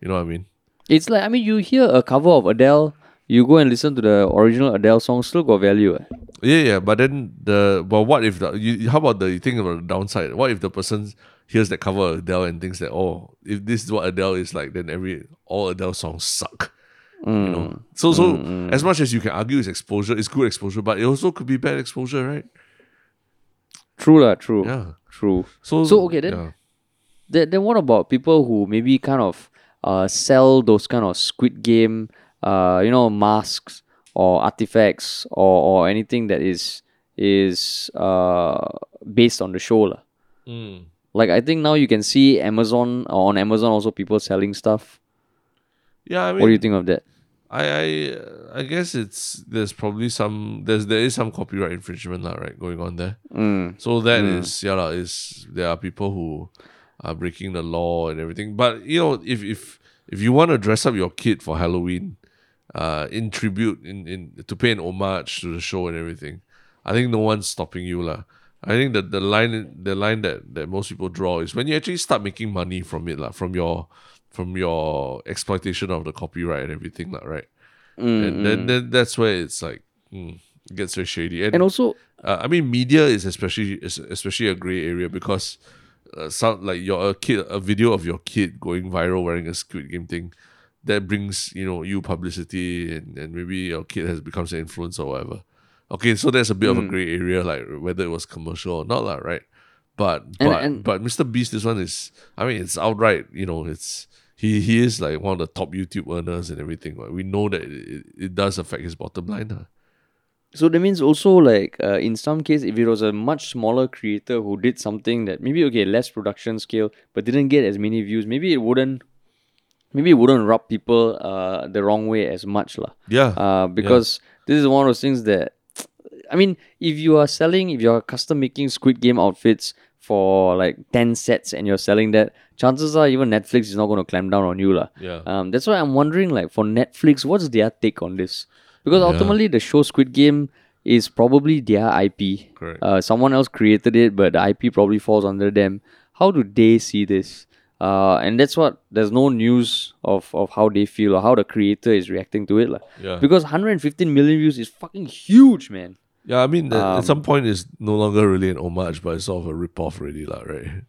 You 0.00 0.08
know 0.08 0.14
what 0.14 0.20
I 0.20 0.24
mean? 0.24 0.46
It's 0.88 1.08
like, 1.08 1.22
I 1.22 1.28
mean, 1.28 1.42
you 1.42 1.56
hear 1.56 1.84
a 1.84 2.02
cover 2.02 2.28
of 2.30 2.46
Adele, 2.46 2.94
you 3.26 3.46
go 3.46 3.56
and 3.56 3.70
listen 3.70 3.94
to 3.96 4.02
the 4.02 4.28
original 4.28 4.74
Adele 4.74 5.00
song, 5.00 5.22
still 5.22 5.42
got 5.42 5.58
value. 5.58 5.96
eh? 5.96 6.04
Yeah, 6.42 6.58
yeah. 6.58 6.78
But 6.78 6.98
then 6.98 7.32
the 7.42 7.84
but 7.86 8.02
what 8.02 8.24
if 8.24 8.38
the 8.38 8.52
you 8.52 8.90
how 8.90 8.98
about 8.98 9.18
the 9.18 9.30
you 9.30 9.38
think 9.40 9.58
about 9.58 9.76
the 9.76 9.86
downside? 9.86 10.34
What 10.34 10.50
if 10.50 10.60
the 10.60 10.70
person 10.70 11.12
hears 11.46 11.68
that 11.70 11.78
cover 11.78 12.00
of 12.00 12.18
Adele 12.18 12.44
and 12.44 12.60
thinks 12.60 12.78
that 12.78 12.90
oh 12.92 13.36
if 13.44 13.64
this 13.64 13.82
is 13.82 13.90
what 13.90 14.06
Adele 14.06 14.34
is 14.34 14.54
like, 14.54 14.72
then 14.72 14.88
every 14.88 15.26
all 15.46 15.68
Adele 15.70 15.94
songs 15.94 16.24
suck. 16.24 16.72
You 17.26 17.32
know. 17.32 17.82
So 17.94 18.12
so 18.12 18.68
as 18.70 18.84
much 18.84 19.00
as 19.00 19.12
you 19.14 19.20
can 19.20 19.30
argue 19.30 19.58
it's 19.58 19.66
exposure, 19.68 20.16
it's 20.16 20.28
good 20.28 20.46
exposure, 20.46 20.82
but 20.82 21.00
it 21.00 21.04
also 21.04 21.32
could 21.32 21.46
be 21.46 21.56
bad 21.56 21.78
exposure, 21.78 22.28
right? 22.28 22.44
True, 23.96 24.20
lah, 24.24 24.34
true. 24.34 24.64
Yeah. 24.66 24.86
True. 25.10 25.44
So 25.62 25.84
So, 25.84 26.04
okay, 26.06 26.20
then- 26.20 26.32
yeah. 26.34 26.50
Then, 27.30 27.50
then 27.50 27.62
what 27.62 27.76
about 27.76 28.10
people 28.10 28.44
who 28.44 28.66
maybe 28.66 28.98
kind 28.98 29.22
of 29.22 29.48
uh, 29.82 30.06
sell 30.08 30.60
those 30.62 30.86
kind 30.86 31.04
of 31.04 31.16
Squid 31.16 31.62
Game, 31.62 32.08
uh, 32.42 32.80
you 32.84 32.90
know, 32.90 33.08
masks 33.08 33.82
or 34.14 34.42
artifacts 34.42 35.26
or, 35.30 35.62
or 35.64 35.88
anything 35.88 36.26
that 36.28 36.40
is 36.42 36.82
is 37.16 37.90
uh, 37.94 38.58
based 39.14 39.40
on 39.40 39.52
the 39.52 39.58
show 39.58 39.80
lah. 39.94 40.00
Mm. 40.46 40.84
Like 41.14 41.30
I 41.30 41.40
think 41.40 41.62
now 41.62 41.74
you 41.74 41.86
can 41.86 42.02
see 42.02 42.40
Amazon 42.40 43.06
on 43.08 43.38
Amazon 43.38 43.70
also 43.70 43.90
people 43.90 44.18
selling 44.20 44.52
stuff. 44.52 45.00
Yeah, 46.04 46.24
I 46.24 46.32
mean 46.32 46.42
what 46.42 46.48
do 46.48 46.52
you 46.52 46.58
think 46.58 46.74
of 46.74 46.86
that? 46.86 47.02
I 47.54 47.64
I 47.70 48.18
I 48.60 48.62
guess 48.64 48.94
it's 48.94 49.44
there's 49.46 49.72
probably 49.72 50.08
some 50.08 50.62
there's 50.66 50.86
there 50.86 50.98
is 50.98 51.14
some 51.14 51.30
copyright 51.30 51.70
infringement 51.70 52.24
lah, 52.24 52.34
right, 52.34 52.58
going 52.58 52.80
on 52.80 52.96
there. 52.96 53.16
Mm. 53.32 53.80
So 53.80 54.00
that 54.02 54.24
is 54.24 54.62
yeah 54.66 54.74
lah, 54.74 54.90
is 54.90 55.46
there 55.46 55.68
are 55.70 55.78
people 55.78 56.10
who 56.10 56.50
are 56.98 57.14
breaking 57.14 57.54
the 57.54 57.62
law 57.62 58.10
and 58.10 58.18
everything. 58.18 58.56
But 58.56 58.82
you 58.82 58.98
know, 58.98 59.22
if 59.22 59.46
if 59.46 59.78
if 60.10 60.18
you 60.20 60.34
want 60.34 60.50
to 60.50 60.58
dress 60.58 60.84
up 60.84 60.98
your 60.98 61.10
kid 61.10 61.46
for 61.46 61.56
Halloween, 61.56 62.16
uh, 62.74 63.06
in 63.14 63.30
tribute, 63.30 63.86
in, 63.86 64.08
in 64.08 64.44
to 64.44 64.56
pay 64.56 64.72
an 64.72 64.80
homage 64.80 65.40
to 65.42 65.54
the 65.54 65.60
show 65.60 65.86
and 65.86 65.96
everything, 65.96 66.42
I 66.84 66.92
think 66.92 67.10
no 67.10 67.22
one's 67.22 67.46
stopping 67.46 67.86
you 67.86 68.02
lah. 68.02 68.24
I 68.64 68.74
think 68.74 68.94
that 68.94 69.12
the 69.12 69.20
line 69.20 69.78
the 69.78 69.94
line 69.94 70.22
that, 70.22 70.54
that 70.54 70.68
most 70.68 70.88
people 70.88 71.08
draw 71.08 71.38
is 71.38 71.54
when 71.54 71.68
you 71.68 71.76
actually 71.76 71.98
start 71.98 72.22
making 72.22 72.50
money 72.50 72.80
from 72.80 73.06
it, 73.06 73.18
like 73.18 73.34
from 73.34 73.54
your 73.54 73.86
from 74.34 74.56
your 74.56 75.22
exploitation 75.26 75.90
of 75.90 76.04
the 76.04 76.12
copyright 76.12 76.64
and 76.64 76.72
everything, 76.72 77.12
like, 77.12 77.24
right? 77.24 77.48
And 77.96 78.44
then, 78.44 78.66
then 78.66 78.90
that's 78.90 79.16
where 79.16 79.34
it's 79.36 79.62
like 79.62 79.82
mm, 80.12 80.40
it 80.70 80.74
gets 80.76 80.94
very 80.96 81.06
shady. 81.06 81.44
And, 81.44 81.54
And 81.54 81.62
also, 81.62 81.94
uh, 82.24 82.38
I 82.42 82.48
mean, 82.48 82.68
media 82.70 83.06
is 83.06 83.24
especially 83.24 83.74
is 83.74 83.98
especially 83.98 84.48
a 84.48 84.54
gray 84.56 84.84
area 84.84 85.08
because 85.08 85.58
uh, 86.18 86.28
sound 86.28 86.64
like 86.66 86.80
your 86.82 87.10
a 87.10 87.14
kid 87.14 87.46
a 87.48 87.60
video 87.60 87.92
of 87.92 88.04
your 88.04 88.18
kid 88.18 88.58
going 88.58 88.90
viral 88.90 89.22
wearing 89.22 89.46
a 89.46 89.54
Squid 89.54 89.90
Game 89.90 90.06
thing 90.08 90.32
that 90.82 91.06
brings 91.06 91.52
you 91.54 91.64
know 91.64 91.82
you 91.86 92.02
publicity 92.02 92.90
and, 92.96 93.16
and 93.16 93.32
maybe 93.32 93.56
your 93.70 93.84
kid 93.84 94.08
has 94.08 94.20
becomes 94.20 94.52
an 94.52 94.64
influencer 94.66 95.00
or 95.06 95.06
whatever. 95.14 95.42
Okay, 95.90 96.16
so 96.16 96.30
there's 96.32 96.50
a 96.50 96.54
bit 96.56 96.70
of 96.70 96.78
a 96.78 96.82
gray 96.90 97.14
area, 97.14 97.44
like 97.44 97.62
whether 97.78 98.02
it 98.04 98.08
was 98.10 98.26
commercial 98.26 98.74
or 98.82 98.84
not, 98.84 99.04
lah, 99.04 99.16
right? 99.22 99.42
But 99.96 100.24
And- 100.24 100.50
but 100.50 100.62
and- 100.64 100.82
but 100.82 100.98
Mr. 101.02 101.22
Beast, 101.30 101.52
this 101.52 101.64
one 101.64 101.78
is 101.78 102.10
I 102.36 102.42
mean 102.46 102.58
it's 102.60 102.76
outright, 102.76 103.26
you 103.32 103.46
know, 103.46 103.64
it's 103.66 104.08
he 104.36 104.60
he 104.60 104.82
is 104.82 105.00
like 105.00 105.20
one 105.20 105.32
of 105.32 105.38
the 105.38 105.46
top 105.46 105.72
YouTube 105.72 106.12
earners 106.12 106.50
and 106.50 106.60
everything. 106.60 106.96
Right? 106.96 107.12
We 107.12 107.22
know 107.22 107.48
that 107.48 107.62
it, 107.62 108.06
it, 108.16 108.34
does 108.34 108.58
affect 108.58 108.82
his 108.82 108.94
bottom 108.94 109.26
line. 109.26 109.48
lah. 109.48 109.66
So 110.54 110.68
that 110.68 110.78
means 110.80 111.00
also 111.02 111.30
like 111.36 111.76
uh, 111.82 111.98
in 111.98 112.16
some 112.16 112.42
case, 112.42 112.62
if 112.62 112.78
it 112.78 112.86
was 112.86 113.02
a 113.02 113.12
much 113.12 113.50
smaller 113.50 113.88
creator 113.88 114.40
who 114.40 114.56
did 114.56 114.78
something 114.78 115.24
that 115.26 115.40
maybe 115.40 115.64
okay 115.64 115.84
less 115.84 116.10
production 116.10 116.58
scale 116.58 116.90
but 117.12 117.24
didn't 117.24 117.48
get 117.48 117.64
as 117.64 117.78
many 117.78 118.02
views, 118.02 118.26
maybe 118.26 118.52
it 118.52 118.58
wouldn't, 118.58 119.02
maybe 119.92 120.10
it 120.10 120.14
wouldn't 120.14 120.46
rub 120.46 120.68
people 120.68 121.18
uh, 121.20 121.66
the 121.66 121.82
wrong 121.82 122.06
way 122.06 122.28
as 122.28 122.46
much 122.46 122.78
lah. 122.78 122.90
Yeah. 123.08 123.34
Uh, 123.34 123.66
because 123.66 124.20
this 124.46 124.58
is 124.58 124.66
one 124.66 124.86
of 124.86 124.88
those 124.88 125.00
things 125.00 125.24
that, 125.24 125.54
I 126.30 126.36
mean, 126.36 126.56
if 126.78 126.98
you 126.98 127.18
are 127.18 127.26
selling, 127.26 127.70
if 127.70 127.80
you're 127.80 128.00
custom 128.00 128.38
making 128.38 128.68
Squid 128.68 129.00
Game 129.00 129.18
outfits 129.18 129.74
for 130.04 130.56
like 130.56 130.76
ten 130.92 131.14
sets 131.14 131.52
and 131.52 131.66
you're 131.66 131.78
selling 131.78 132.10
that, 132.12 132.32
chances 132.56 132.94
are 132.96 133.08
even 133.08 133.30
Netflix 133.30 133.62
is 133.72 133.76
not 133.76 133.86
going 133.86 133.98
to 133.98 134.04
clamp 134.04 134.30
down 134.30 134.44
on 134.44 134.58
you 134.58 134.72
lah. 134.74 134.88
yeah. 135.00 135.20
Um, 135.26 135.50
that's 135.50 135.66
why 135.66 135.78
I'm 135.80 135.94
wondering, 135.94 136.30
like, 136.30 136.52
for 136.52 136.64
Netflix, 136.64 137.24
what's 137.24 137.48
their 137.48 137.70
take 137.70 138.02
on 138.02 138.16
this? 138.16 138.46
Because 138.84 139.02
ultimately, 139.02 139.48
the 139.48 139.60
show 139.60 139.82
Squid 139.82 140.12
Game 140.12 140.50
is 140.84 141.08
probably 141.08 141.60
their 141.60 141.88
IP. 142.02 142.54
Correct. 142.54 142.82
Uh, 142.82 143.00
someone 143.00 143.32
else 143.32 143.48
created 143.48 143.96
it, 143.96 144.14
but 144.14 144.34
the 144.34 144.48
IP 144.48 144.72
probably 144.72 144.98
falls 144.98 145.24
under 145.24 145.50
them. 145.50 145.80
How 146.12 146.30
do 146.30 146.44
they 146.44 146.78
see 146.78 147.04
this? 147.06 147.46
Uh, 147.80 148.16
and 148.22 148.38
that's 148.38 148.56
what 148.56 148.82
there's 148.92 149.10
no 149.10 149.28
news 149.30 149.94
of, 150.04 150.28
of 150.34 150.50
how 150.50 150.68
they 150.68 150.84
feel 150.86 151.16
or 151.16 151.22
how 151.22 151.34
the 151.34 151.44
creator 151.44 151.92
is 151.92 152.08
reacting 152.10 152.46
to 152.46 152.58
it. 152.58 152.68
lah. 152.70 152.78
Yeah. 153.00 153.16
Because 153.16 153.42
115 153.42 154.12
million 154.12 154.38
views 154.38 154.58
is 154.58 154.68
fucking 154.68 155.06
huge, 155.06 155.70
man. 155.70 155.96
Yeah, 156.24 156.42
I 156.42 156.46
mean, 156.46 156.72
at- 156.72 156.80
Um, 156.80 156.98
at 156.98 157.04
some 157.04 157.20
point, 157.22 157.44
it's 157.46 157.66
no 157.78 157.96
longer 157.96 158.24
really 158.30 158.48
an 158.50 158.56
homage, 158.58 159.02
but 159.02 159.16
it's 159.16 159.26
sort 159.26 159.44
of 159.44 159.50
a 159.50 159.54
rip-off 159.54 160.00
already, 160.00 160.24
lah, 160.24 160.40
right? 160.48 160.82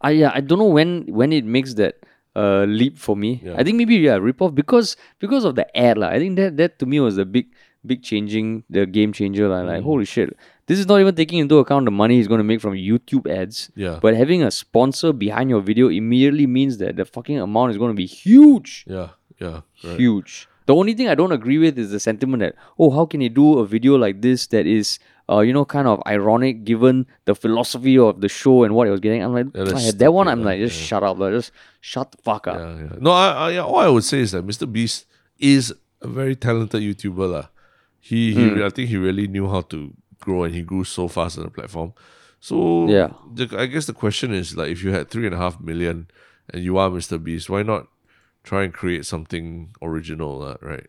I 0.00 0.10
yeah, 0.12 0.32
I 0.34 0.40
don't 0.40 0.58
know 0.58 0.66
when 0.66 1.06
when 1.06 1.32
it 1.32 1.44
makes 1.44 1.74
that 1.74 1.94
uh 2.34 2.64
leap 2.66 2.98
for 2.98 3.16
me. 3.16 3.40
Yeah. 3.44 3.54
I 3.56 3.62
think 3.62 3.76
maybe 3.76 3.94
yeah, 3.96 4.16
rip 4.16 4.42
off 4.42 4.54
because 4.54 4.96
because 5.20 5.44
of 5.44 5.54
the 5.54 5.66
ad 5.76 5.98
lah. 5.98 6.08
I 6.08 6.18
think 6.18 6.36
that 6.36 6.56
that 6.56 6.78
to 6.80 6.86
me 6.86 6.98
was 6.98 7.16
the 7.16 7.24
big 7.24 7.46
big 7.86 8.02
changing 8.02 8.64
the 8.70 8.86
game 8.86 9.12
changer 9.12 9.46
lah. 9.46 9.62
Mm. 9.62 9.66
Like 9.68 9.82
holy 9.86 10.04
shit, 10.04 10.34
this 10.66 10.78
is 10.82 10.86
not 10.90 10.98
even 11.00 11.14
taking 11.14 11.38
into 11.38 11.58
account 11.58 11.84
the 11.84 11.94
money 11.94 12.16
he's 12.16 12.26
going 12.26 12.38
to 12.42 12.44
make 12.44 12.60
from 12.60 12.74
YouTube 12.74 13.30
ads. 13.30 13.70
Yeah. 13.76 14.00
But 14.02 14.16
having 14.18 14.42
a 14.42 14.50
sponsor 14.50 15.12
behind 15.12 15.50
your 15.50 15.60
video 15.60 15.86
immediately 15.88 16.46
means 16.50 16.78
that 16.78 16.96
the 16.96 17.04
fucking 17.04 17.38
amount 17.38 17.70
is 17.70 17.78
going 17.78 17.90
to 17.94 17.96
be 17.96 18.06
huge, 18.06 18.84
Yeah, 18.88 19.10
yeah, 19.38 19.60
right. 19.84 19.98
huge. 20.00 20.48
The 20.66 20.74
only 20.74 20.94
thing 20.94 21.08
I 21.08 21.14
don't 21.14 21.32
agree 21.32 21.58
with 21.58 21.78
is 21.78 21.90
the 21.90 22.00
sentiment 22.00 22.40
that 22.40 22.54
oh, 22.78 22.90
how 22.90 23.06
can 23.06 23.20
you 23.20 23.28
do 23.28 23.58
a 23.58 23.66
video 23.66 23.96
like 23.96 24.20
this 24.22 24.46
that 24.48 24.66
is. 24.66 24.98
Uh, 25.30 25.38
you 25.38 25.52
know, 25.52 25.64
kind 25.64 25.86
of 25.86 26.02
ironic 26.04 26.64
given 26.64 27.06
the 27.26 27.34
philosophy 27.34 27.96
of 27.96 28.20
the 28.20 28.28
show 28.28 28.64
and 28.64 28.74
what 28.74 28.88
it 28.88 28.90
was 28.90 28.98
getting. 29.00 29.22
I'm 29.22 29.32
like, 29.32 29.46
Yeah, 29.54 29.70
"Ah, 29.72 29.90
that 29.94 30.12
one, 30.12 30.26
I'm 30.26 30.42
like, 30.42 30.58
just 30.58 30.76
shut 30.76 31.02
up, 31.04 31.16
lah. 31.16 31.30
just 31.30 31.52
shut 31.80 32.10
the 32.10 32.18
fuck 32.18 32.48
up. 32.48 32.58
Yeah, 32.58 32.74
yeah. 32.82 32.96
No, 33.00 33.12
I, 33.12 33.52
I, 33.54 33.56
all 33.58 33.76
I 33.78 33.88
would 33.88 34.02
say 34.02 34.18
is 34.18 34.32
that 34.32 34.44
Mr. 34.44 34.70
Beast 34.70 35.06
is 35.38 35.72
a 36.02 36.08
very 36.08 36.34
talented 36.34 36.82
YouTuber, 36.82 37.30
lah. 37.32 37.46
He, 38.00 38.34
he, 38.34 38.48
Hmm. 38.50 38.62
I 38.66 38.68
think 38.70 38.90
he 38.90 38.96
really 38.98 39.28
knew 39.28 39.48
how 39.48 39.62
to 39.72 39.94
grow, 40.20 40.42
and 40.42 40.52
he 40.54 40.60
grew 40.62 40.82
so 40.84 41.06
fast 41.06 41.38
on 41.38 41.44
the 41.44 41.50
platform. 41.50 41.94
So 42.40 42.88
Yeah. 42.90 43.10
the, 43.32 43.46
I 43.56 43.66
guess 43.66 43.86
the 43.86 43.94
question 43.94 44.34
is 44.34 44.56
like, 44.56 44.70
if 44.74 44.82
you 44.82 44.90
had 44.90 45.08
three 45.08 45.24
and 45.26 45.34
a 45.34 45.38
half 45.38 45.60
million, 45.60 46.08
and 46.52 46.64
you 46.64 46.76
are 46.78 46.90
Mr. 46.90 47.16
Beast, 47.22 47.48
why 47.48 47.62
not 47.62 47.86
try 48.42 48.64
and 48.64 48.74
create 48.74 49.06
something 49.06 49.74
original, 49.82 50.38
lah, 50.40 50.56
right? 50.62 50.86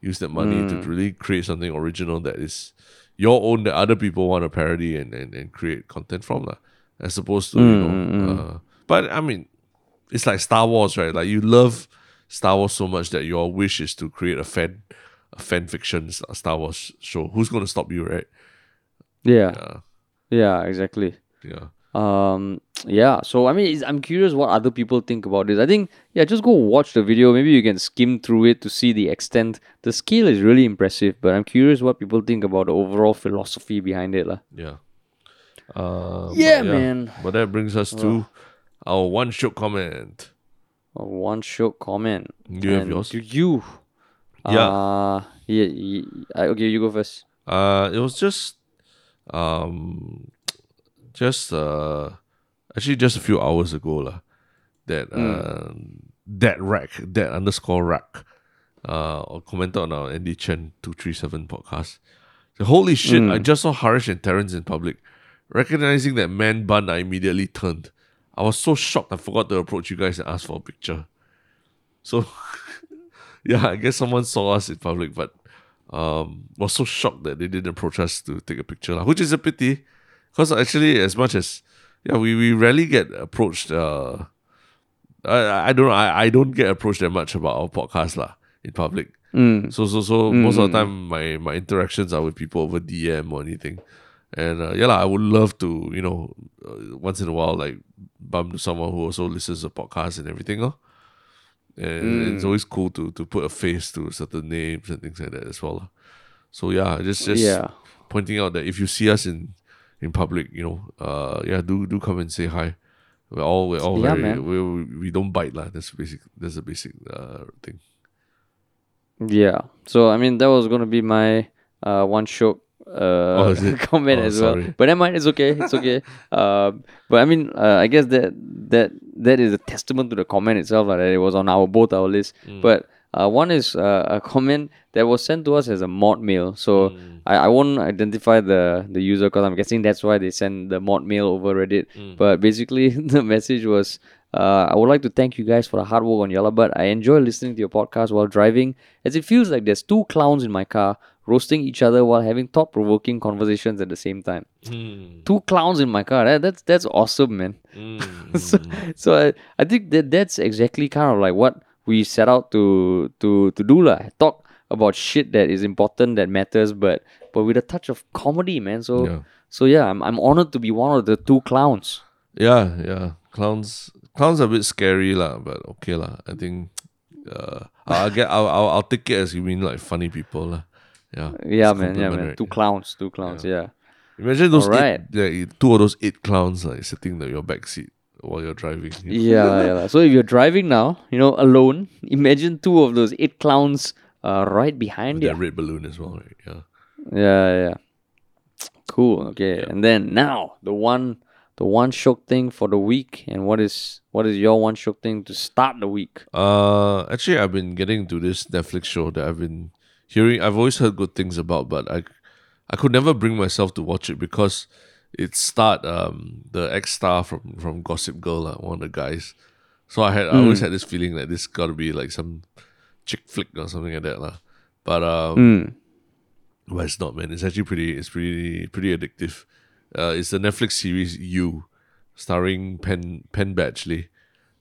Use 0.00 0.18
that 0.20 0.30
money 0.30 0.64
to 0.64 0.76
Hmm. 0.76 0.88
really 0.88 1.12
create 1.12 1.44
something 1.46 1.72
original 1.74 2.20
that 2.20 2.36
is 2.36 2.72
your 3.16 3.42
own 3.42 3.64
that 3.64 3.74
other 3.74 3.96
people 3.96 4.28
want 4.28 4.44
to 4.44 4.50
parody 4.50 4.96
and, 4.96 5.14
and, 5.14 5.34
and 5.34 5.52
create 5.52 5.88
content 5.88 6.24
from, 6.24 6.44
lah. 6.44 6.56
As 7.00 7.18
opposed 7.18 7.52
to, 7.52 7.64
you 7.64 7.76
Hmm, 7.76 7.78
know, 7.78 8.04
uh, 8.20 8.58
but 8.86 9.10
I 9.12 9.20
mean, 9.20 9.48
it's 10.10 10.26
like 10.26 10.40
Star 10.40 10.66
Wars, 10.66 10.96
right? 10.96 11.14
Like 11.14 11.28
you 11.28 11.40
love 11.40 11.88
Star 12.28 12.56
Wars 12.56 12.72
so 12.72 12.86
much 12.88 13.10
that 13.10 13.24
your 13.24 13.52
wish 13.52 13.80
is 13.80 13.94
to 13.96 14.10
create 14.10 14.38
a 14.38 14.44
fan, 14.44 14.82
a 15.32 15.40
fan 15.42 15.66
fiction 15.66 16.10
Star 16.12 16.56
Wars 16.58 16.92
show. 17.00 17.28
Who's 17.28 17.48
going 17.48 17.64
to 17.64 17.70
stop 17.70 17.92
you, 17.92 18.04
right? 18.06 18.26
Yeah, 19.24 19.54
Yeah, 19.54 19.80
yeah, 20.30 20.62
exactly. 20.64 21.16
yeah, 21.42 21.68
Um, 21.94 22.60
yeah. 22.86 23.20
So 23.22 23.46
I 23.46 23.52
mean, 23.52 23.82
I'm 23.84 24.00
curious 24.00 24.32
what 24.34 24.48
other 24.50 24.70
people 24.70 25.00
think 25.00 25.26
about 25.26 25.46
this. 25.48 25.58
I 25.58 25.66
think 25.66 25.90
yeah, 26.12 26.24
just 26.24 26.42
go 26.42 26.50
watch 26.50 26.92
the 26.92 27.02
video. 27.02 27.32
Maybe 27.32 27.50
you 27.50 27.62
can 27.62 27.78
skim 27.78 28.20
through 28.20 28.44
it 28.46 28.60
to 28.62 28.70
see 28.70 28.92
the 28.92 29.08
extent. 29.08 29.60
The 29.82 29.92
scale 29.92 30.28
is 30.28 30.40
really 30.40 30.64
impressive, 30.64 31.16
but 31.20 31.34
I'm 31.34 31.44
curious 31.44 31.80
what 31.82 31.98
people 31.98 32.20
think 32.20 32.44
about 32.44 32.66
the 32.66 32.72
overall 32.74 33.14
philosophy 33.14 33.80
behind 33.80 34.14
it, 34.14 34.26
lah. 34.26 34.38
yeah. 34.54 34.76
Uh, 35.74 36.28
but 36.28 36.36
Yeah, 36.36 36.62
man. 36.62 37.10
But 37.22 37.32
that 37.32 37.50
brings 37.50 37.74
us 37.76 37.90
to 37.96 38.26
our 38.86 39.06
one 39.08 39.30
short 39.30 39.54
comment. 39.54 40.30
One 40.92 41.40
short 41.42 41.78
comment. 41.80 42.28
You 42.48 42.70
have 42.72 42.82
And 42.82 42.90
yours? 42.90 43.08
Do 43.08 43.18
you? 43.18 43.64
Yeah. 44.46 44.68
Uh, 44.68 45.22
yeah. 45.46 45.64
ye- 45.64 46.06
I- 46.36 46.48
okay, 46.52 46.68
you 46.68 46.80
go 46.80 46.90
first. 46.92 47.24
Uh, 47.48 47.88
it 47.92 47.98
was 47.98 48.14
just, 48.20 48.56
um, 49.32 50.30
just 51.12 51.52
uh, 51.52 52.10
actually 52.76 52.96
just 52.96 53.16
a 53.16 53.20
few 53.20 53.40
hours 53.40 53.72
ago 53.72 53.96
lah. 53.96 54.20
That 54.86 55.12
uh, 55.12 55.72
that 56.26 56.60
rack 56.60 56.90
that 56.98 57.32
underscore 57.32 57.84
rack, 57.84 58.24
uh, 58.84 59.40
commented 59.40 59.78
on 59.78 59.92
our 59.92 60.10
Andy 60.10 60.34
Chen 60.34 60.72
two 60.82 60.92
three 60.92 61.14
seven 61.14 61.48
podcast. 61.48 61.98
So, 62.58 62.64
Holy 62.64 62.94
shit! 62.94 63.22
I 63.30 63.38
just 63.38 63.62
saw 63.62 63.72
Harish 63.72 64.08
and 64.08 64.22
Terrence 64.22 64.52
in 64.52 64.62
public. 64.62 64.98
Recognizing 65.48 66.14
that 66.16 66.28
man 66.28 66.66
bun, 66.66 66.90
I 66.90 66.98
immediately 66.98 67.46
turned. 67.46 67.90
I 68.36 68.42
was 68.42 68.58
so 68.58 68.74
shocked 68.74 69.12
I 69.12 69.16
forgot 69.16 69.48
to 69.48 69.56
approach 69.56 69.90
you 69.90 69.96
guys 69.96 70.18
and 70.18 70.28
ask 70.28 70.46
for 70.46 70.56
a 70.56 70.60
picture. 70.60 71.06
So, 72.02 72.26
yeah, 73.44 73.68
I 73.68 73.76
guess 73.76 73.96
someone 73.96 74.24
saw 74.24 74.52
us 74.52 74.68
in 74.68 74.76
public, 74.76 75.14
but 75.14 75.34
um, 75.90 76.44
was 76.58 76.72
so 76.72 76.84
shocked 76.84 77.24
that 77.24 77.38
they 77.38 77.48
didn't 77.48 77.70
approach 77.70 77.98
us 77.98 78.20
to 78.22 78.40
take 78.40 78.58
a 78.58 78.64
picture, 78.64 79.02
which 79.04 79.20
is 79.20 79.32
a 79.32 79.38
pity. 79.38 79.84
Because 80.30 80.52
actually, 80.52 81.00
as 81.00 81.16
much 81.16 81.34
as 81.34 81.62
yeah, 82.04 82.16
we, 82.16 82.34
we 82.34 82.52
rarely 82.52 82.86
get 82.86 83.10
approached. 83.12 83.70
Uh, 83.70 84.24
I 85.24 85.70
I 85.70 85.72
don't 85.72 85.86
know. 85.88 85.92
I, 85.94 86.24
I 86.24 86.28
don't 86.30 86.52
get 86.52 86.68
approached 86.68 87.00
that 87.00 87.10
much 87.10 87.34
about 87.34 87.56
our 87.56 87.68
podcast 87.68 88.16
lah 88.16 88.34
in 88.62 88.72
public. 88.72 89.08
Mm. 89.32 89.72
So 89.72 89.86
so 89.86 90.00
so 90.00 90.32
most 90.32 90.58
of 90.58 90.70
the 90.70 90.78
time 90.78 91.08
my 91.08 91.38
my 91.38 91.54
interactions 91.54 92.12
are 92.12 92.22
with 92.22 92.36
people 92.36 92.62
over 92.62 92.78
DM 92.80 93.32
or 93.32 93.42
anything. 93.42 93.78
And 94.36 94.60
uh, 94.62 94.72
yeah, 94.74 94.86
lah, 94.86 94.98
I 95.00 95.04
would 95.06 95.20
love 95.22 95.58
to, 95.58 95.90
you 95.94 96.02
know, 96.02 96.34
uh, 96.66 96.98
once 96.98 97.20
in 97.20 97.28
a 97.28 97.32
while, 97.32 97.54
like 97.56 97.78
bump 98.18 98.50
to 98.52 98.58
someone 98.58 98.90
who 98.90 99.04
also 99.04 99.26
listens 99.28 99.62
to 99.62 99.70
podcasts 99.70 100.18
and 100.18 100.28
everything. 100.28 100.62
Oh. 100.62 100.74
And 101.76 102.34
it's 102.34 102.44
always 102.44 102.64
cool 102.64 102.90
to 102.90 103.10
to 103.12 103.26
put 103.26 103.44
a 103.44 103.48
face 103.48 103.90
to 103.92 104.10
certain 104.10 104.48
names 104.48 104.90
and 104.90 105.02
things 105.02 105.18
like 105.18 105.30
that 105.32 105.46
as 105.48 105.62
well. 105.62 105.90
So 106.50 106.70
yeah, 106.70 106.98
just 107.02 107.26
just 107.26 107.42
Yeah. 107.42 107.70
pointing 108.08 108.38
out 108.38 108.52
that 108.54 108.66
if 108.66 108.78
you 108.78 108.86
see 108.86 109.10
us 109.10 109.26
in 109.26 109.54
in 110.04 110.12
public, 110.12 110.52
you 110.52 110.62
know, 110.62 110.78
uh, 111.00 111.40
yeah, 111.48 111.60
do 111.64 111.86
do 111.88 111.96
come 111.98 112.20
and 112.20 112.30
say 112.30 112.46
hi. 112.46 112.76
We're 113.32 113.42
all 113.42 113.72
we're 113.72 113.80
all 113.80 113.98
Yeah, 114.04 114.14
very 114.14 114.38
we 114.38 114.60
we 114.60 114.82
we 115.02 115.08
don't 115.10 115.32
bite 115.32 115.54
lah. 115.56 115.72
That's 115.72 115.90
basic. 115.96 116.20
That's 116.36 116.60
a 116.60 116.62
basic 116.62 116.92
uh 117.08 117.48
thing. 117.64 117.80
Yeah. 119.24 119.62
So 119.86 120.10
I 120.10 120.16
mean, 120.16 120.38
that 120.38 120.50
was 120.52 120.68
gonna 120.68 120.86
be 120.86 121.00
my 121.02 121.48
uh 121.82 122.04
one 122.04 122.26
short 122.26 122.58
uh 122.86 123.40
Oh, 123.40 123.54
comment 123.90 124.20
Oh, 124.20 124.28
as 124.28 124.40
well. 124.40 124.60
But 124.76 124.86
never 124.92 124.98
mind. 124.98 125.16
It's 125.16 125.26
okay. 125.32 125.50
It's 125.56 125.72
okay. 125.74 126.02
uh, 126.32 126.72
but 127.10 127.18
I 127.22 127.24
mean, 127.24 127.50
uh, 127.56 127.80
I 127.80 127.86
guess 127.88 128.06
that 128.12 128.32
that 128.70 128.92
that 129.16 129.40
is 129.40 129.52
a 129.52 129.58
testament 129.58 130.10
to 130.10 130.16
the 130.16 130.24
comment 130.24 130.58
itself. 130.58 130.86
Like, 130.88 130.98
that 130.98 131.08
it 131.12 131.18
was 131.18 131.34
on 131.34 131.48
our 131.48 131.66
both 131.66 131.92
our 131.92 132.08
list. 132.08 132.34
Mm. 132.46 132.60
But 132.60 132.86
Uh, 133.14 133.28
one 133.28 133.50
is 133.50 133.76
uh, 133.76 134.04
a 134.08 134.20
comment 134.20 134.70
that 134.92 135.06
was 135.06 135.24
sent 135.24 135.44
to 135.44 135.54
us 135.54 135.68
as 135.68 135.80
a 135.80 135.88
mod 135.88 136.20
mail. 136.20 136.54
So 136.54 136.90
Mm. 136.90 137.20
I, 137.26 137.36
I 137.36 137.48
won't 137.48 137.78
identify 137.78 138.40
the, 138.40 138.84
the 138.90 139.00
user 139.00 139.26
because 139.26 139.44
I'm 139.44 139.54
guessing 139.54 139.82
that's 139.82 140.02
why 140.02 140.18
they 140.18 140.30
send 140.30 140.70
the 140.70 140.80
mod 140.80 141.04
mail 141.04 141.26
over 141.26 141.54
Reddit. 141.54 141.86
Mm. 141.96 142.16
But 142.16 142.40
basically, 142.40 142.88
the 143.14 143.22
message 143.22 143.64
was 143.64 143.98
uh, 144.34 144.66
I 144.70 144.76
would 144.76 144.88
like 144.88 145.02
to 145.02 145.10
thank 145.10 145.38
you 145.38 145.44
guys 145.44 145.66
for 145.66 145.76
the 145.76 145.84
hard 145.84 146.02
work 146.04 146.22
on 146.24 146.30
Yah 146.30 146.42
Lah 146.42 146.50
But 146.50 146.76
I 146.76 146.84
enjoy 146.84 147.18
listening 147.20 147.54
to 147.54 147.60
your 147.60 147.68
podcast 147.68 148.10
while 148.10 148.26
driving 148.26 148.74
as 149.04 149.14
it 149.14 149.24
feels 149.24 149.48
like 149.48 149.64
there's 149.64 149.82
two 149.82 150.04
clowns 150.06 150.42
in 150.42 150.50
my 150.50 150.64
car 150.64 150.98
roasting 151.26 151.62
each 151.62 151.82
other 151.82 152.04
while 152.04 152.20
having 152.20 152.48
thought 152.48 152.72
provoking 152.72 153.18
conversations 153.20 153.80
at 153.80 153.88
the 153.88 153.96
same 153.96 154.22
time. 154.22 154.44
Mm. 154.64 155.24
Two 155.24 155.40
clowns 155.42 155.80
in 155.80 155.88
my 155.88 156.02
car. 156.02 156.24
That, 156.24 156.42
that's 156.42 156.62
that's 156.62 156.86
awesome, 156.86 157.36
man. 157.36 157.54
Mm. 157.74 158.38
so 158.48 158.58
so 158.96 159.28
I, 159.28 159.32
I 159.58 159.64
think 159.64 159.90
that 159.90 160.10
that's 160.10 160.38
exactly 160.38 160.88
kind 160.88 161.14
of 161.14 161.20
like 161.20 161.34
what 161.34 161.62
we 161.86 162.04
set 162.04 162.28
out 162.28 162.50
to 162.52 163.10
to 163.20 163.50
to 163.52 163.62
do 163.64 163.82
lah. 163.82 164.08
Talk 164.18 164.44
about 164.70 164.94
shit 164.94 165.32
that 165.32 165.50
is 165.50 165.62
important 165.62 166.16
that 166.16 166.28
matters, 166.28 166.72
but 166.72 167.02
but 167.32 167.44
with 167.44 167.56
a 167.56 167.62
touch 167.62 167.88
of 167.88 168.04
comedy, 168.12 168.60
man. 168.60 168.82
So 168.82 169.06
Yeah. 169.06 169.20
so 169.48 169.64
yeah, 169.64 169.84
I'm 169.90 170.02
I'm 170.02 170.18
honored 170.20 170.52
to 170.52 170.58
be 170.58 170.70
one 170.70 170.96
of 170.96 171.04
the 171.06 171.16
two 171.16 171.40
clowns. 171.42 172.00
Yeah, 172.34 172.76
yeah. 172.80 173.06
Clowns 173.30 173.90
clowns 174.16 174.40
are 174.40 174.48
a 174.48 174.52
bit 174.52 174.64
scary 174.64 175.14
lah, 175.14 175.38
but 175.38 175.60
okay 175.78 175.94
lah. 175.94 176.18
I 176.26 176.34
think 176.34 176.70
uh 177.30 177.66
I'll 177.86 178.10
get 178.10 178.30
I'll, 178.30 178.48
I'll 178.48 178.68
I'll 178.80 178.88
take 178.88 179.08
it 179.10 179.18
as 179.20 179.34
you 179.34 179.42
mean 179.42 179.60
like 179.60 179.78
funny 179.78 180.08
people 180.08 180.46
lah. 180.58 180.62
Yeah. 181.14 181.30
Yeah, 181.46 181.72
man. 181.78 181.94
Yeah, 181.94 182.10
man. 182.10 182.34
right? 182.34 182.36
Two 182.36 182.50
clowns. 182.50 182.96
Two 182.98 183.10
clowns. 183.10 183.44
Yeah. 183.46 183.70
Imagine 184.18 184.50
those 184.50 184.66
Alright. 184.70 185.10
eight, 185.10 185.14
yeah, 185.14 185.46
two 185.58 185.74
of 185.74 185.78
those 185.82 185.96
eight 186.02 186.22
clowns 186.22 186.62
like 186.64 186.84
sitting 186.86 187.18
in 187.20 187.28
your 187.30 187.42
back 187.42 187.66
seat 187.66 187.90
while 188.28 188.42
you're 188.42 188.54
driving. 188.54 188.92
Yeah, 189.04 189.64
yeah. 189.64 189.86
So 189.92 189.98
if 190.00 190.12
you're 190.12 190.22
driving 190.22 190.68
now, 190.68 190.98
you 191.10 191.18
know, 191.18 191.34
alone, 191.38 191.88
imagine 192.02 192.58
two 192.58 192.82
of 192.82 192.94
those 192.94 193.14
eight 193.18 193.38
clowns 193.38 193.94
uh, 194.22 194.44
right 194.48 194.78
behind 194.78 195.16
With 195.16 195.22
you. 195.24 195.28
that 195.30 195.36
red 195.36 195.56
balloon 195.56 195.84
as 195.86 195.98
well, 195.98 196.16
right? 196.16 196.36
Yeah. 196.46 196.60
Yeah, 197.12 197.68
yeah. 197.68 197.74
Cool. 198.88 199.28
Okay. 199.28 199.62
And 199.62 199.82
then 199.82 200.14
now 200.14 200.54
the 200.62 200.72
one 200.72 201.18
the 201.56 201.64
one 201.64 201.90
shock 201.90 202.26
thing 202.26 202.50
for 202.50 202.68
the 202.68 202.78
week 202.78 203.24
and 203.28 203.46
what 203.46 203.60
is 203.60 204.00
what 204.10 204.26
is 204.26 204.36
your 204.36 204.60
one 204.60 204.74
shock 204.74 205.00
thing 205.02 205.24
to 205.24 205.34
start 205.34 205.76
the 205.80 205.88
week? 205.88 206.24
Uh, 206.32 207.04
actually, 207.10 207.38
I've 207.38 207.52
been 207.52 207.74
getting 207.74 208.06
to 208.08 208.18
this 208.20 208.44
Netflix 208.44 208.84
show 208.84 209.10
that 209.10 209.26
I've 209.26 209.38
been 209.38 209.70
hearing. 210.06 210.40
I've 210.40 210.56
always 210.56 210.78
heard 210.78 210.96
good 210.96 211.14
things 211.14 211.38
about, 211.38 211.68
but 211.68 211.90
I, 211.90 212.02
I 212.70 212.76
could 212.76 212.92
never 212.92 213.14
bring 213.14 213.36
myself 213.36 213.74
to 213.74 213.82
watch 213.82 214.10
it 214.10 214.18
because 214.18 214.66
it 215.18 215.34
starred 215.36 215.84
um 215.86 216.42
the 216.50 216.72
ex 216.74 216.92
star 216.92 217.24
from 217.24 217.56
from 217.58 217.82
Gossip 217.82 218.20
Girl, 218.20 218.42
like 218.42 218.60
one 218.60 218.74
of 218.74 218.80
the 218.80 218.88
guys. 218.88 219.34
So 219.88 220.02
I 220.02 220.12
had 220.12 220.26
I 220.28 220.38
always 220.38 220.60
had 220.60 220.72
this 220.72 220.84
feeling 220.84 221.14
that 221.16 221.28
this 221.28 221.46
got 221.46 221.68
to 221.68 221.74
be 221.74 221.92
like 221.92 222.10
some 222.10 222.42
chick 223.06 223.20
flick 223.26 223.48
or 223.56 223.68
something 223.68 223.92
like 223.94 224.02
that, 224.02 224.20
lah. 224.20 224.38
But 224.84 225.02
um, 225.02 225.36
Mm. 225.36 225.74
but 226.68 226.84
it's 226.86 226.98
not, 226.98 227.14
man. 227.16 227.30
It's 227.32 227.44
actually 227.44 227.64
pretty. 227.64 227.96
It's 227.96 228.08
pretty 228.08 228.66
pretty 228.68 228.96
addictive. 228.96 229.44
Uh, 229.96 230.14
it's 230.16 230.30
the 230.30 230.38
Netflix 230.38 230.72
series 230.72 231.16
You, 231.16 231.66
starring 232.16 232.78
Penn 232.78 233.24
Penn 233.32 233.54
Badgley. 233.54 234.08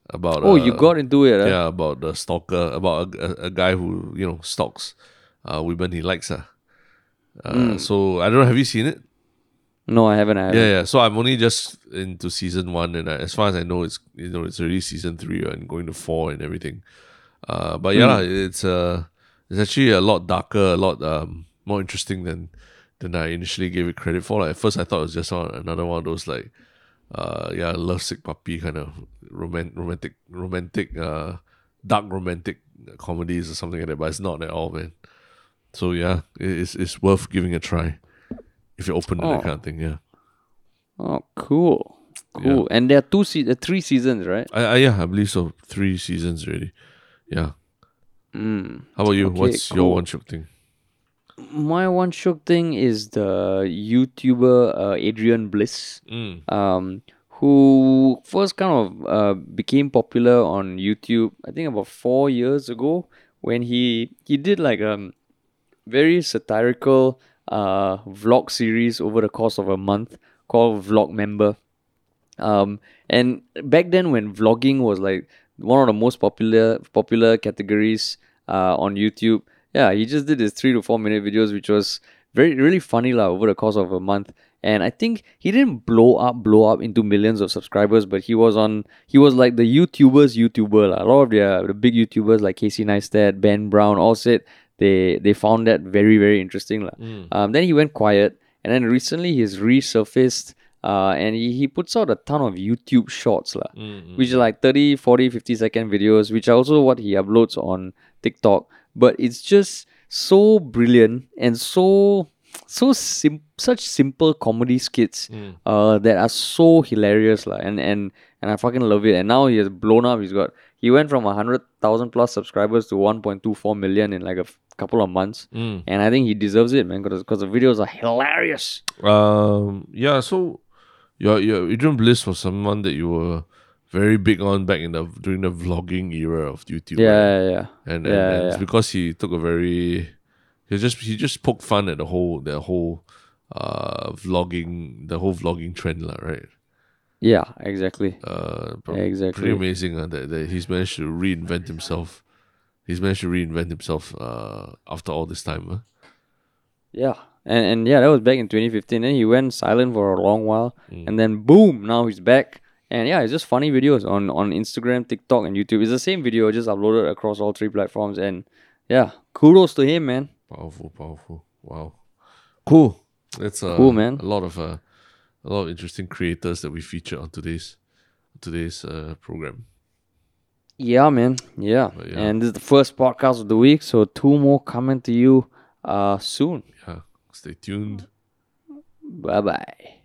About 0.09 0.43
Oh, 0.43 0.51
uh, 0.59 0.65
you 0.65 0.73
got 0.75 0.97
into 0.99 1.23
it, 1.23 1.39
huh? 1.39 1.47
yeah, 1.47 1.67
about 1.71 2.01
the 2.01 2.13
stalker, 2.13 2.69
about 2.75 3.15
a, 3.15 3.23
a, 3.23 3.45
a 3.47 3.49
guy 3.49 3.71
who 3.73 4.13
you 4.15 4.27
know 4.27 4.39
stalks 4.43 4.93
uh, 5.47 5.63
women 5.63 5.91
he 5.95 6.01
likes. 6.03 6.29
Uh. 6.29 6.43
Uh, 7.43 7.77
So 7.79 8.19
I 8.21 8.29
don't 8.29 8.39
know. 8.43 8.45
Have 8.45 8.57
you 8.59 8.65
seen 8.67 8.85
it? 8.85 8.99
No, 9.87 10.07
I 10.07 10.15
haven't. 10.15 10.37
I 10.37 10.45
haven't. 10.47 10.61
Yeah, 10.61 10.69
yeah. 10.69 10.83
So 10.85 10.99
I'm 10.99 11.17
only 11.17 11.35
just 11.35 11.77
into 11.91 12.29
season 12.29 12.71
one, 12.71 12.95
and 12.95 13.09
uh, 13.09 13.13
as 13.19 13.33
far 13.33 13.49
as 13.49 13.55
I 13.55 13.63
know, 13.63 13.83
it's 13.83 13.99
you 14.15 14.29
know 14.29 14.43
it's 14.45 14.59
already 14.59 14.79
season 14.81 15.17
three 15.17 15.43
and 15.43 15.67
going 15.67 15.85
to 15.87 15.93
four 15.93 16.31
and 16.31 16.41
everything. 16.41 16.83
Uh, 17.47 17.77
but 17.77 17.95
yeah, 17.95 18.05
lah, 18.05 18.19
it's 18.19 18.63
uh, 18.63 19.03
it's 19.49 19.59
actually 19.59 19.91
a 19.91 19.99
lot 20.01 20.25
darker, 20.27 20.73
a 20.73 20.77
lot 20.77 21.01
um 21.03 21.45
more 21.65 21.81
interesting 21.81 22.23
than 22.23 22.49
than 22.99 23.15
I 23.15 23.27
initially 23.27 23.69
gave 23.69 23.87
it 23.87 23.97
credit 23.97 24.23
for. 24.23 24.41
Like 24.41 24.51
at 24.51 24.57
first, 24.57 24.77
I 24.77 24.85
thought 24.85 24.99
it 24.99 25.01
was 25.11 25.13
just 25.13 25.31
one, 25.31 25.53
another 25.53 25.85
one 25.85 25.97
of 25.99 26.05
those 26.05 26.27
like 26.27 26.51
uh 27.13 27.51
yeah 27.53 27.71
lovesick 27.75 28.23
puppy 28.23 28.59
kind 28.59 28.77
of 28.77 28.93
romantic, 29.29 29.75
romantic 29.77 30.13
romantic 30.29 30.97
uh 30.97 31.33
dark 31.85 32.05
romantic 32.07 32.59
comedies 32.97 33.51
or 33.51 33.55
something 33.55 33.79
like 33.79 33.89
that. 33.89 33.97
But 33.97 34.09
it's 34.09 34.19
not 34.21 34.41
at 34.41 34.49
all, 34.49 34.69
man. 34.69 34.93
So 35.73 35.91
yeah, 35.91 36.21
it's 36.39 36.75
it's 36.75 37.01
worth 37.01 37.29
giving 37.29 37.53
a 37.53 37.59
try 37.59 37.99
if 38.77 38.87
you're 38.87 38.97
open 38.97 39.19
Oh. 39.23 39.31
that 39.33 39.43
kind 39.43 39.55
of 39.55 39.63
thing. 39.63 39.79
Yeah. 39.79 39.97
Oh, 40.99 41.21
cool. 41.35 41.97
Cool. 42.33 42.67
And 42.71 42.89
there 42.89 42.97
are 42.99 43.01
two 43.13 43.23
se- 43.23 43.47
uh, 43.49 43.55
three 43.59 43.81
seasons, 43.81 44.25
right? 44.27 44.47
I, 44.53 44.63
I 44.63 44.75
yeah, 44.77 45.01
I 45.01 45.05
believe 45.05 45.29
so. 45.29 45.53
Three 45.65 45.97
seasons 45.97 46.47
already. 46.47 46.71
Yeah. 47.27 47.51
Mm. 48.33 48.85
How 48.97 49.03
about 49.03 49.11
you? 49.13 49.27
Okay, 49.27 49.39
What's 49.39 49.71
your 49.71 49.91
one 49.93 50.05
shook 50.05 50.27
thing? 50.27 50.47
My 51.51 51.87
one 51.87 52.11
shock 52.11 52.45
thing 52.45 52.73
is 52.73 53.09
the 53.09 53.65
YouTuber 53.65 54.77
uh, 54.77 54.93
Adrian 54.95 55.49
Bliss. 55.49 56.01
Mm. 56.11 56.41
um, 56.51 57.01
who 57.39 58.21
first 58.23 58.55
kind 58.55 58.71
of 58.71 59.05
uh, 59.05 59.33
became 59.33 59.89
popular 59.89 60.41
on 60.43 60.77
YouTube, 60.77 61.31
I 61.45 61.51
think 61.51 61.67
about 61.67 61.87
four 61.87 62.29
years 62.29 62.69
ago, 62.69 63.07
when 63.41 63.63
he 63.63 64.11
he 64.25 64.37
did 64.37 64.59
like 64.59 64.79
a 64.79 65.09
very 65.87 66.21
satirical 66.21 67.19
uh, 67.47 67.97
vlog 67.97 68.49
series 68.49 69.01
over 69.01 69.21
the 69.21 69.29
course 69.29 69.57
of 69.57 69.69
a 69.69 69.77
month 69.77 70.17
called 70.47 70.83
Vlog 70.85 71.11
Member. 71.11 71.57
Um, 72.39 72.79
and 73.09 73.41
back 73.63 73.91
then, 73.91 74.11
when 74.11 74.33
vlogging 74.33 74.79
was 74.79 74.99
like 74.99 75.27
one 75.57 75.81
of 75.81 75.87
the 75.87 75.93
most 75.93 76.19
popular 76.19 76.79
popular 76.93 77.37
categories 77.37 78.17
uh, 78.47 78.75
on 78.77 78.95
YouTube, 78.95 79.41
yeah, 79.73 79.91
he 79.91 80.05
just 80.05 80.25
did 80.25 80.39
his 80.39 80.53
three 80.53 80.73
to 80.73 80.81
four 80.81 80.99
minute 80.99 81.23
videos, 81.23 81.53
which 81.53 81.69
was 81.69 81.99
very 82.33 82.55
really 82.55 82.79
funny 82.79 83.13
lah 83.13 83.27
over 83.27 83.47
the 83.47 83.55
course 83.55 83.75
of 83.75 83.91
a 83.91 83.99
month. 83.99 84.33
And 84.65 84.81
I 84.81 84.91
think 84.91 85.23
he 85.39 85.51
didn't 85.51 85.85
blow 85.85 86.15
up, 86.15 86.37
blow 86.37 86.71
up 86.71 86.81
into 86.81 87.03
millions 87.03 87.41
of 87.41 87.51
subscribers, 87.51 88.05
but 88.05 88.23
he 88.23 88.33
was 88.33 88.55
on, 88.55 88.85
he 89.07 89.17
was 89.17 89.33
like 89.35 89.57
the 89.57 89.63
YouTubers 89.63 90.37
YouTuber 90.37 90.89
lah. 90.91 91.03
A 91.03 91.05
lot 91.05 91.23
of 91.23 91.29
their 91.31 91.67
the 91.67 91.73
big 91.73 91.93
YouTubers 91.93 92.39
like 92.39 92.55
Casey 92.55 92.85
Neistat, 92.85 93.41
Ben 93.41 93.69
Brown, 93.69 93.97
all 93.97 94.15
said 94.15 94.41
they 94.83 95.17
they 95.25 95.33
found 95.33 95.67
that 95.71 95.81
very 95.97 96.17
very 96.25 96.39
interesting 96.45 96.83
lah. 96.89 96.95
Um, 97.31 97.51
then 97.55 97.63
he 97.69 97.73
went 97.79 97.93
quiet, 98.03 98.35
and 98.63 98.69
then 98.75 98.83
recently 98.97 99.31
he's 99.39 99.57
resurfaced. 99.71 100.53
Uh, 100.83 101.15
and 101.15 101.31
he, 101.33 101.53
he 101.57 101.65
puts 101.65 101.95
out 101.95 102.09
a 102.11 102.15
ton 102.27 102.41
of 102.43 102.55
YouTube 102.59 103.07
shorts 103.07 103.55
lah, 103.55 103.71
which 104.19 104.33
are 104.35 104.41
like 104.43 104.59
30, 104.61 104.97
40, 104.97 105.29
50 105.31 105.55
second 105.55 105.87
videos, 105.89 106.27
which 106.29 106.49
are 106.51 106.57
also 106.59 106.81
what 106.83 106.99
he 106.99 107.13
uploads 107.15 107.55
on 107.55 107.93
TikTok. 108.21 108.67
But 108.93 109.15
it's 109.17 109.39
just 109.41 109.87
so 110.09 110.59
brilliant 110.59 111.23
and 111.39 111.55
so 111.57 112.27
so 112.67 112.91
sim- 112.93 113.41
such 113.57 113.79
simple 113.79 114.33
comedy 114.33 114.77
skits 114.77 115.29
uh, 115.65 115.97
that 116.03 116.17
are 116.17 116.29
so 116.29 116.81
hilarious 116.83 117.47
lah. 117.47 117.63
and 117.63 117.79
and 117.79 118.11
and 118.43 118.51
I 118.51 118.57
fucking 118.59 118.83
love 118.83 119.05
it. 119.07 119.15
And 119.15 119.27
now 119.31 119.47
he 119.47 119.55
has 119.63 119.69
blown 119.71 120.03
up. 120.05 120.19
He's 120.19 120.35
got 120.35 120.51
he 120.83 120.91
went 120.91 121.07
from 121.09 121.23
a 121.25 121.33
hundred 121.33 121.61
thousand 121.79 122.11
plus 122.11 122.35
subscribers 122.35 122.91
to 122.91 122.97
one 122.99 123.21
point 123.23 123.39
two 123.47 123.55
four 123.55 123.71
million 123.73 124.11
in 124.11 124.21
like 124.21 124.35
a 124.37 124.45
f- 124.51 124.59
couple 124.77 125.01
of 125.01 125.09
months. 125.09 125.47
Mm. 125.53 125.83
And 125.87 126.01
I 126.01 126.09
think 126.09 126.27
he 126.27 126.33
deserves 126.33 126.73
it, 126.73 126.85
man, 126.85 127.01
because 127.01 127.39
the 127.39 127.47
videos 127.47 127.79
are 127.79 127.87
hilarious. 127.87 128.81
Um. 129.01 129.87
Yeah. 129.91 130.19
So, 130.19 130.59
your 131.17 131.39
your 131.39 131.69
Adrian 131.71 131.97
Bliss 131.97 132.25
was 132.25 132.39
someone 132.39 132.81
that 132.83 132.93
you 132.93 133.09
were 133.09 133.43
very 133.89 134.17
big 134.17 134.41
on 134.41 134.65
back 134.65 134.79
in 134.79 134.91
the 134.91 135.05
during 135.21 135.41
the 135.41 135.51
vlogging 135.51 136.13
era 136.13 136.51
of 136.51 136.65
YouTube. 136.65 136.99
Yeah, 136.99 137.09
right? 137.09 137.43
yeah, 137.43 137.49
yeah. 137.51 137.65
And, 137.85 138.07
and, 138.07 138.15
Yeah, 138.15 138.31
and 138.31 138.47
it's 138.47 138.57
because 138.57 138.89
he 138.89 139.13
took 139.13 139.31
a 139.31 139.39
very 139.39 140.09
he 140.69 140.77
just 140.77 140.97
he 140.97 141.15
just 141.15 141.43
poked 141.43 141.61
fun 141.61 141.87
at 141.89 141.97
the 141.99 142.07
whole 142.07 142.41
the 142.41 142.59
whole 142.61 143.03
uh 143.51 144.11
vlogging 144.13 145.07
the 145.07 145.19
whole 145.19 145.35
vlogging 145.35 145.75
trend 145.75 146.01
lah, 146.01 146.17
right? 146.21 146.49
Yeah, 147.23 147.45
exactly. 147.61 148.17
Uh, 148.21 148.75
Exactly. 148.89 149.31
Pretty 149.31 149.55
amazing 149.55 149.97
uh, 149.97 150.07
that, 150.07 150.29
that 150.29 150.49
he's 150.49 150.67
managed 150.67 150.97
to 150.97 151.03
reinvent 151.03 151.67
himself. 151.67 152.21
He's 152.85 152.99
managed 153.01 153.21
to 153.21 153.29
reinvent 153.29 153.69
himself 153.69 154.13
uh, 154.19 154.73
after 154.87 155.11
all 155.11 155.25
this 155.25 155.43
time. 155.43 155.67
Huh? 155.69 155.77
Yeah. 156.91 157.15
And 157.45 157.65
and 157.65 157.87
yeah, 157.87 157.99
that 158.01 158.07
was 158.07 158.21
back 158.21 158.37
in 158.37 158.47
2015. 158.47 159.01
Then 159.01 159.15
he 159.15 159.25
went 159.25 159.53
silent 159.53 159.93
for 159.93 160.13
a 160.13 160.21
long 160.21 160.45
while, 160.45 160.75
Mm. 160.91 161.07
and 161.07 161.19
then 161.19 161.37
boom, 161.43 161.85
now 161.85 162.05
he's 162.07 162.19
back. 162.21 162.61
And 162.89 163.07
yeah, 163.07 163.21
it's 163.21 163.31
just 163.31 163.45
funny 163.45 163.69
videos 163.71 164.05
on 164.09 164.29
on 164.29 164.51
Instagram, 164.51 165.07
TikTok, 165.07 165.45
and 165.45 165.55
YouTube. 165.57 165.81
It's 165.81 165.89
the 165.91 165.99
same 165.99 166.23
video, 166.23 166.51
just 166.51 166.69
uploaded 166.69 167.09
across 167.11 167.39
all 167.41 167.51
three 167.53 167.69
platforms. 167.69 168.17
And 168.17 168.45
yeah, 168.87 169.11
kudos 169.33 169.73
to 169.75 169.81
him, 169.81 170.05
man. 170.05 170.29
Powerful, 170.49 170.89
powerful. 170.91 171.43
Wow, 171.63 171.93
cool. 172.65 173.03
That's 173.39 173.63
uh, 173.63 173.75
Cool, 173.75 173.91
man. 173.93 174.19
A 174.21 174.25
lot 174.25 174.43
of 174.43 174.57
uh, 174.57 174.77
a 175.43 175.49
lot 175.49 175.63
of 175.63 175.69
interesting 175.69 176.07
creators 176.07 176.61
that 176.61 176.71
we 176.71 176.79
featured 176.81 177.19
on 177.19 177.29
today's 177.29 177.75
today's 178.39 178.85
uh, 178.85 179.15
program. 179.19 179.65
Yeah, 180.77 181.09
man. 181.09 181.37
Yeah. 181.57 181.91
Yeah. 182.05 182.19
And 182.19 182.41
this 182.41 182.47
is 182.47 182.53
the 182.53 182.59
first 182.59 182.95
podcast 182.97 183.39
of 183.41 183.47
the 183.47 183.57
week, 183.57 183.81
so 183.83 184.05
two 184.05 184.37
more 184.37 184.61
coming 184.63 185.01
to 185.01 185.11
you 185.11 185.47
uh 185.83 186.17
soon. 186.17 186.63
Yeah, 186.87 187.01
stay 187.31 187.53
tuned. 187.53 188.07
Bye 189.01 189.41
bye. 189.41 190.02